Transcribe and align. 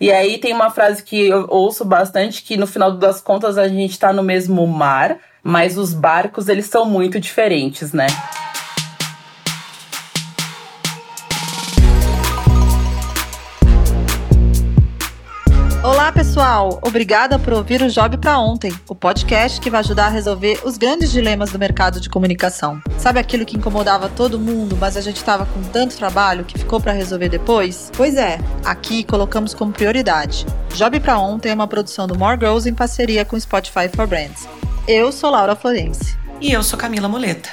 E 0.00 0.12
aí 0.12 0.38
tem 0.38 0.52
uma 0.52 0.70
frase 0.70 1.02
que 1.02 1.26
eu 1.26 1.46
ouço 1.48 1.84
bastante 1.84 2.42
que 2.42 2.56
no 2.56 2.66
final 2.66 2.96
das 2.96 3.20
contas 3.20 3.58
a 3.58 3.66
gente 3.66 3.90
está 3.90 4.12
no 4.12 4.22
mesmo 4.22 4.66
mar, 4.66 5.18
mas 5.42 5.76
os 5.76 5.92
barcos 5.92 6.48
eles 6.48 6.66
são 6.66 6.84
muito 6.84 7.18
diferentes, 7.18 7.92
né? 7.92 8.06
Pessoal! 16.38 16.78
Obrigada 16.82 17.36
por 17.36 17.52
ouvir 17.52 17.82
o 17.82 17.90
Job 17.90 18.16
para 18.16 18.38
Ontem, 18.38 18.72
o 18.88 18.94
podcast 18.94 19.60
que 19.60 19.68
vai 19.68 19.80
ajudar 19.80 20.06
a 20.06 20.08
resolver 20.08 20.60
os 20.64 20.78
grandes 20.78 21.10
dilemas 21.10 21.50
do 21.50 21.58
mercado 21.58 22.00
de 22.00 22.08
comunicação. 22.08 22.80
Sabe 22.96 23.18
aquilo 23.18 23.44
que 23.44 23.56
incomodava 23.56 24.08
todo 24.08 24.38
mundo, 24.38 24.76
mas 24.76 24.96
a 24.96 25.00
gente 25.00 25.16
estava 25.16 25.46
com 25.46 25.60
tanto 25.72 25.96
trabalho 25.96 26.44
que 26.44 26.56
ficou 26.56 26.80
para 26.80 26.92
resolver 26.92 27.28
depois? 27.28 27.90
Pois 27.96 28.14
é, 28.14 28.38
aqui 28.64 29.02
colocamos 29.02 29.52
como 29.52 29.72
prioridade. 29.72 30.46
Job 30.74 31.00
para 31.00 31.18
Ontem 31.18 31.50
é 31.50 31.54
uma 31.54 31.66
produção 31.66 32.06
do 32.06 32.16
More 32.16 32.38
Girls 32.38 32.68
em 32.68 32.74
parceria 32.74 33.24
com 33.24 33.38
Spotify 33.38 33.88
for 33.92 34.06
Brands. 34.06 34.48
Eu 34.86 35.10
sou 35.10 35.30
Laura 35.30 35.56
Florence. 35.56 36.16
E 36.40 36.52
eu 36.52 36.62
sou 36.62 36.78
Camila 36.78 37.08
Moleta. 37.08 37.50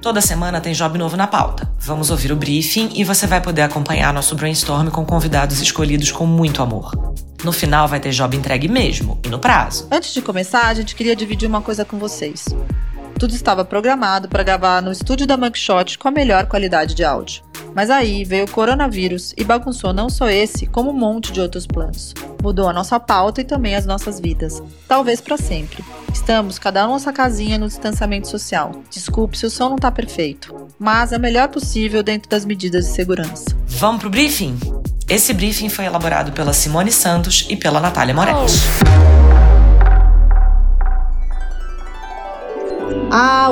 Toda 0.00 0.22
semana 0.22 0.62
tem 0.62 0.72
job 0.72 0.96
novo 0.96 1.14
na 1.14 1.26
pauta. 1.26 1.70
Vamos 1.78 2.10
ouvir 2.10 2.32
o 2.32 2.36
briefing 2.36 2.88
e 2.94 3.04
você 3.04 3.26
vai 3.26 3.38
poder 3.38 3.60
acompanhar 3.62 4.14
nosso 4.14 4.34
brainstorm 4.34 4.88
com 4.88 5.04
convidados 5.04 5.60
escolhidos 5.60 6.10
com 6.10 6.24
muito 6.24 6.62
amor. 6.62 7.14
No 7.44 7.52
final 7.52 7.86
vai 7.86 8.00
ter 8.00 8.10
job 8.10 8.34
entregue 8.34 8.66
mesmo 8.66 9.20
e 9.22 9.28
no 9.28 9.38
prazo. 9.38 9.86
Antes 9.90 10.14
de 10.14 10.22
começar, 10.22 10.68
a 10.68 10.74
gente 10.74 10.94
queria 10.94 11.14
dividir 11.14 11.46
uma 11.46 11.60
coisa 11.60 11.84
com 11.84 11.98
vocês. 11.98 12.46
Tudo 13.20 13.34
estava 13.34 13.66
programado 13.66 14.30
para 14.30 14.42
gravar 14.42 14.80
no 14.80 14.90
estúdio 14.90 15.26
da 15.26 15.36
Mugshot 15.36 15.98
com 15.98 16.08
a 16.08 16.10
melhor 16.10 16.46
qualidade 16.46 16.94
de 16.94 17.04
áudio. 17.04 17.42
Mas 17.74 17.90
aí 17.90 18.24
veio 18.24 18.46
o 18.46 18.50
coronavírus 18.50 19.34
e 19.36 19.44
bagunçou 19.44 19.92
não 19.92 20.08
só 20.08 20.30
esse, 20.30 20.64
como 20.64 20.88
um 20.88 20.94
monte 20.94 21.30
de 21.30 21.38
outros 21.38 21.66
planos. 21.66 22.14
Mudou 22.42 22.66
a 22.66 22.72
nossa 22.72 22.98
pauta 22.98 23.42
e 23.42 23.44
também 23.44 23.76
as 23.76 23.84
nossas 23.84 24.18
vidas. 24.18 24.62
Talvez 24.88 25.20
para 25.20 25.36
sempre. 25.36 25.84
Estamos 26.14 26.58
cada 26.58 26.88
um 26.88 26.92
nossa 26.92 27.12
casinha 27.12 27.58
no 27.58 27.68
distanciamento 27.68 28.26
social. 28.26 28.72
Desculpe 28.88 29.36
se 29.36 29.44
o 29.44 29.50
som 29.50 29.68
não 29.68 29.76
está 29.76 29.92
perfeito, 29.92 30.68
mas 30.78 31.12
é 31.12 31.18
o 31.18 31.20
melhor 31.20 31.48
possível 31.48 32.02
dentro 32.02 32.30
das 32.30 32.46
medidas 32.46 32.86
de 32.86 32.92
segurança. 32.92 33.54
Vamos 33.66 34.00
pro 34.00 34.08
briefing? 34.08 34.58
Esse 35.06 35.34
briefing 35.34 35.68
foi 35.68 35.84
elaborado 35.84 36.32
pela 36.32 36.54
Simone 36.54 36.90
Santos 36.90 37.46
e 37.50 37.56
pela 37.56 37.80
Natália 37.80 38.14
Moretti. 38.14 38.54
Ah, 38.86 39.29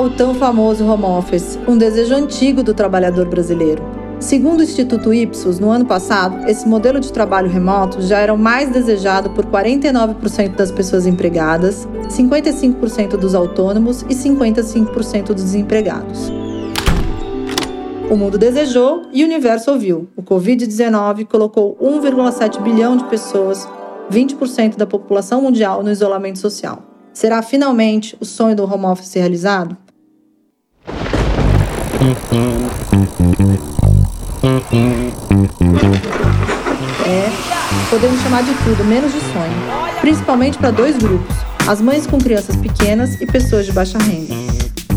o 0.09 0.15
tão 0.15 0.33
famoso 0.33 0.85
home 0.85 1.03
office, 1.03 1.59
um 1.67 1.77
desejo 1.77 2.15
antigo 2.15 2.63
do 2.63 2.73
trabalhador 2.73 3.27
brasileiro. 3.27 3.83
Segundo 4.19 4.59
o 4.59 4.63
Instituto 4.63 5.13
Ipsos, 5.13 5.59
no 5.59 5.69
ano 5.69 5.85
passado, 5.85 6.49
esse 6.49 6.67
modelo 6.67 6.99
de 6.99 7.13
trabalho 7.13 7.47
remoto 7.47 8.01
já 8.01 8.17
era 8.17 8.33
o 8.33 8.37
mais 8.37 8.69
desejado 8.69 9.29
por 9.29 9.45
49% 9.45 10.55
das 10.55 10.71
pessoas 10.71 11.05
empregadas, 11.05 11.87
55% 12.09 13.17
dos 13.17 13.35
autônomos 13.35 14.01
e 14.09 14.15
55% 14.15 15.27
dos 15.27 15.43
desempregados. 15.43 16.29
O 18.09 18.17
mundo 18.17 18.37
desejou 18.37 19.03
e 19.13 19.23
o 19.23 19.27
universo 19.27 19.71
ouviu. 19.71 20.09
O 20.17 20.23
Covid-19 20.23 21.25
colocou 21.27 21.77
1,7 21.79 22.59
bilhão 22.61 22.97
de 22.97 23.03
pessoas, 23.05 23.69
20% 24.11 24.75
da 24.75 24.87
população 24.87 25.43
mundial, 25.43 25.83
no 25.83 25.91
isolamento 25.91 26.39
social. 26.39 26.81
Será 27.13 27.41
finalmente 27.43 28.17
o 28.19 28.25
sonho 28.25 28.55
do 28.55 28.63
home 28.63 28.85
office 28.85 29.13
realizado? 29.13 29.77
É, 37.05 37.29
podemos 37.89 38.21
chamar 38.21 38.41
de 38.41 38.53
tudo, 38.63 38.85
menos 38.85 39.11
de 39.11 39.19
sonho. 39.19 39.99
Principalmente 39.99 40.57
para 40.57 40.71
dois 40.71 40.97
grupos: 40.97 41.35
as 41.67 41.81
mães 41.81 42.07
com 42.07 42.17
crianças 42.17 42.55
pequenas 42.55 43.19
e 43.19 43.25
pessoas 43.25 43.65
de 43.65 43.73
baixa 43.73 43.97
renda. 43.97 44.33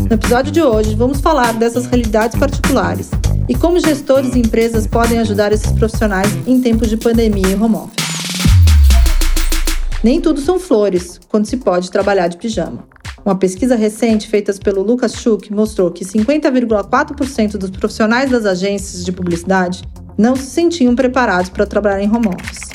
No 0.09 0.13
episódio 0.13 0.49
de 0.49 0.61
hoje, 0.61 0.95
vamos 0.95 1.19
falar 1.19 1.53
dessas 1.55 1.87
realidades 1.87 2.39
particulares 2.39 3.11
e 3.49 3.55
como 3.55 3.77
gestores 3.81 4.33
e 4.35 4.39
empresas 4.39 4.87
podem 4.87 5.19
ajudar 5.19 5.51
esses 5.51 5.73
profissionais 5.73 6.29
em 6.47 6.61
tempos 6.61 6.89
de 6.89 6.95
pandemia 6.95 7.49
e 7.49 7.55
home 7.55 7.75
office. 7.75 7.97
Nem 10.01 10.21
tudo 10.21 10.39
são 10.39 10.57
flores 10.57 11.19
quando 11.27 11.47
se 11.47 11.57
pode 11.57 11.91
trabalhar 11.91 12.29
de 12.29 12.37
pijama. 12.37 12.87
Uma 13.25 13.35
pesquisa 13.35 13.75
recente 13.75 14.27
feita 14.27 14.53
pelo 14.55 14.83
Lucas 14.83 15.13
Schuch 15.13 15.51
mostrou 15.51 15.89
que 15.91 16.03
50,4% 16.03 17.57
dos 17.57 17.69
profissionais 17.69 18.29
das 18.29 18.45
agências 18.45 19.05
de 19.05 19.11
publicidade 19.13 19.83
não 20.17 20.35
se 20.35 20.47
sentiam 20.47 20.93
preparados 20.93 21.49
para 21.49 21.65
trabalhar 21.65 22.01
em 22.01 22.09
home 22.09 22.27
office. 22.27 22.69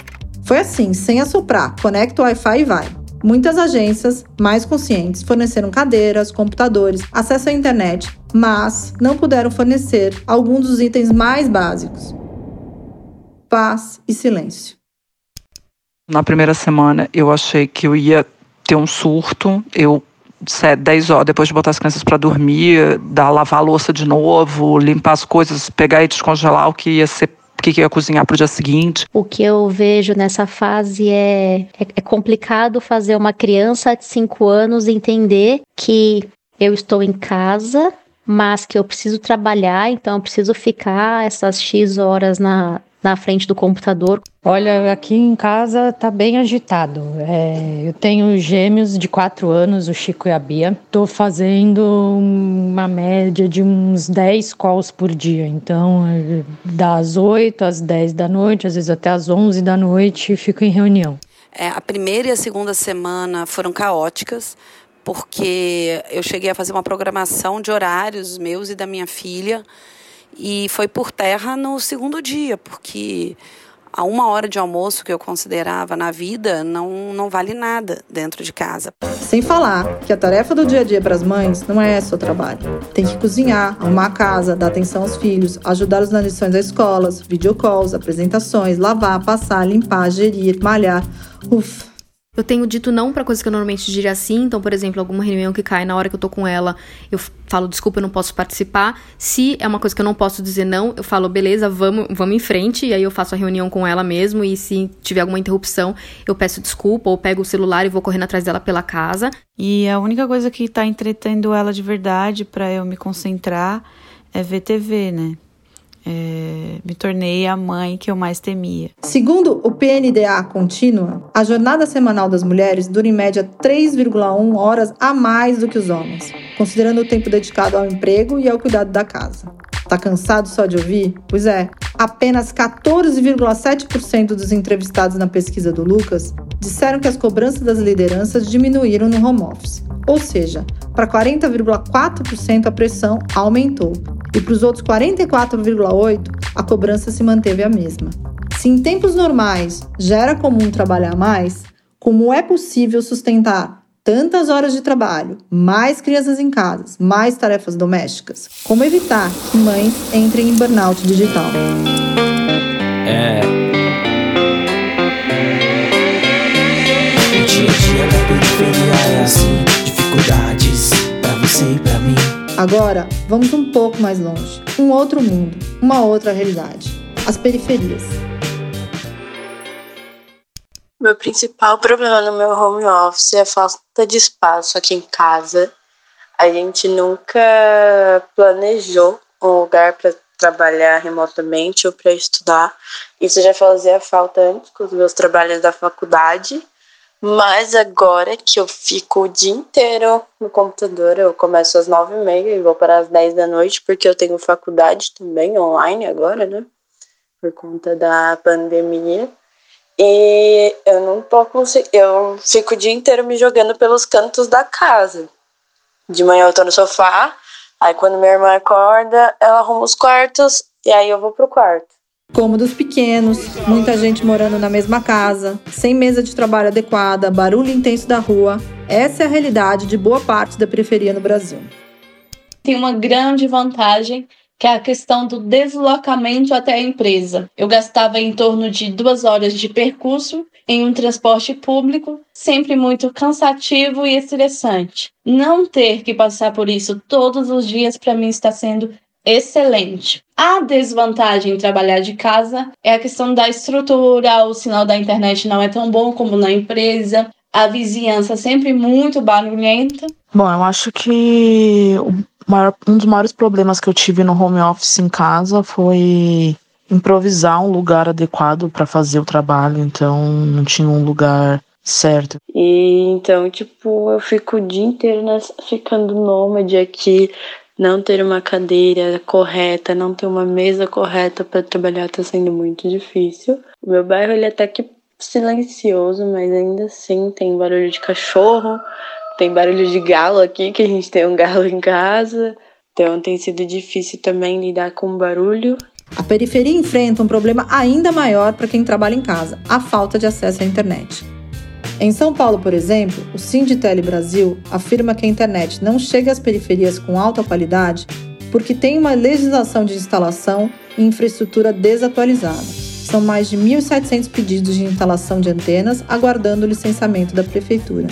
Foi 0.44 0.58
assim, 0.58 0.94
sem 0.94 1.20
assoprar, 1.20 1.76
conecta 1.82 2.22
o 2.22 2.24
Wi-Fi 2.24 2.60
e 2.60 2.64
vai. 2.64 2.88
Muitas 3.22 3.58
agências 3.58 4.24
mais 4.40 4.64
conscientes 4.64 5.22
forneceram 5.22 5.70
cadeiras, 5.70 6.32
computadores, 6.32 7.02
acesso 7.12 7.50
à 7.50 7.52
internet, 7.52 8.08
mas 8.32 8.94
não 9.00 9.18
puderam 9.18 9.50
fornecer 9.50 10.22
alguns 10.26 10.66
dos 10.66 10.80
itens 10.80 11.12
mais 11.12 11.48
básicos: 11.48 12.14
paz 13.48 14.00
e 14.08 14.14
silêncio. 14.14 14.78
Na 16.08 16.22
primeira 16.22 16.54
semana, 16.54 17.06
eu 17.12 17.30
achei 17.30 17.66
que 17.66 17.86
eu 17.86 17.94
ia 17.94 18.24
ter 18.64 18.76
um 18.76 18.86
surto. 18.86 19.62
Eu 19.74 20.02
10 20.40 21.10
horas, 21.10 21.26
depois 21.26 21.48
de 21.48 21.54
botar 21.54 21.70
as 21.70 21.78
crianças 21.78 22.04
para 22.04 22.16
dormir, 22.16 22.98
dar 22.98 23.30
lavar 23.30 23.60
a 23.60 23.62
louça 23.62 23.92
de 23.92 24.06
novo, 24.06 24.78
limpar 24.78 25.12
as 25.12 25.24
coisas, 25.24 25.68
pegar 25.70 26.04
e 26.04 26.08
descongelar 26.08 26.68
o 26.68 26.74
que 26.74 26.90
ia 26.90 27.06
ser 27.06 27.28
o 27.58 27.62
que, 27.62 27.80
ia 27.80 27.90
cozinhar 27.90 28.24
para 28.24 28.34
o 28.34 28.36
dia 28.36 28.46
seguinte. 28.46 29.04
O 29.12 29.24
que 29.24 29.42
eu 29.42 29.68
vejo 29.68 30.14
nessa 30.16 30.46
fase 30.46 31.08
é, 31.08 31.66
é, 31.78 31.86
é 31.96 32.00
complicado 32.00 32.80
fazer 32.80 33.16
uma 33.16 33.32
criança 33.32 33.96
de 33.96 34.04
5 34.04 34.46
anos 34.46 34.86
entender 34.86 35.62
que 35.74 36.22
eu 36.60 36.72
estou 36.72 37.02
em 37.02 37.12
casa, 37.12 37.92
mas 38.24 38.64
que 38.64 38.78
eu 38.78 38.84
preciso 38.84 39.18
trabalhar, 39.18 39.90
então 39.90 40.14
eu 40.14 40.20
preciso 40.20 40.54
ficar 40.54 41.24
essas 41.24 41.60
X 41.60 41.98
horas 41.98 42.38
na, 42.38 42.80
na 43.02 43.16
frente 43.16 43.46
do 43.46 43.54
computador. 43.54 44.20
Olha, 44.44 44.92
aqui 44.92 45.14
em 45.14 45.36
casa 45.36 45.92
tá 45.92 46.10
bem 46.10 46.38
agitado. 46.38 47.02
É, 47.20 47.82
eu 47.86 47.92
tenho 47.92 48.38
gêmeos 48.38 48.98
de 48.98 49.08
quatro 49.08 49.50
anos, 49.50 49.88
o 49.88 49.94
Chico 49.94 50.28
e 50.28 50.32
a 50.32 50.38
Bia. 50.38 50.76
Tô 50.90 51.06
fazendo 51.06 51.80
uma 52.18 52.88
média 52.88 53.48
de 53.48 53.62
uns 53.62 54.08
10 54.08 54.54
calls 54.54 54.90
por 54.90 55.14
dia. 55.14 55.46
Então, 55.46 56.04
das 56.64 57.16
8 57.16 57.64
às 57.64 57.80
10 57.80 58.12
da 58.12 58.28
noite, 58.28 58.66
às 58.66 58.74
vezes 58.74 58.90
até 58.90 59.10
às 59.10 59.28
11 59.28 59.62
da 59.62 59.76
noite, 59.76 60.36
fico 60.36 60.64
em 60.64 60.70
reunião. 60.70 61.18
É, 61.52 61.68
a 61.68 61.80
primeira 61.80 62.28
e 62.28 62.30
a 62.30 62.36
segunda 62.36 62.74
semana 62.74 63.46
foram 63.46 63.72
caóticas, 63.72 64.56
porque 65.04 66.02
eu 66.10 66.22
cheguei 66.22 66.50
a 66.50 66.54
fazer 66.54 66.72
uma 66.72 66.82
programação 66.82 67.60
de 67.60 67.70
horários 67.70 68.38
meus 68.38 68.70
e 68.70 68.74
da 68.74 68.86
minha 68.86 69.06
filha 69.06 69.62
e 70.36 70.68
foi 70.68 70.88
por 70.88 71.10
terra 71.10 71.56
no 71.56 71.78
segundo 71.80 72.22
dia, 72.22 72.56
porque 72.56 73.36
a 73.92 74.04
uma 74.04 74.28
hora 74.28 74.48
de 74.48 74.58
almoço 74.58 75.04
que 75.04 75.12
eu 75.12 75.18
considerava 75.18 75.96
na 75.96 76.10
vida 76.10 76.62
não, 76.62 77.12
não 77.12 77.28
vale 77.28 77.54
nada 77.54 78.02
dentro 78.08 78.44
de 78.44 78.52
casa. 78.52 78.92
Sem 79.20 79.42
falar 79.42 79.98
que 80.00 80.12
a 80.12 80.16
tarefa 80.16 80.54
do 80.54 80.64
dia 80.64 80.80
a 80.80 80.84
dia 80.84 81.00
para 81.00 81.14
as 81.14 81.22
mães 81.22 81.66
não 81.66 81.80
é 81.80 82.00
só 82.00 82.16
trabalho. 82.16 82.80
Tem 82.94 83.04
que 83.04 83.16
cozinhar, 83.18 83.76
arrumar 83.80 84.06
a 84.06 84.10
casa, 84.10 84.54
dar 84.54 84.68
atenção 84.68 85.02
aos 85.02 85.16
filhos, 85.16 85.58
ajudá-los 85.64 86.10
nas 86.10 86.24
lições 86.24 86.52
das 86.52 86.66
escolas, 86.66 87.20
videocalls, 87.20 87.94
apresentações, 87.94 88.78
lavar, 88.78 89.24
passar, 89.24 89.66
limpar, 89.66 90.10
gerir, 90.10 90.62
malhar. 90.62 91.04
Uf, 91.50 91.86
eu 92.38 92.44
tenho 92.44 92.66
dito 92.68 92.92
não 92.92 93.12
para 93.12 93.24
coisas 93.24 93.42
que 93.42 93.48
eu 93.48 93.50
normalmente 93.50 93.90
diria 93.90 94.14
sim. 94.14 94.44
Então, 94.44 94.60
por 94.60 94.72
exemplo, 94.72 95.00
alguma 95.00 95.24
reunião 95.24 95.52
que 95.52 95.60
cai 95.60 95.84
na 95.84 95.96
hora 95.96 96.08
que 96.08 96.14
eu 96.14 96.20
tô 96.20 96.28
com 96.28 96.46
ela, 96.46 96.76
eu 97.10 97.18
falo, 97.48 97.66
desculpa, 97.66 97.98
eu 97.98 98.02
não 98.02 98.08
posso 98.08 98.32
participar. 98.32 99.00
Se 99.18 99.56
é 99.58 99.66
uma 99.66 99.80
coisa 99.80 99.94
que 99.94 100.00
eu 100.00 100.04
não 100.04 100.14
posso 100.14 100.40
dizer 100.40 100.64
não, 100.64 100.94
eu 100.96 101.02
falo, 101.02 101.28
beleza, 101.28 101.68
vamos, 101.68 102.06
vamos 102.10 102.36
em 102.36 102.38
frente. 102.38 102.86
E 102.86 102.94
aí 102.94 103.02
eu 103.02 103.10
faço 103.10 103.34
a 103.34 103.38
reunião 103.38 103.68
com 103.68 103.84
ela 103.84 104.04
mesmo. 104.04 104.44
E 104.44 104.56
se 104.56 104.88
tiver 105.02 105.20
alguma 105.20 105.38
interrupção, 105.38 105.96
eu 106.26 106.34
peço 106.34 106.60
desculpa 106.60 107.10
ou 107.10 107.18
pego 107.18 107.42
o 107.42 107.44
celular 107.44 107.84
e 107.84 107.88
vou 107.88 108.00
correndo 108.00 108.22
atrás 108.22 108.44
dela 108.44 108.60
pela 108.60 108.84
casa. 108.84 109.30
E 109.58 109.88
a 109.88 109.98
única 109.98 110.28
coisa 110.28 110.48
que 110.48 110.68
tá 110.68 110.86
entretendo 110.86 111.52
ela 111.52 111.72
de 111.72 111.82
verdade 111.82 112.44
para 112.44 112.70
eu 112.70 112.84
me 112.84 112.96
concentrar 112.96 113.82
é 114.32 114.44
ver 114.44 114.60
TV, 114.60 115.10
né? 115.10 115.36
É, 116.08 116.78
me 116.82 116.94
tornei 116.94 117.46
a 117.46 117.54
mãe 117.54 117.98
que 117.98 118.10
eu 118.10 118.16
mais 118.16 118.40
temia. 118.40 118.90
Segundo 119.02 119.60
o 119.62 119.70
PNDA 119.70 120.42
Contínua, 120.44 121.30
a 121.34 121.44
jornada 121.44 121.84
semanal 121.84 122.30
das 122.30 122.42
mulheres 122.42 122.88
dura 122.88 123.06
em 123.06 123.12
média 123.12 123.48
3,1 123.62 124.56
horas 124.56 124.94
a 124.98 125.12
mais 125.12 125.58
do 125.58 125.68
que 125.68 125.78
os 125.78 125.90
homens, 125.90 126.32
considerando 126.56 127.02
o 127.02 127.04
tempo 127.06 127.28
dedicado 127.28 127.76
ao 127.76 127.84
emprego 127.84 128.38
e 128.38 128.48
ao 128.48 128.58
cuidado 128.58 128.90
da 128.90 129.04
casa. 129.04 129.52
Tá 129.88 129.96
cansado 129.96 130.46
só 130.48 130.66
de 130.66 130.76
ouvir? 130.76 131.14
Pois 131.26 131.46
é, 131.46 131.70
apenas 131.94 132.52
14,7% 132.52 134.28
dos 134.28 134.52
entrevistados 134.52 135.16
na 135.16 135.26
pesquisa 135.26 135.72
do 135.72 135.82
Lucas 135.82 136.34
disseram 136.60 137.00
que 137.00 137.08
as 137.08 137.16
cobranças 137.16 137.62
das 137.62 137.78
lideranças 137.78 138.50
diminuíram 138.50 139.08
no 139.08 139.26
home 139.26 139.40
office. 139.42 139.82
Ou 140.06 140.18
seja, 140.18 140.64
para 140.94 141.06
40,4% 141.06 142.66
a 142.66 142.70
pressão 142.70 143.18
aumentou, 143.34 143.92
e 144.34 144.40
para 144.40 144.52
os 144.52 144.62
outros 144.62 144.84
44,8%, 144.84 146.28
a 146.54 146.62
cobrança 146.62 147.10
se 147.10 147.22
manteve 147.22 147.62
a 147.62 147.68
mesma. 147.68 148.10
Se 148.58 148.68
em 148.68 148.82
tempos 148.82 149.14
normais 149.14 149.88
já 149.98 150.18
era 150.18 150.34
comum 150.34 150.70
trabalhar 150.70 151.16
mais, 151.16 151.62
como 151.98 152.32
é 152.32 152.42
possível 152.42 153.00
sustentar 153.00 153.77
tantas 154.08 154.48
horas 154.48 154.72
de 154.72 154.80
trabalho, 154.80 155.36
mais 155.50 156.00
crianças 156.00 156.40
em 156.40 156.50
casa, 156.50 156.96
mais 156.98 157.36
tarefas 157.36 157.76
domésticas? 157.76 158.48
Como 158.64 158.82
evitar 158.82 159.30
que 159.50 159.58
mães 159.58 159.92
entrem 160.14 160.48
em 160.48 160.54
burnout 160.54 161.06
digital? 161.06 161.44
É. 163.06 163.42
O 167.36 167.44
dia 167.44 167.68
a 167.68 167.74
dia 167.74 168.06
da 168.06 168.18
periferia 168.26 168.94
é 169.12 169.24
assim, 169.24 169.64
dificuldades 169.84 170.90
pra 171.20 171.34
você 171.34 171.64
e 171.74 171.78
pra 171.78 171.98
mim. 171.98 172.14
Agora, 172.56 173.06
vamos 173.28 173.52
um 173.52 173.70
pouco 173.70 174.00
mais 174.00 174.18
longe. 174.18 174.62
Um 174.78 174.88
outro 174.88 175.22
mundo, 175.22 175.54
uma 175.82 176.00
outra 176.00 176.32
realidade. 176.32 176.98
As 177.26 177.36
periferias. 177.36 178.27
Meu 181.00 181.14
principal 181.14 181.78
problema 181.78 182.20
no 182.20 182.32
meu 182.32 182.50
home 182.50 182.84
office 182.84 183.34
é 183.34 183.42
a 183.42 183.46
falta 183.46 184.04
de 184.04 184.16
espaço 184.16 184.76
aqui 184.76 184.94
em 184.94 185.00
casa. 185.00 185.72
A 186.36 186.50
gente 186.50 186.88
nunca 186.88 187.40
planejou 188.34 189.20
um 189.40 189.60
lugar 189.60 189.92
para 189.92 190.12
trabalhar 190.36 190.98
remotamente 190.98 191.86
ou 191.86 191.92
para 191.92 192.10
estudar. 192.12 192.76
Isso 193.20 193.40
já 193.40 193.54
fazia 193.54 194.00
falta 194.00 194.40
antes 194.40 194.70
com 194.70 194.84
os 194.84 194.92
meus 194.92 195.12
trabalhos 195.12 195.60
da 195.60 195.70
faculdade. 195.70 196.60
Mas 197.20 197.76
agora 197.76 198.36
que 198.36 198.58
eu 198.58 198.66
fico 198.66 199.22
o 199.22 199.28
dia 199.28 199.52
inteiro 199.52 200.20
no 200.40 200.50
computador, 200.50 201.16
eu 201.16 201.32
começo 201.32 201.78
às 201.78 201.86
nove 201.86 202.14
e 202.14 202.24
meia 202.24 202.56
e 202.56 202.62
vou 202.62 202.74
para 202.74 202.98
as 202.98 203.08
dez 203.08 203.34
da 203.34 203.46
noite, 203.46 203.82
porque 203.82 204.08
eu 204.08 204.16
tenho 204.16 204.36
faculdade 204.36 205.12
também 205.14 205.56
online 205.56 206.06
agora, 206.06 206.44
né? 206.44 206.66
Por 207.40 207.52
conta 207.52 207.94
da 207.94 208.36
pandemia. 208.42 209.28
E 209.98 210.74
eu 210.86 211.00
não 211.00 211.20
tô 211.20 211.44
conseguindo. 211.44 211.90
Eu 211.92 212.38
fico 212.40 212.74
o 212.74 212.76
dia 212.76 212.92
inteiro 212.92 213.24
me 213.24 213.36
jogando 213.36 213.76
pelos 213.76 214.04
cantos 214.04 214.46
da 214.46 214.62
casa. 214.62 215.28
De 216.08 216.22
manhã 216.22 216.46
eu 216.46 216.52
tô 216.52 216.64
no 216.64 216.72
sofá, 216.72 217.36
aí 217.80 217.92
quando 217.94 218.18
minha 218.18 218.32
irmã 218.32 218.54
acorda, 218.54 219.34
ela 219.40 219.58
arruma 219.58 219.82
os 219.82 219.94
quartos 219.94 220.64
e 220.86 220.90
aí 220.90 221.10
eu 221.10 221.20
vou 221.20 221.32
pro 221.32 221.48
quarto. 221.48 221.98
Cômodos 222.32 222.72
pequenos, 222.74 223.38
muita 223.66 223.96
gente 223.96 224.24
morando 224.24 224.58
na 224.58 224.70
mesma 224.70 225.02
casa, 225.02 225.58
sem 225.72 225.94
mesa 225.94 226.22
de 226.22 226.36
trabalho 226.36 226.68
adequada, 226.68 227.30
barulho 227.30 227.70
intenso 227.70 228.06
da 228.06 228.18
rua. 228.18 228.58
Essa 228.86 229.22
é 229.22 229.26
a 229.26 229.28
realidade 229.28 229.86
de 229.86 229.96
boa 229.96 230.20
parte 230.20 230.58
da 230.58 230.66
periferia 230.66 231.12
no 231.12 231.20
Brasil. 231.20 231.58
Tem 232.62 232.74
uma 232.74 232.92
grande 232.92 233.46
vantagem 233.46 234.28
que 234.58 234.66
é 234.66 234.74
a 234.74 234.80
questão 234.80 235.26
do 235.26 235.38
deslocamento 235.38 236.52
até 236.52 236.74
a 236.74 236.80
empresa. 236.80 237.48
Eu 237.56 237.68
gastava 237.68 238.18
em 238.18 238.32
torno 238.32 238.70
de 238.70 238.90
duas 238.90 239.24
horas 239.24 239.54
de 239.54 239.68
percurso 239.68 240.46
em 240.66 240.84
um 240.84 240.92
transporte 240.92 241.54
público, 241.54 242.20
sempre 242.34 242.76
muito 242.76 243.12
cansativo 243.12 244.06
e 244.06 244.16
estressante. 244.16 245.10
Não 245.24 245.64
ter 245.64 246.02
que 246.02 246.12
passar 246.12 246.52
por 246.52 246.68
isso 246.68 247.00
todos 247.08 247.50
os 247.50 247.66
dias 247.66 247.96
para 247.96 248.14
mim 248.14 248.28
está 248.28 248.50
sendo 248.50 248.92
excelente. 249.24 250.22
A 250.36 250.60
desvantagem 250.60 251.52
em 251.52 251.58
trabalhar 251.58 252.00
de 252.00 252.14
casa 252.14 252.70
é 252.82 252.94
a 252.94 252.98
questão 252.98 253.34
da 253.34 253.48
estrutura, 253.48 254.44
o 254.44 254.54
sinal 254.54 254.84
da 254.84 254.96
internet 254.96 255.46
não 255.46 255.62
é 255.62 255.68
tão 255.68 255.90
bom 255.90 256.12
como 256.12 256.36
na 256.36 256.50
empresa, 256.50 257.30
a 257.52 257.66
vizinhança 257.66 258.36
sempre 258.36 258.72
muito 258.72 259.20
barulhenta. 259.20 260.06
Bom, 260.34 260.50
eu 260.50 260.62
acho 260.62 260.92
que 260.92 261.96
maior, 262.48 262.74
um 262.86 262.96
dos 262.96 263.06
maiores 263.06 263.32
problemas 263.32 263.78
que 263.80 263.88
eu 263.88 263.94
tive 263.94 264.24
no 264.24 264.32
home 264.32 264.60
office 264.60 264.98
em 264.98 265.08
casa 265.08 265.62
foi 265.62 266.56
improvisar 266.90 267.62
um 267.62 267.70
lugar 267.70 268.08
adequado 268.08 268.70
para 268.70 268.86
fazer 268.86 269.20
o 269.20 269.24
trabalho, 269.24 269.78
então 269.78 270.26
não 270.28 270.64
tinha 270.64 270.88
um 270.88 271.04
lugar 271.04 271.62
certo. 271.82 272.38
E 272.54 273.10
então, 273.10 273.50
tipo, 273.50 274.10
eu 274.10 274.20
fico 274.20 274.56
o 274.56 274.60
dia 274.60 274.84
inteiro 274.84 275.22
nessa, 275.22 275.52
ficando 275.68 276.14
nômade 276.14 276.76
aqui, 276.76 277.30
não 277.78 278.02
ter 278.02 278.22
uma 278.24 278.40
cadeira 278.40 279.20
correta, 279.24 279.94
não 279.94 280.14
ter 280.14 280.26
uma 280.26 280.44
mesa 280.44 280.86
correta 280.86 281.44
para 281.44 281.62
trabalhar 281.62 282.06
está 282.06 282.22
sendo 282.22 282.50
muito 282.50 282.88
difícil. 282.88 283.60
O 283.82 283.90
meu 283.90 284.04
bairro 284.04 284.32
ele 284.32 284.44
é 284.44 284.48
até 284.48 284.66
que 284.66 284.90
silencioso, 285.18 286.24
mas 286.26 286.50
ainda 286.50 286.84
assim 286.84 287.30
tem 287.30 287.56
barulho 287.56 287.90
de 287.90 288.00
cachorro, 288.00 288.78
tem 289.38 289.54
barulho 289.54 289.86
de 289.86 290.00
galo 290.00 290.40
aqui, 290.40 290.72
que 290.72 290.82
a 290.82 290.86
gente 290.86 291.10
tem 291.10 291.24
um 291.24 291.36
galo 291.36 291.64
em 291.64 291.80
casa. 291.80 292.56
Então 292.92 293.20
tem 293.20 293.38
sido 293.38 293.64
difícil 293.64 294.18
também 294.20 294.60
lidar 294.60 294.90
com 294.90 295.16
barulho. 295.16 295.78
A 296.16 296.22
periferia 296.24 296.76
enfrenta 296.76 297.22
um 297.22 297.28
problema 297.28 297.66
ainda 297.70 298.10
maior 298.10 298.52
para 298.52 298.66
quem 298.66 298.82
trabalha 298.82 299.14
em 299.14 299.22
casa: 299.22 299.58
a 299.68 299.78
falta 299.78 300.18
de 300.18 300.26
acesso 300.26 300.62
à 300.62 300.66
internet. 300.66 301.24
Em 302.00 302.10
São 302.12 302.34
Paulo, 302.34 302.58
por 302.58 302.74
exemplo, 302.74 303.24
o 303.32 303.38
Sinditele 303.38 304.02
Brasil 304.02 304.58
afirma 304.70 305.14
que 305.14 305.24
a 305.24 305.28
internet 305.28 305.82
não 305.82 305.98
chega 305.98 306.30
às 306.30 306.38
periferias 306.38 306.98
com 306.98 307.18
alta 307.18 307.42
qualidade 307.42 308.06
porque 308.50 308.74
tem 308.74 308.98
uma 308.98 309.14
legislação 309.14 309.84
de 309.84 309.94
instalação 309.94 310.70
e 310.96 311.04
infraestrutura 311.04 311.72
desatualizada. 311.72 312.62
São 312.62 313.20
mais 313.20 313.50
de 313.50 313.56
1.700 313.56 314.30
pedidos 314.30 314.74
de 314.74 314.84
instalação 314.84 315.40
de 315.40 315.50
antenas 315.50 316.04
aguardando 316.08 316.66
o 316.66 316.68
licenciamento 316.68 317.34
da 317.34 317.44
prefeitura. 317.44 318.06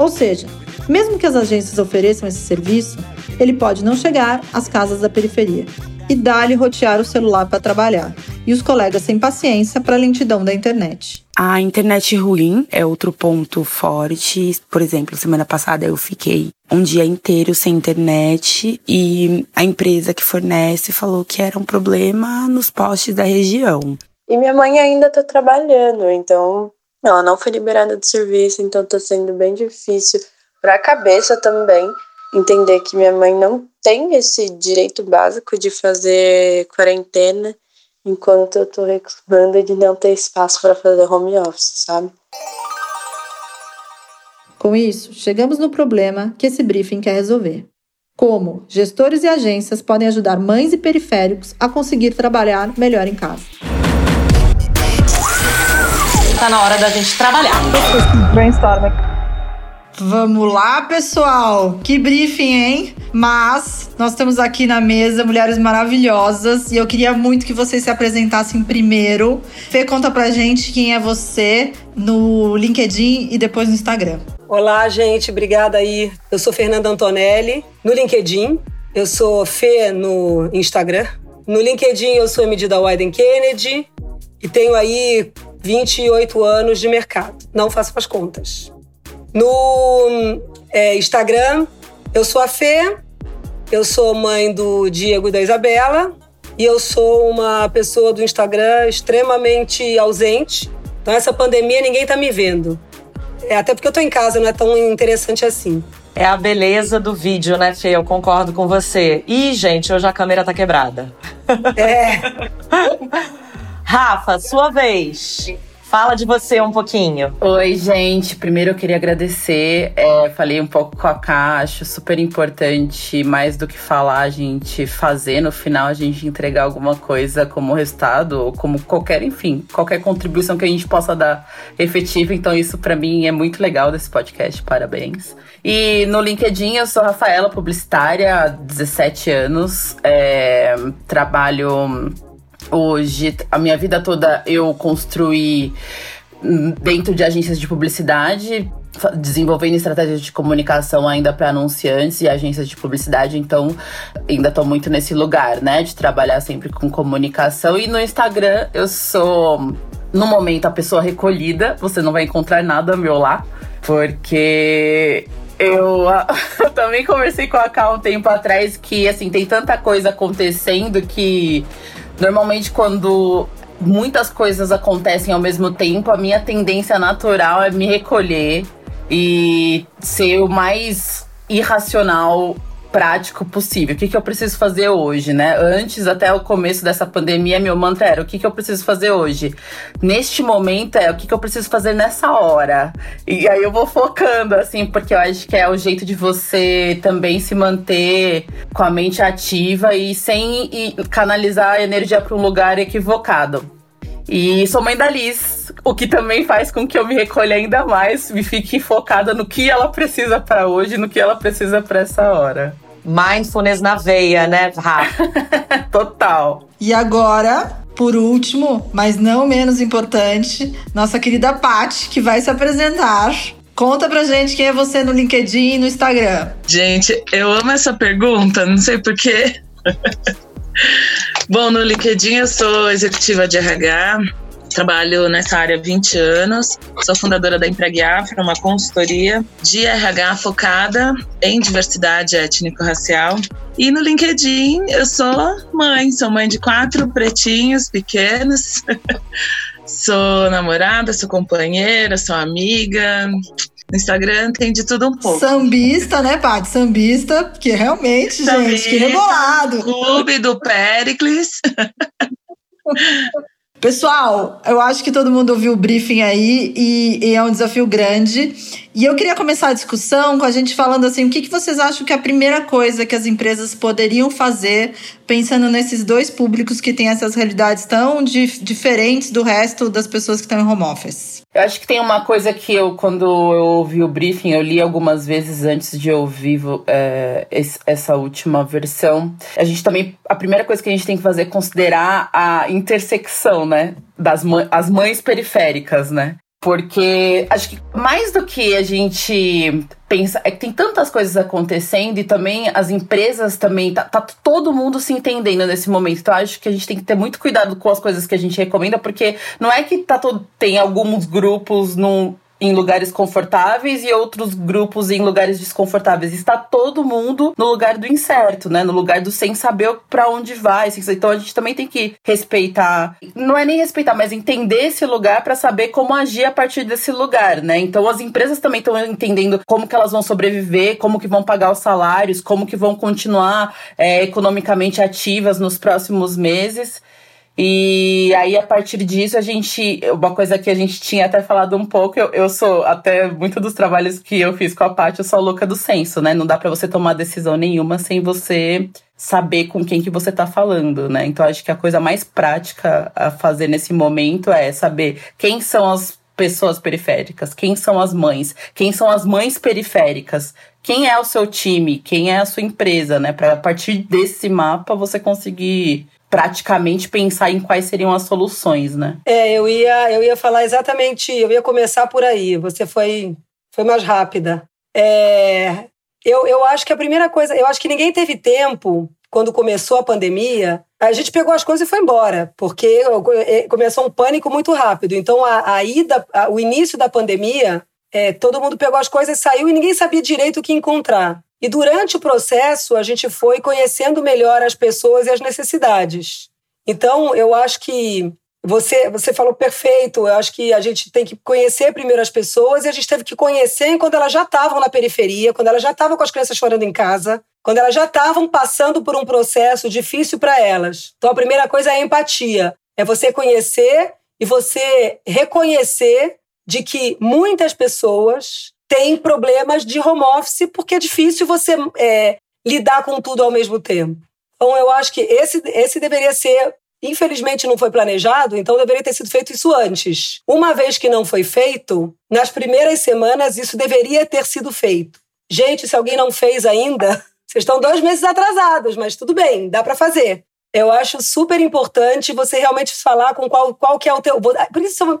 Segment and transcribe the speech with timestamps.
[0.00, 0.46] Ou seja,
[0.88, 2.96] mesmo que as agências ofereçam esse serviço,
[3.38, 5.66] ele pode não chegar às casas da periferia
[6.08, 8.14] e dar-lhe rotear o celular para trabalhar,
[8.46, 11.22] e os colegas sem paciência para a lentidão da internet.
[11.38, 14.58] A internet ruim é outro ponto forte.
[14.70, 20.24] Por exemplo, semana passada eu fiquei um dia inteiro sem internet e a empresa que
[20.24, 23.98] fornece falou que era um problema nos postes da região.
[24.28, 28.98] E minha mãe ainda está trabalhando, então ela não foi liberada do serviço, então tá
[29.00, 30.20] sendo bem difícil
[30.60, 31.90] para a cabeça também
[32.34, 37.56] entender que minha mãe não tem esse direito básico de fazer quarentena
[38.04, 42.10] enquanto eu tô reclamando de não ter espaço para fazer home office, sabe?
[44.58, 47.66] Com isso, chegamos no problema que esse briefing quer resolver.
[48.16, 53.42] Como gestores e agências podem ajudar mães e periféricos a conseguir trabalhar melhor em casa
[56.40, 57.52] tá na hora da gente trabalhar.
[58.32, 58.90] Brainstorming.
[59.98, 61.78] Vamos lá, pessoal.
[61.84, 62.94] Que briefing, hein?
[63.12, 67.90] Mas nós estamos aqui na mesa mulheres maravilhosas e eu queria muito que vocês se
[67.90, 69.42] apresentassem primeiro.
[69.68, 74.20] Fê, conta pra gente quem é você no LinkedIn e depois no Instagram.
[74.48, 75.30] Olá, gente.
[75.30, 76.10] Obrigada aí.
[76.30, 78.58] Eu sou Fernanda Antonelli no LinkedIn.
[78.94, 81.06] Eu sou Fê no Instagram.
[81.46, 83.86] No LinkedIn eu sou Medida Wyden Kennedy
[84.42, 85.30] e tenho aí
[85.62, 87.36] 28 anos de mercado.
[87.52, 88.72] Não faço as contas.
[89.32, 90.40] No
[90.70, 91.66] é, Instagram,
[92.12, 92.96] eu sou a Fê,
[93.70, 96.12] eu sou mãe do Diego e da Isabela,
[96.58, 100.70] e eu sou uma pessoa do Instagram extremamente ausente.
[101.02, 102.78] Então, essa pandemia, ninguém tá me vendo.
[103.44, 105.82] É, até porque eu tô em casa, não é tão interessante assim.
[106.14, 107.90] É a beleza do vídeo, né, Fê?
[107.90, 109.24] Eu concordo com você.
[109.26, 111.12] Ih, gente, hoje a câmera tá quebrada.
[111.76, 112.20] É.
[113.90, 115.52] Rafa, sua vez.
[115.82, 117.36] Fala de você um pouquinho.
[117.40, 118.36] Oi, gente.
[118.36, 119.92] Primeiro eu queria agradecer.
[119.96, 124.30] É, falei um pouco com a Cá, acho super importante, mais do que falar, a
[124.30, 129.66] gente fazer no final, a gente entregar alguma coisa como resultado, ou como qualquer, enfim,
[129.72, 132.32] qualquer contribuição que a gente possa dar efetiva.
[132.32, 134.62] Então, isso para mim é muito legal desse podcast.
[134.62, 135.34] Parabéns.
[135.64, 139.96] E no LinkedIn eu sou Rafaela, publicitária, há 17 anos.
[140.04, 140.76] É,
[141.08, 142.29] trabalho
[142.70, 145.72] hoje, a minha vida toda eu construí
[146.80, 148.70] dentro de agências de publicidade,
[149.14, 153.76] desenvolvendo estratégias de comunicação ainda para anunciantes e agências de publicidade, então
[154.28, 157.78] ainda estou muito nesse lugar, né, de trabalhar sempre com comunicação.
[157.78, 159.76] E no Instagram eu sou,
[160.12, 163.44] no momento, a pessoa recolhida, você não vai encontrar nada meu lá,
[163.82, 165.26] porque
[165.58, 166.06] eu,
[166.58, 171.02] eu, também conversei com a Ká um tempo atrás que, assim, tem tanta coisa acontecendo
[171.02, 171.64] que
[172.20, 173.48] Normalmente, quando
[173.80, 178.66] muitas coisas acontecem ao mesmo tempo, a minha tendência natural é me recolher
[179.10, 182.54] e ser o mais irracional
[182.90, 183.94] prático possível.
[183.94, 185.56] O que, que eu preciso fazer hoje, né?
[185.56, 189.10] Antes, até o começo dessa pandemia, meu mantra era: o que, que eu preciso fazer
[189.10, 189.54] hoje?
[190.02, 192.92] Neste momento é o que, que eu preciso fazer nessa hora.
[193.26, 196.98] E aí eu vou focando, assim, porque eu acho que é o jeito de você
[197.02, 202.78] também se manter com a mente ativa e sem canalizar a energia para um lugar
[202.78, 203.79] equivocado.
[204.30, 207.84] E sou mãe da Liz, o que também faz com que eu me recolha ainda
[207.84, 212.00] mais e fique focada no que ela precisa para hoje, no que ela precisa para
[212.00, 212.76] essa hora.
[213.04, 215.24] Mindfulness na veia, né, Rafa?
[215.90, 216.68] Total.
[216.80, 223.34] E agora, por último, mas não menos importante, nossa querida Paty, que vai se apresentar.
[223.74, 226.50] Conta pra gente quem é você no LinkedIn e no Instagram.
[226.68, 229.60] Gente, eu amo essa pergunta, não sei porquê.
[231.50, 234.20] Bom, no LinkedIn eu sou executiva de RH,
[234.72, 240.36] trabalho nessa área há 20 anos, sou fundadora da Empregue Afro, uma consultoria de RH
[240.36, 243.34] focada em diversidade étnico-racial.
[243.76, 248.84] E no LinkedIn eu sou mãe, sou mãe de quatro pretinhos pequenos.
[249.84, 253.28] sou namorada, sou companheira, sou amiga,
[253.90, 255.40] no Instagram tem de tudo um pouco.
[255.40, 256.68] Sambista, né, Paty?
[256.68, 259.82] Sambista, porque realmente, Sambista, gente, que rebolado.
[259.82, 261.60] Clube do Pericles.
[263.80, 267.86] Pessoal, eu acho que todo mundo ouviu o briefing aí e, e, é um desafio
[267.86, 268.54] grande.
[268.92, 271.78] E eu queria começar a discussão com a gente falando assim: o que, que vocês
[271.78, 274.94] acham que é a primeira coisa que as empresas poderiam fazer,
[275.26, 280.40] pensando nesses dois públicos que têm essas realidades tão dif diferentes do resto das pessoas
[280.40, 281.42] que estão em home office?
[281.54, 284.80] Eu acho que tem uma coisa que eu, quando eu ouvi o briefing, eu li
[284.80, 287.46] algumas vezes antes de ouvir é,
[287.86, 289.34] essa última versão.
[289.56, 292.70] A gente também, a primeira coisa que a gente tem que fazer é considerar a
[292.70, 293.94] intersecção, né?
[294.18, 296.36] Das as mães periféricas, né?
[296.62, 302.18] Porque acho que mais do que a gente pensa, é que tem tantas coisas acontecendo
[302.18, 306.20] e também as empresas também, tá, tá, todo mundo se entendendo nesse momento.
[306.20, 308.38] Então acho que a gente tem que ter muito cuidado com as coisas que a
[308.38, 314.04] gente recomenda, porque não é que tá todo, tem alguns grupos num em lugares confortáveis
[314.04, 316.32] e outros grupos em lugares desconfortáveis.
[316.34, 318.84] Está todo mundo no lugar do incerto, né?
[318.84, 320.90] No lugar do sem saber para onde vai.
[321.08, 325.42] Então a gente também tem que respeitar, não é nem respeitar, mas entender esse lugar
[325.42, 327.78] para saber como agir a partir desse lugar, né?
[327.78, 331.72] Então as empresas também estão entendendo como que elas vão sobreviver, como que vão pagar
[331.72, 337.00] os salários, como que vão continuar é, economicamente ativas nos próximos meses.
[337.58, 340.00] E aí, a partir disso, a gente.
[340.12, 343.60] Uma coisa que a gente tinha até falado um pouco, eu, eu sou, até muito
[343.60, 346.32] dos trabalhos que eu fiz com a Paty, eu sou a louca do senso, né?
[346.32, 350.46] Não dá para você tomar decisão nenhuma sem você saber com quem que você tá
[350.46, 351.26] falando, né?
[351.26, 355.90] Então, acho que a coisa mais prática a fazer nesse momento é saber quem são
[355.90, 361.24] as pessoas periféricas, quem são as mães, quem são as mães periféricas, quem é o
[361.24, 363.30] seu time, quem é a sua empresa, né?
[363.30, 369.18] Para partir desse mapa você conseguir praticamente pensar em quais seriam as soluções, né?
[369.26, 372.56] É, eu ia, eu ia falar exatamente, eu ia começar por aí.
[372.56, 373.36] Você foi,
[373.74, 374.62] foi mais rápida.
[374.96, 375.86] É,
[376.24, 379.98] eu, eu acho que a primeira coisa, eu acho que ninguém teve tempo quando começou
[379.98, 383.02] a pandemia, a gente pegou as coisas e foi embora, porque
[383.46, 385.14] é, começou um pânico muito rápido.
[385.14, 387.82] Então, a, a ida, a, o início da pandemia,
[388.12, 391.42] é, todo mundo pegou as coisas, saiu e ninguém sabia direito o que encontrar.
[391.62, 396.48] E durante o processo, a gente foi conhecendo melhor as pessoas e as necessidades.
[396.86, 398.32] Então, eu acho que
[398.64, 400.26] você, você falou perfeito.
[400.26, 403.24] Eu acho que a gente tem que conhecer primeiro as pessoas e a gente teve
[403.24, 406.56] que conhecer quando elas já estavam na periferia, quando elas já estavam com as crianças
[406.56, 411.14] chorando em casa, quando elas já estavam passando por um processo difícil para elas.
[411.16, 412.74] Então, a primeira coisa é a empatia.
[412.96, 416.36] É você conhecer e você reconhecer
[416.66, 423.04] de que muitas pessoas têm problemas de home office porque é difícil você é, lidar
[423.04, 424.20] com tudo ao mesmo tempo.
[424.56, 426.74] Então, eu acho que esse, esse deveria ser.
[427.02, 430.42] Infelizmente não foi planejado, então deveria ter sido feito isso antes.
[430.46, 435.18] Uma vez que não foi feito, nas primeiras semanas isso deveria ter sido feito.
[435.50, 439.82] Gente, se alguém não fez ainda, vocês estão dois meses atrasados, mas tudo bem, dá
[439.82, 440.44] para fazer.
[440.72, 444.40] Eu acho super importante você realmente falar com qual, qual que é o teu.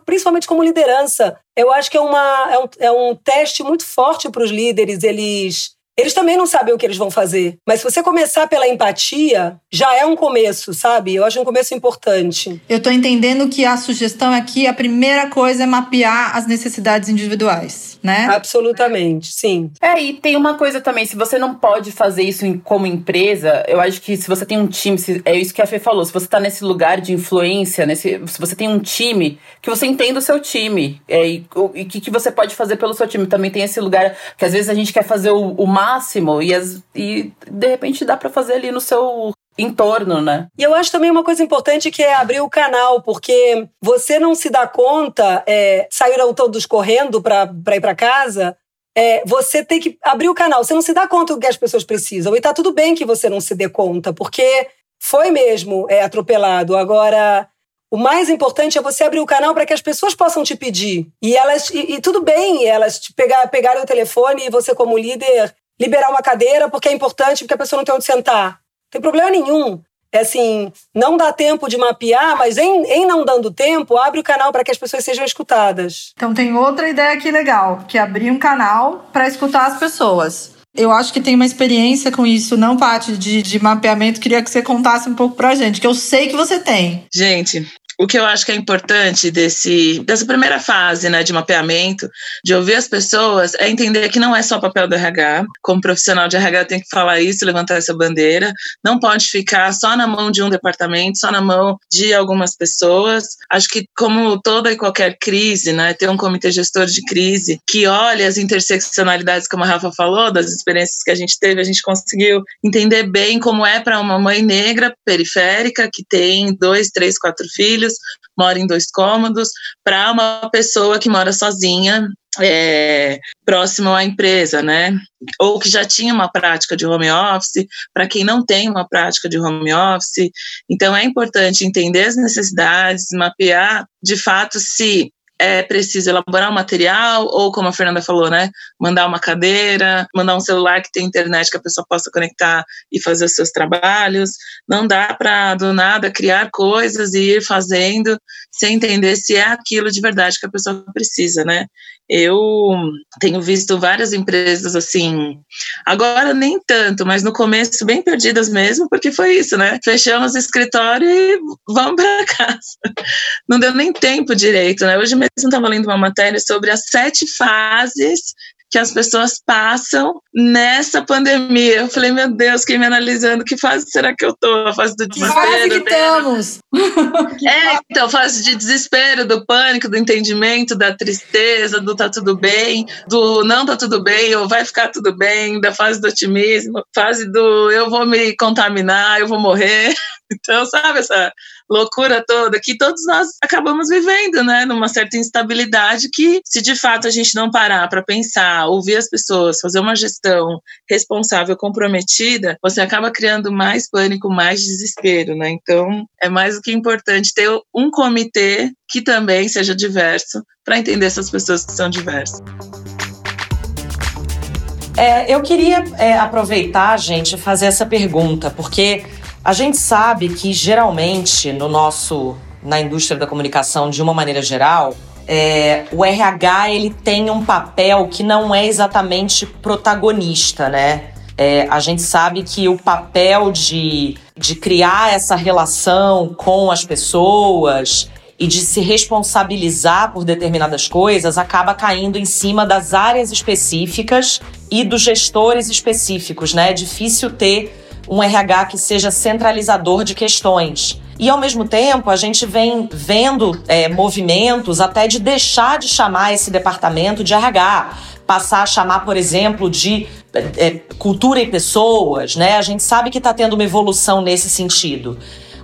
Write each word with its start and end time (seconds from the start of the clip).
Principalmente 0.04 0.46
como 0.46 0.62
liderança. 0.62 1.38
Eu 1.56 1.72
acho 1.72 1.90
que 1.90 1.96
é, 1.96 2.00
uma, 2.00 2.52
é, 2.52 2.58
um, 2.58 2.68
é 2.78 2.92
um 2.92 3.16
teste 3.16 3.62
muito 3.62 3.84
forte 3.84 4.30
para 4.30 4.44
os 4.44 4.50
líderes. 4.50 5.02
Eles 5.02 5.76
eles 6.00 6.14
também 6.14 6.36
não 6.36 6.46
sabem 6.46 6.74
o 6.74 6.78
que 6.78 6.86
eles 6.86 6.96
vão 6.96 7.10
fazer. 7.10 7.58
Mas 7.66 7.80
se 7.80 7.84
você 7.84 8.02
começar 8.02 8.46
pela 8.46 8.66
empatia, 8.68 9.56
já 9.70 9.94
é 9.94 10.04
um 10.04 10.16
começo, 10.16 10.72
sabe? 10.72 11.14
Eu 11.14 11.24
acho 11.24 11.40
um 11.40 11.44
começo 11.44 11.74
importante. 11.74 12.60
Eu 12.68 12.80
tô 12.80 12.90
entendendo 12.90 13.48
que 13.48 13.64
a 13.64 13.76
sugestão 13.76 14.32
aqui, 14.32 14.66
a 14.66 14.74
primeira 14.74 15.28
coisa 15.28 15.64
é 15.64 15.66
mapear 15.66 16.36
as 16.36 16.46
necessidades 16.46 17.08
individuais, 17.08 17.98
né? 18.02 18.26
Absolutamente, 18.30 19.32
sim. 19.32 19.70
É, 19.80 20.00
e 20.00 20.14
tem 20.14 20.36
uma 20.36 20.54
coisa 20.54 20.80
também, 20.80 21.04
se 21.04 21.16
você 21.16 21.38
não 21.38 21.54
pode 21.54 21.92
fazer 21.92 22.22
isso 22.22 22.44
como 22.64 22.86
empresa, 22.86 23.64
eu 23.68 23.80
acho 23.80 24.00
que 24.00 24.16
se 24.16 24.28
você 24.28 24.44
tem 24.44 24.58
um 24.58 24.66
time, 24.66 24.98
é 25.24 25.36
isso 25.36 25.54
que 25.54 25.62
a 25.62 25.66
Fê 25.66 25.78
falou, 25.78 26.04
se 26.04 26.12
você 26.12 26.26
tá 26.26 26.40
nesse 26.40 26.64
lugar 26.64 27.00
de 27.00 27.12
influência, 27.12 27.86
nesse, 27.86 28.20
se 28.26 28.40
você 28.40 28.54
tem 28.54 28.68
um 28.68 28.78
time, 28.78 29.38
que 29.60 29.70
você 29.70 29.86
entenda 29.86 30.18
o 30.18 30.22
seu 30.22 30.40
time. 30.40 31.00
É, 31.08 31.28
e 31.28 31.46
o 31.54 31.68
que, 31.70 32.00
que 32.00 32.10
você 32.10 32.30
pode 32.30 32.54
fazer 32.54 32.76
pelo 32.76 32.94
seu 32.94 33.06
time. 33.06 33.26
Também 33.26 33.50
tem 33.50 33.62
esse 33.62 33.80
lugar 33.80 34.16
que 34.36 34.44
às 34.44 34.52
vezes 34.52 34.68
a 34.68 34.74
gente 34.74 34.92
quer 34.92 35.04
fazer 35.04 35.30
o, 35.30 35.52
o 35.52 35.66
máximo 35.66 35.89
e, 36.42 36.54
as, 36.54 36.82
e 36.94 37.32
de 37.50 37.66
repente 37.66 38.04
dá 38.04 38.16
para 38.16 38.30
fazer 38.30 38.54
ali 38.54 38.70
no 38.70 38.80
seu 38.80 39.32
entorno, 39.58 40.20
né? 40.20 40.48
E 40.58 40.62
eu 40.62 40.74
acho 40.74 40.92
também 40.92 41.10
uma 41.10 41.24
coisa 41.24 41.42
importante 41.42 41.90
que 41.90 42.02
é 42.02 42.14
abrir 42.14 42.40
o 42.40 42.48
canal, 42.48 43.02
porque 43.02 43.68
você 43.82 44.18
não 44.18 44.34
se 44.34 44.48
dá 44.50 44.66
conta, 44.66 45.42
é, 45.46 45.88
saíram 45.90 46.32
todos 46.32 46.66
correndo 46.66 47.20
para 47.20 47.76
ir 47.76 47.80
para 47.80 47.94
casa, 47.94 48.56
é, 48.96 49.22
você 49.24 49.64
tem 49.64 49.80
que 49.80 49.98
abrir 50.02 50.28
o 50.28 50.34
canal. 50.34 50.64
Você 50.64 50.74
não 50.74 50.82
se 50.82 50.92
dá 50.92 51.06
conta 51.06 51.34
do 51.34 51.40
que 51.40 51.46
as 51.46 51.56
pessoas 51.56 51.84
precisam. 51.84 52.34
E 52.34 52.40
tá 52.40 52.52
tudo 52.52 52.72
bem 52.72 52.94
que 52.94 53.04
você 53.04 53.28
não 53.28 53.40
se 53.40 53.54
dê 53.54 53.68
conta, 53.68 54.12
porque 54.12 54.68
foi 55.00 55.30
mesmo 55.30 55.86
é, 55.88 56.02
atropelado. 56.02 56.76
Agora, 56.76 57.48
o 57.90 57.96
mais 57.96 58.28
importante 58.28 58.78
é 58.78 58.82
você 58.82 59.04
abrir 59.04 59.20
o 59.20 59.26
canal 59.26 59.54
para 59.54 59.66
que 59.66 59.72
as 59.72 59.82
pessoas 59.82 60.14
possam 60.14 60.42
te 60.42 60.54
pedir. 60.56 61.08
E 61.22 61.36
elas 61.36 61.70
e, 61.70 61.94
e 61.94 62.00
tudo 62.00 62.22
bem 62.22 62.66
elas 62.66 62.98
te 62.98 63.12
pegar, 63.12 63.46
pegarem 63.48 63.82
o 63.82 63.86
telefone 63.86 64.46
e 64.46 64.50
você, 64.50 64.74
como 64.74 64.98
líder, 64.98 65.54
liberar 65.80 66.10
uma 66.10 66.22
cadeira 66.22 66.68
porque 66.68 66.88
é 66.88 66.92
importante, 66.92 67.44
porque 67.44 67.54
a 67.54 67.58
pessoa 67.58 67.78
não 67.78 67.84
tem 67.84 67.94
onde 67.94 68.04
sentar. 68.04 68.50
Não 68.50 68.90
tem 68.90 69.00
problema 69.00 69.30
nenhum. 69.30 69.80
É 70.12 70.20
assim, 70.20 70.72
não 70.92 71.16
dá 71.16 71.32
tempo 71.32 71.68
de 71.68 71.76
mapear, 71.76 72.36
mas 72.36 72.58
em, 72.58 72.82
em 72.84 73.06
não 73.06 73.24
dando 73.24 73.50
tempo, 73.50 73.96
abre 73.96 74.18
o 74.18 74.24
canal 74.24 74.50
para 74.50 74.64
que 74.64 74.70
as 74.70 74.78
pessoas 74.78 75.04
sejam 75.04 75.24
escutadas. 75.24 76.12
Então 76.16 76.34
tem 76.34 76.52
outra 76.56 76.88
ideia 76.88 77.12
aqui 77.12 77.30
legal, 77.30 77.84
que 77.86 77.96
é 77.96 78.00
abrir 78.00 78.30
um 78.30 78.38
canal 78.38 79.08
para 79.12 79.28
escutar 79.28 79.66
as 79.66 79.78
pessoas. 79.78 80.58
Eu 80.76 80.92
acho 80.92 81.12
que 81.12 81.20
tem 81.20 81.34
uma 81.34 81.46
experiência 81.46 82.12
com 82.12 82.24
isso, 82.24 82.56
não, 82.56 82.76
Paty, 82.76 83.16
de, 83.16 83.42
de 83.42 83.62
mapeamento. 83.62 84.20
Queria 84.20 84.42
que 84.42 84.48
você 84.50 84.62
contasse 84.62 85.08
um 85.08 85.14
pouco 85.14 85.34
pra 85.34 85.54
gente, 85.54 85.80
que 85.80 85.86
eu 85.86 85.94
sei 85.94 86.28
que 86.28 86.36
você 86.36 86.60
tem. 86.60 87.06
Gente, 87.12 87.68
o 88.00 88.06
que 88.06 88.18
eu 88.18 88.24
acho 88.24 88.46
que 88.46 88.52
é 88.52 88.54
importante 88.54 89.30
desse, 89.30 90.00
dessa 90.06 90.24
primeira 90.24 90.58
fase 90.58 91.10
né, 91.10 91.22
de 91.22 91.34
mapeamento, 91.34 92.08
de 92.42 92.54
ouvir 92.54 92.76
as 92.76 92.88
pessoas, 92.88 93.52
é 93.56 93.68
entender 93.68 94.08
que 94.08 94.18
não 94.18 94.34
é 94.34 94.42
só 94.42 94.58
papel 94.58 94.88
do 94.88 94.94
RH. 94.94 95.44
Como 95.60 95.82
profissional 95.82 96.26
de 96.26 96.34
RH, 96.34 96.64
tem 96.64 96.80
que 96.80 96.88
falar 96.90 97.20
isso, 97.20 97.44
levantar 97.44 97.74
essa 97.74 97.94
bandeira. 97.94 98.54
Não 98.82 98.98
pode 98.98 99.26
ficar 99.26 99.70
só 99.74 99.94
na 99.98 100.06
mão 100.06 100.30
de 100.30 100.42
um 100.42 100.48
departamento, 100.48 101.18
só 101.18 101.30
na 101.30 101.42
mão 101.42 101.76
de 101.92 102.14
algumas 102.14 102.56
pessoas. 102.56 103.36
Acho 103.52 103.68
que, 103.68 103.84
como 103.94 104.40
toda 104.40 104.72
e 104.72 104.78
qualquer 104.78 105.18
crise, 105.20 105.70
né, 105.70 105.92
ter 105.92 106.08
um 106.08 106.16
comitê 106.16 106.50
gestor 106.50 106.86
de 106.86 107.02
crise 107.02 107.60
que 107.68 107.86
olha 107.86 108.26
as 108.26 108.38
interseccionalidades, 108.38 109.46
como 109.46 109.62
a 109.62 109.66
Rafa 109.66 109.92
falou, 109.92 110.32
das 110.32 110.46
experiências 110.46 111.02
que 111.02 111.10
a 111.10 111.14
gente 111.14 111.38
teve, 111.38 111.60
a 111.60 111.64
gente 111.64 111.82
conseguiu 111.82 112.42
entender 112.64 113.02
bem 113.02 113.38
como 113.38 113.66
é 113.66 113.78
para 113.78 114.00
uma 114.00 114.18
mãe 114.18 114.40
negra 114.40 114.94
periférica 115.04 115.90
que 115.92 116.02
tem 116.08 116.56
dois, 116.58 116.88
três, 116.88 117.18
quatro 117.18 117.46
filhos 117.54 117.89
mora 118.38 118.58
em 118.58 118.66
dois 118.66 118.90
cômodos, 118.90 119.50
para 119.84 120.10
uma 120.10 120.48
pessoa 120.50 120.98
que 120.98 121.08
mora 121.08 121.32
sozinha, 121.32 122.08
é, 122.38 123.18
próximo 123.44 123.90
à 123.90 124.04
empresa, 124.04 124.62
né? 124.62 124.96
Ou 125.40 125.58
que 125.58 125.68
já 125.68 125.84
tinha 125.84 126.14
uma 126.14 126.30
prática 126.30 126.76
de 126.76 126.86
home 126.86 127.10
office, 127.10 127.66
para 127.92 128.06
quem 128.06 128.24
não 128.24 128.44
tem 128.44 128.68
uma 128.68 128.88
prática 128.88 129.28
de 129.28 129.38
home 129.38 129.72
office. 129.72 130.30
Então, 130.68 130.94
é 130.94 131.04
importante 131.04 131.64
entender 131.64 132.04
as 132.04 132.16
necessidades, 132.16 133.06
mapear 133.12 133.86
de 134.02 134.16
fato 134.16 134.60
se 134.60 135.12
é 135.40 135.62
preciso 135.62 136.10
elaborar 136.10 136.50
um 136.50 136.54
material, 136.54 137.24
ou 137.24 137.50
como 137.50 137.68
a 137.68 137.72
Fernanda 137.72 138.02
falou, 138.02 138.28
né, 138.28 138.50
mandar 138.78 139.06
uma 139.06 139.18
cadeira, 139.18 140.06
mandar 140.14 140.36
um 140.36 140.40
celular 140.40 140.82
que 140.82 140.92
tem 140.92 141.06
internet 141.06 141.50
que 141.50 141.56
a 141.56 141.62
pessoa 141.62 141.84
possa 141.88 142.10
conectar 142.12 142.62
e 142.92 143.00
fazer 143.00 143.24
os 143.24 143.32
seus 143.32 143.50
trabalhos. 143.50 144.32
Não 144.68 144.86
dá 144.86 145.14
para, 145.14 145.54
do 145.54 145.72
nada, 145.72 146.10
criar 146.10 146.50
coisas 146.52 147.14
e 147.14 147.36
ir 147.36 147.42
fazendo 147.42 148.18
sem 148.52 148.74
entender 148.74 149.16
se 149.16 149.34
é 149.34 149.44
aquilo 149.44 149.90
de 149.90 150.00
verdade 150.00 150.38
que 150.38 150.46
a 150.46 150.50
pessoa 150.50 150.84
precisa, 150.92 151.42
né? 151.42 151.66
Eu 152.12 152.42
tenho 153.20 153.40
visto 153.40 153.78
várias 153.78 154.12
empresas 154.12 154.74
assim, 154.74 155.38
agora 155.86 156.34
nem 156.34 156.58
tanto, 156.66 157.06
mas 157.06 157.22
no 157.22 157.32
começo 157.32 157.86
bem 157.86 158.02
perdidas 158.02 158.48
mesmo, 158.48 158.88
porque 158.88 159.12
foi 159.12 159.34
isso, 159.34 159.56
né? 159.56 159.78
Fechamos 159.84 160.34
o 160.34 160.38
escritório 160.38 161.08
e 161.08 161.38
vamos 161.68 161.94
para 161.94 162.26
casa. 162.36 162.58
Não 163.48 163.60
deu 163.60 163.72
nem 163.72 163.92
tempo 163.92 164.34
direito, 164.34 164.84
né? 164.84 164.98
Hoje 164.98 165.14
mesmo 165.14 165.30
estava 165.36 165.68
lendo 165.68 165.86
uma 165.86 165.96
matéria 165.96 166.40
sobre 166.40 166.72
as 166.72 166.82
sete 166.90 167.24
fases 167.36 168.34
que 168.70 168.78
as 168.78 168.92
pessoas 168.92 169.40
passam 169.44 170.20
nessa 170.32 171.02
pandemia. 171.02 171.80
Eu 171.80 171.88
falei, 171.88 172.12
meu 172.12 172.30
Deus, 172.30 172.64
quem 172.64 172.78
me 172.78 172.86
analisando, 172.86 173.44
que 173.44 173.56
fase 173.56 173.86
será 173.90 174.14
que 174.14 174.24
eu 174.24 174.34
tô? 174.38 174.68
A 174.68 174.72
fase 174.72 174.94
do 174.96 175.08
desespero. 175.08 175.40
Que 175.40 175.52
fase 175.52 175.68
que 175.68 175.76
estamos? 175.76 176.58
é, 177.46 177.78
então, 177.90 178.08
fase 178.08 178.44
de 178.44 178.54
desespero, 178.54 179.26
do 179.26 179.44
pânico, 179.44 179.88
do 179.88 179.96
entendimento, 179.96 180.76
da 180.76 180.94
tristeza, 180.94 181.80
do 181.80 181.96
tá 181.96 182.08
tudo 182.08 182.36
bem, 182.36 182.86
do 183.08 183.42
não 183.44 183.66
tá 183.66 183.76
tudo 183.76 184.02
bem, 184.02 184.34
ou 184.36 184.46
vai 184.46 184.64
ficar 184.64 184.88
tudo 184.88 185.16
bem, 185.16 185.60
da 185.60 185.72
fase 185.72 186.00
do 186.00 186.06
otimismo, 186.06 186.84
fase 186.94 187.30
do 187.30 187.70
eu 187.70 187.90
vou 187.90 188.06
me 188.06 188.36
contaminar, 188.36 189.20
eu 189.20 189.26
vou 189.26 189.40
morrer. 189.40 189.94
Então, 190.32 190.64
sabe, 190.64 191.00
essa 191.00 191.32
loucura 191.68 192.24
toda 192.26 192.60
que 192.62 192.76
todos 192.76 193.04
nós 193.06 193.28
acabamos 193.42 193.88
vivendo, 193.88 194.44
né? 194.44 194.64
Numa 194.64 194.88
certa 194.88 195.16
instabilidade 195.16 196.08
que, 196.12 196.40
se 196.44 196.62
de 196.62 196.76
fato 196.76 197.08
a 197.08 197.10
gente 197.10 197.34
não 197.34 197.50
parar 197.50 197.88
para 197.88 198.02
pensar, 198.02 198.66
ouvir 198.66 198.96
as 198.96 199.08
pessoas, 199.08 199.58
fazer 199.60 199.80
uma 199.80 199.96
gestão 199.96 200.60
responsável, 200.88 201.56
comprometida, 201.56 202.56
você 202.62 202.80
acaba 202.80 203.10
criando 203.10 203.50
mais 203.50 203.88
pânico, 203.88 204.30
mais 204.30 204.60
desespero, 204.60 205.34
né? 205.36 205.50
Então, 205.50 206.04
é 206.22 206.28
mais 206.28 206.54
do 206.54 206.62
que 206.62 206.72
importante 206.72 207.34
ter 207.34 207.50
um 207.74 207.90
comitê 207.90 208.70
que 208.88 209.02
também 209.02 209.48
seja 209.48 209.74
diverso 209.74 210.42
para 210.64 210.78
entender 210.78 211.06
essas 211.06 211.30
pessoas 211.30 211.64
que 211.64 211.72
são 211.72 211.90
diversas. 211.90 212.40
É, 214.96 215.32
eu 215.32 215.40
queria 215.40 215.82
é, 215.98 216.18
aproveitar, 216.18 216.98
gente, 216.98 217.36
fazer 217.38 217.66
essa 217.66 217.86
pergunta, 217.86 218.50
porque 218.50 219.02
a 219.44 219.52
gente 219.52 219.76
sabe 219.76 220.28
que 220.28 220.52
geralmente 220.52 221.52
no 221.52 221.68
nosso 221.68 222.36
na 222.62 222.80
indústria 222.80 223.18
da 223.18 223.26
comunicação 223.26 223.88
de 223.88 224.02
uma 224.02 224.12
maneira 224.12 224.42
geral, 224.42 224.94
é, 225.26 225.84
o 225.92 226.04
RH 226.04 226.70
ele 226.70 226.90
tem 226.90 227.30
um 227.30 227.44
papel 227.44 228.08
que 228.08 228.22
não 228.22 228.54
é 228.54 228.66
exatamente 228.66 229.46
protagonista, 229.46 230.68
né? 230.68 231.12
É, 231.38 231.66
a 231.70 231.80
gente 231.80 232.02
sabe 232.02 232.42
que 232.42 232.68
o 232.68 232.76
papel 232.76 233.50
de, 233.50 234.18
de 234.36 234.54
criar 234.56 235.14
essa 235.14 235.34
relação 235.34 236.34
com 236.36 236.70
as 236.70 236.84
pessoas 236.84 238.10
e 238.38 238.46
de 238.46 238.60
se 238.60 238.80
responsabilizar 238.80 240.12
por 240.12 240.22
determinadas 240.22 240.86
coisas 240.86 241.38
acaba 241.38 241.74
caindo 241.74 242.18
em 242.18 242.26
cima 242.26 242.66
das 242.66 242.92
áreas 242.92 243.32
específicas 243.32 244.40
e 244.70 244.84
dos 244.84 245.00
gestores 245.00 245.70
específicos, 245.70 246.52
né? 246.52 246.70
É 246.70 246.72
difícil 246.74 247.30
ter 247.30 247.79
um 248.10 248.20
RH 248.20 248.66
que 248.66 248.76
seja 248.76 249.12
centralizador 249.12 250.02
de 250.02 250.16
questões. 250.16 251.00
E 251.16 251.28
ao 251.28 251.38
mesmo 251.38 251.68
tempo, 251.68 252.10
a 252.10 252.16
gente 252.16 252.44
vem 252.44 252.88
vendo 252.90 253.62
é, 253.68 253.88
movimentos 253.88 254.80
até 254.80 255.06
de 255.06 255.20
deixar 255.20 255.78
de 255.78 255.86
chamar 255.86 256.32
esse 256.32 256.50
departamento 256.50 257.22
de 257.22 257.32
RH, 257.32 257.90
passar 258.26 258.62
a 258.62 258.66
chamar, 258.66 259.04
por 259.04 259.16
exemplo, 259.16 259.70
de 259.70 260.08
é, 260.56 260.80
cultura 260.98 261.40
e 261.40 261.46
pessoas, 261.46 262.34
né? 262.34 262.56
A 262.56 262.62
gente 262.62 262.82
sabe 262.82 263.10
que 263.10 263.18
está 263.18 263.32
tendo 263.32 263.52
uma 263.52 263.64
evolução 263.64 264.20
nesse 264.22 264.50
sentido. 264.50 265.16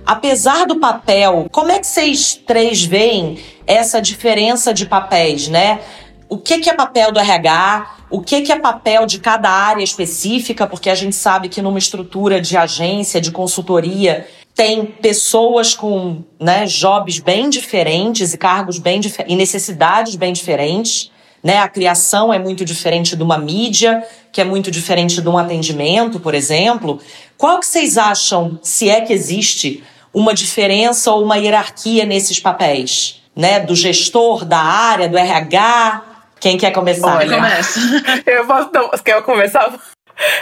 apesar 0.05 0.65
do 0.65 0.77
papel, 0.77 1.47
como 1.51 1.69
é 1.69 1.79
que 1.79 1.85
vocês 1.85 2.39
três 2.47 2.81
veem 2.85 3.39
essa 3.65 4.01
diferença 4.01 4.73
de 4.73 4.85
papéis, 4.85 5.49
né? 5.49 5.81
O 6.29 6.37
que, 6.37 6.59
que 6.59 6.69
é 6.69 6.73
papel 6.73 7.11
do 7.11 7.19
RH? 7.19 7.95
O 8.09 8.21
que, 8.21 8.41
que 8.41 8.51
é 8.51 8.59
papel 8.59 9.05
de 9.05 9.19
cada 9.19 9.49
área 9.49 9.83
específica? 9.83 10.67
Porque 10.67 10.89
a 10.89 10.95
gente 10.95 11.15
sabe 11.15 11.47
que 11.47 11.61
numa 11.61 11.79
estrutura 11.79 12.41
de 12.41 12.57
agência, 12.57 13.21
de 13.21 13.31
consultoria, 13.31 14.27
tem 14.53 14.85
pessoas 14.85 15.73
com 15.73 16.23
né, 16.39 16.65
jobs 16.65 17.19
bem 17.19 17.49
diferentes 17.49 18.33
e 18.33 18.37
cargos 18.37 18.77
bem 18.77 18.99
e 19.27 19.35
necessidades 19.35 20.15
bem 20.15 20.33
diferentes. 20.33 21.11
Né? 21.43 21.59
A 21.59 21.69
criação 21.69 22.33
é 22.33 22.39
muito 22.39 22.65
diferente 22.65 23.15
de 23.15 23.23
uma 23.23 23.37
mídia, 23.37 24.03
que 24.31 24.41
é 24.41 24.43
muito 24.43 24.69
diferente 24.69 25.21
de 25.21 25.29
um 25.29 25.37
atendimento, 25.37 26.19
por 26.19 26.33
exemplo. 26.33 26.99
Qual 27.37 27.59
que 27.59 27.67
vocês 27.67 27.97
acham, 27.97 28.59
se 28.61 28.89
é 28.89 28.99
que 28.99 29.13
existe, 29.13 29.83
uma 30.13 30.33
diferença 30.33 31.11
ou 31.11 31.23
uma 31.23 31.37
hierarquia 31.37 32.05
nesses 32.05 32.39
papéis? 32.39 33.21
Né? 33.35 33.59
Do 33.59 33.75
gestor, 33.75 34.43
da 34.43 34.57
área, 34.59 35.07
do 35.07 35.17
RH? 35.17 36.06
Quem 36.39 36.57
quer 36.57 36.71
começar? 36.71 37.17
Olha, 37.17 37.35
Começa. 37.35 37.79
eu 38.25 38.45
posso. 38.45 38.69
Não, 38.73 38.89
quer 38.89 39.21
começar? 39.23 39.73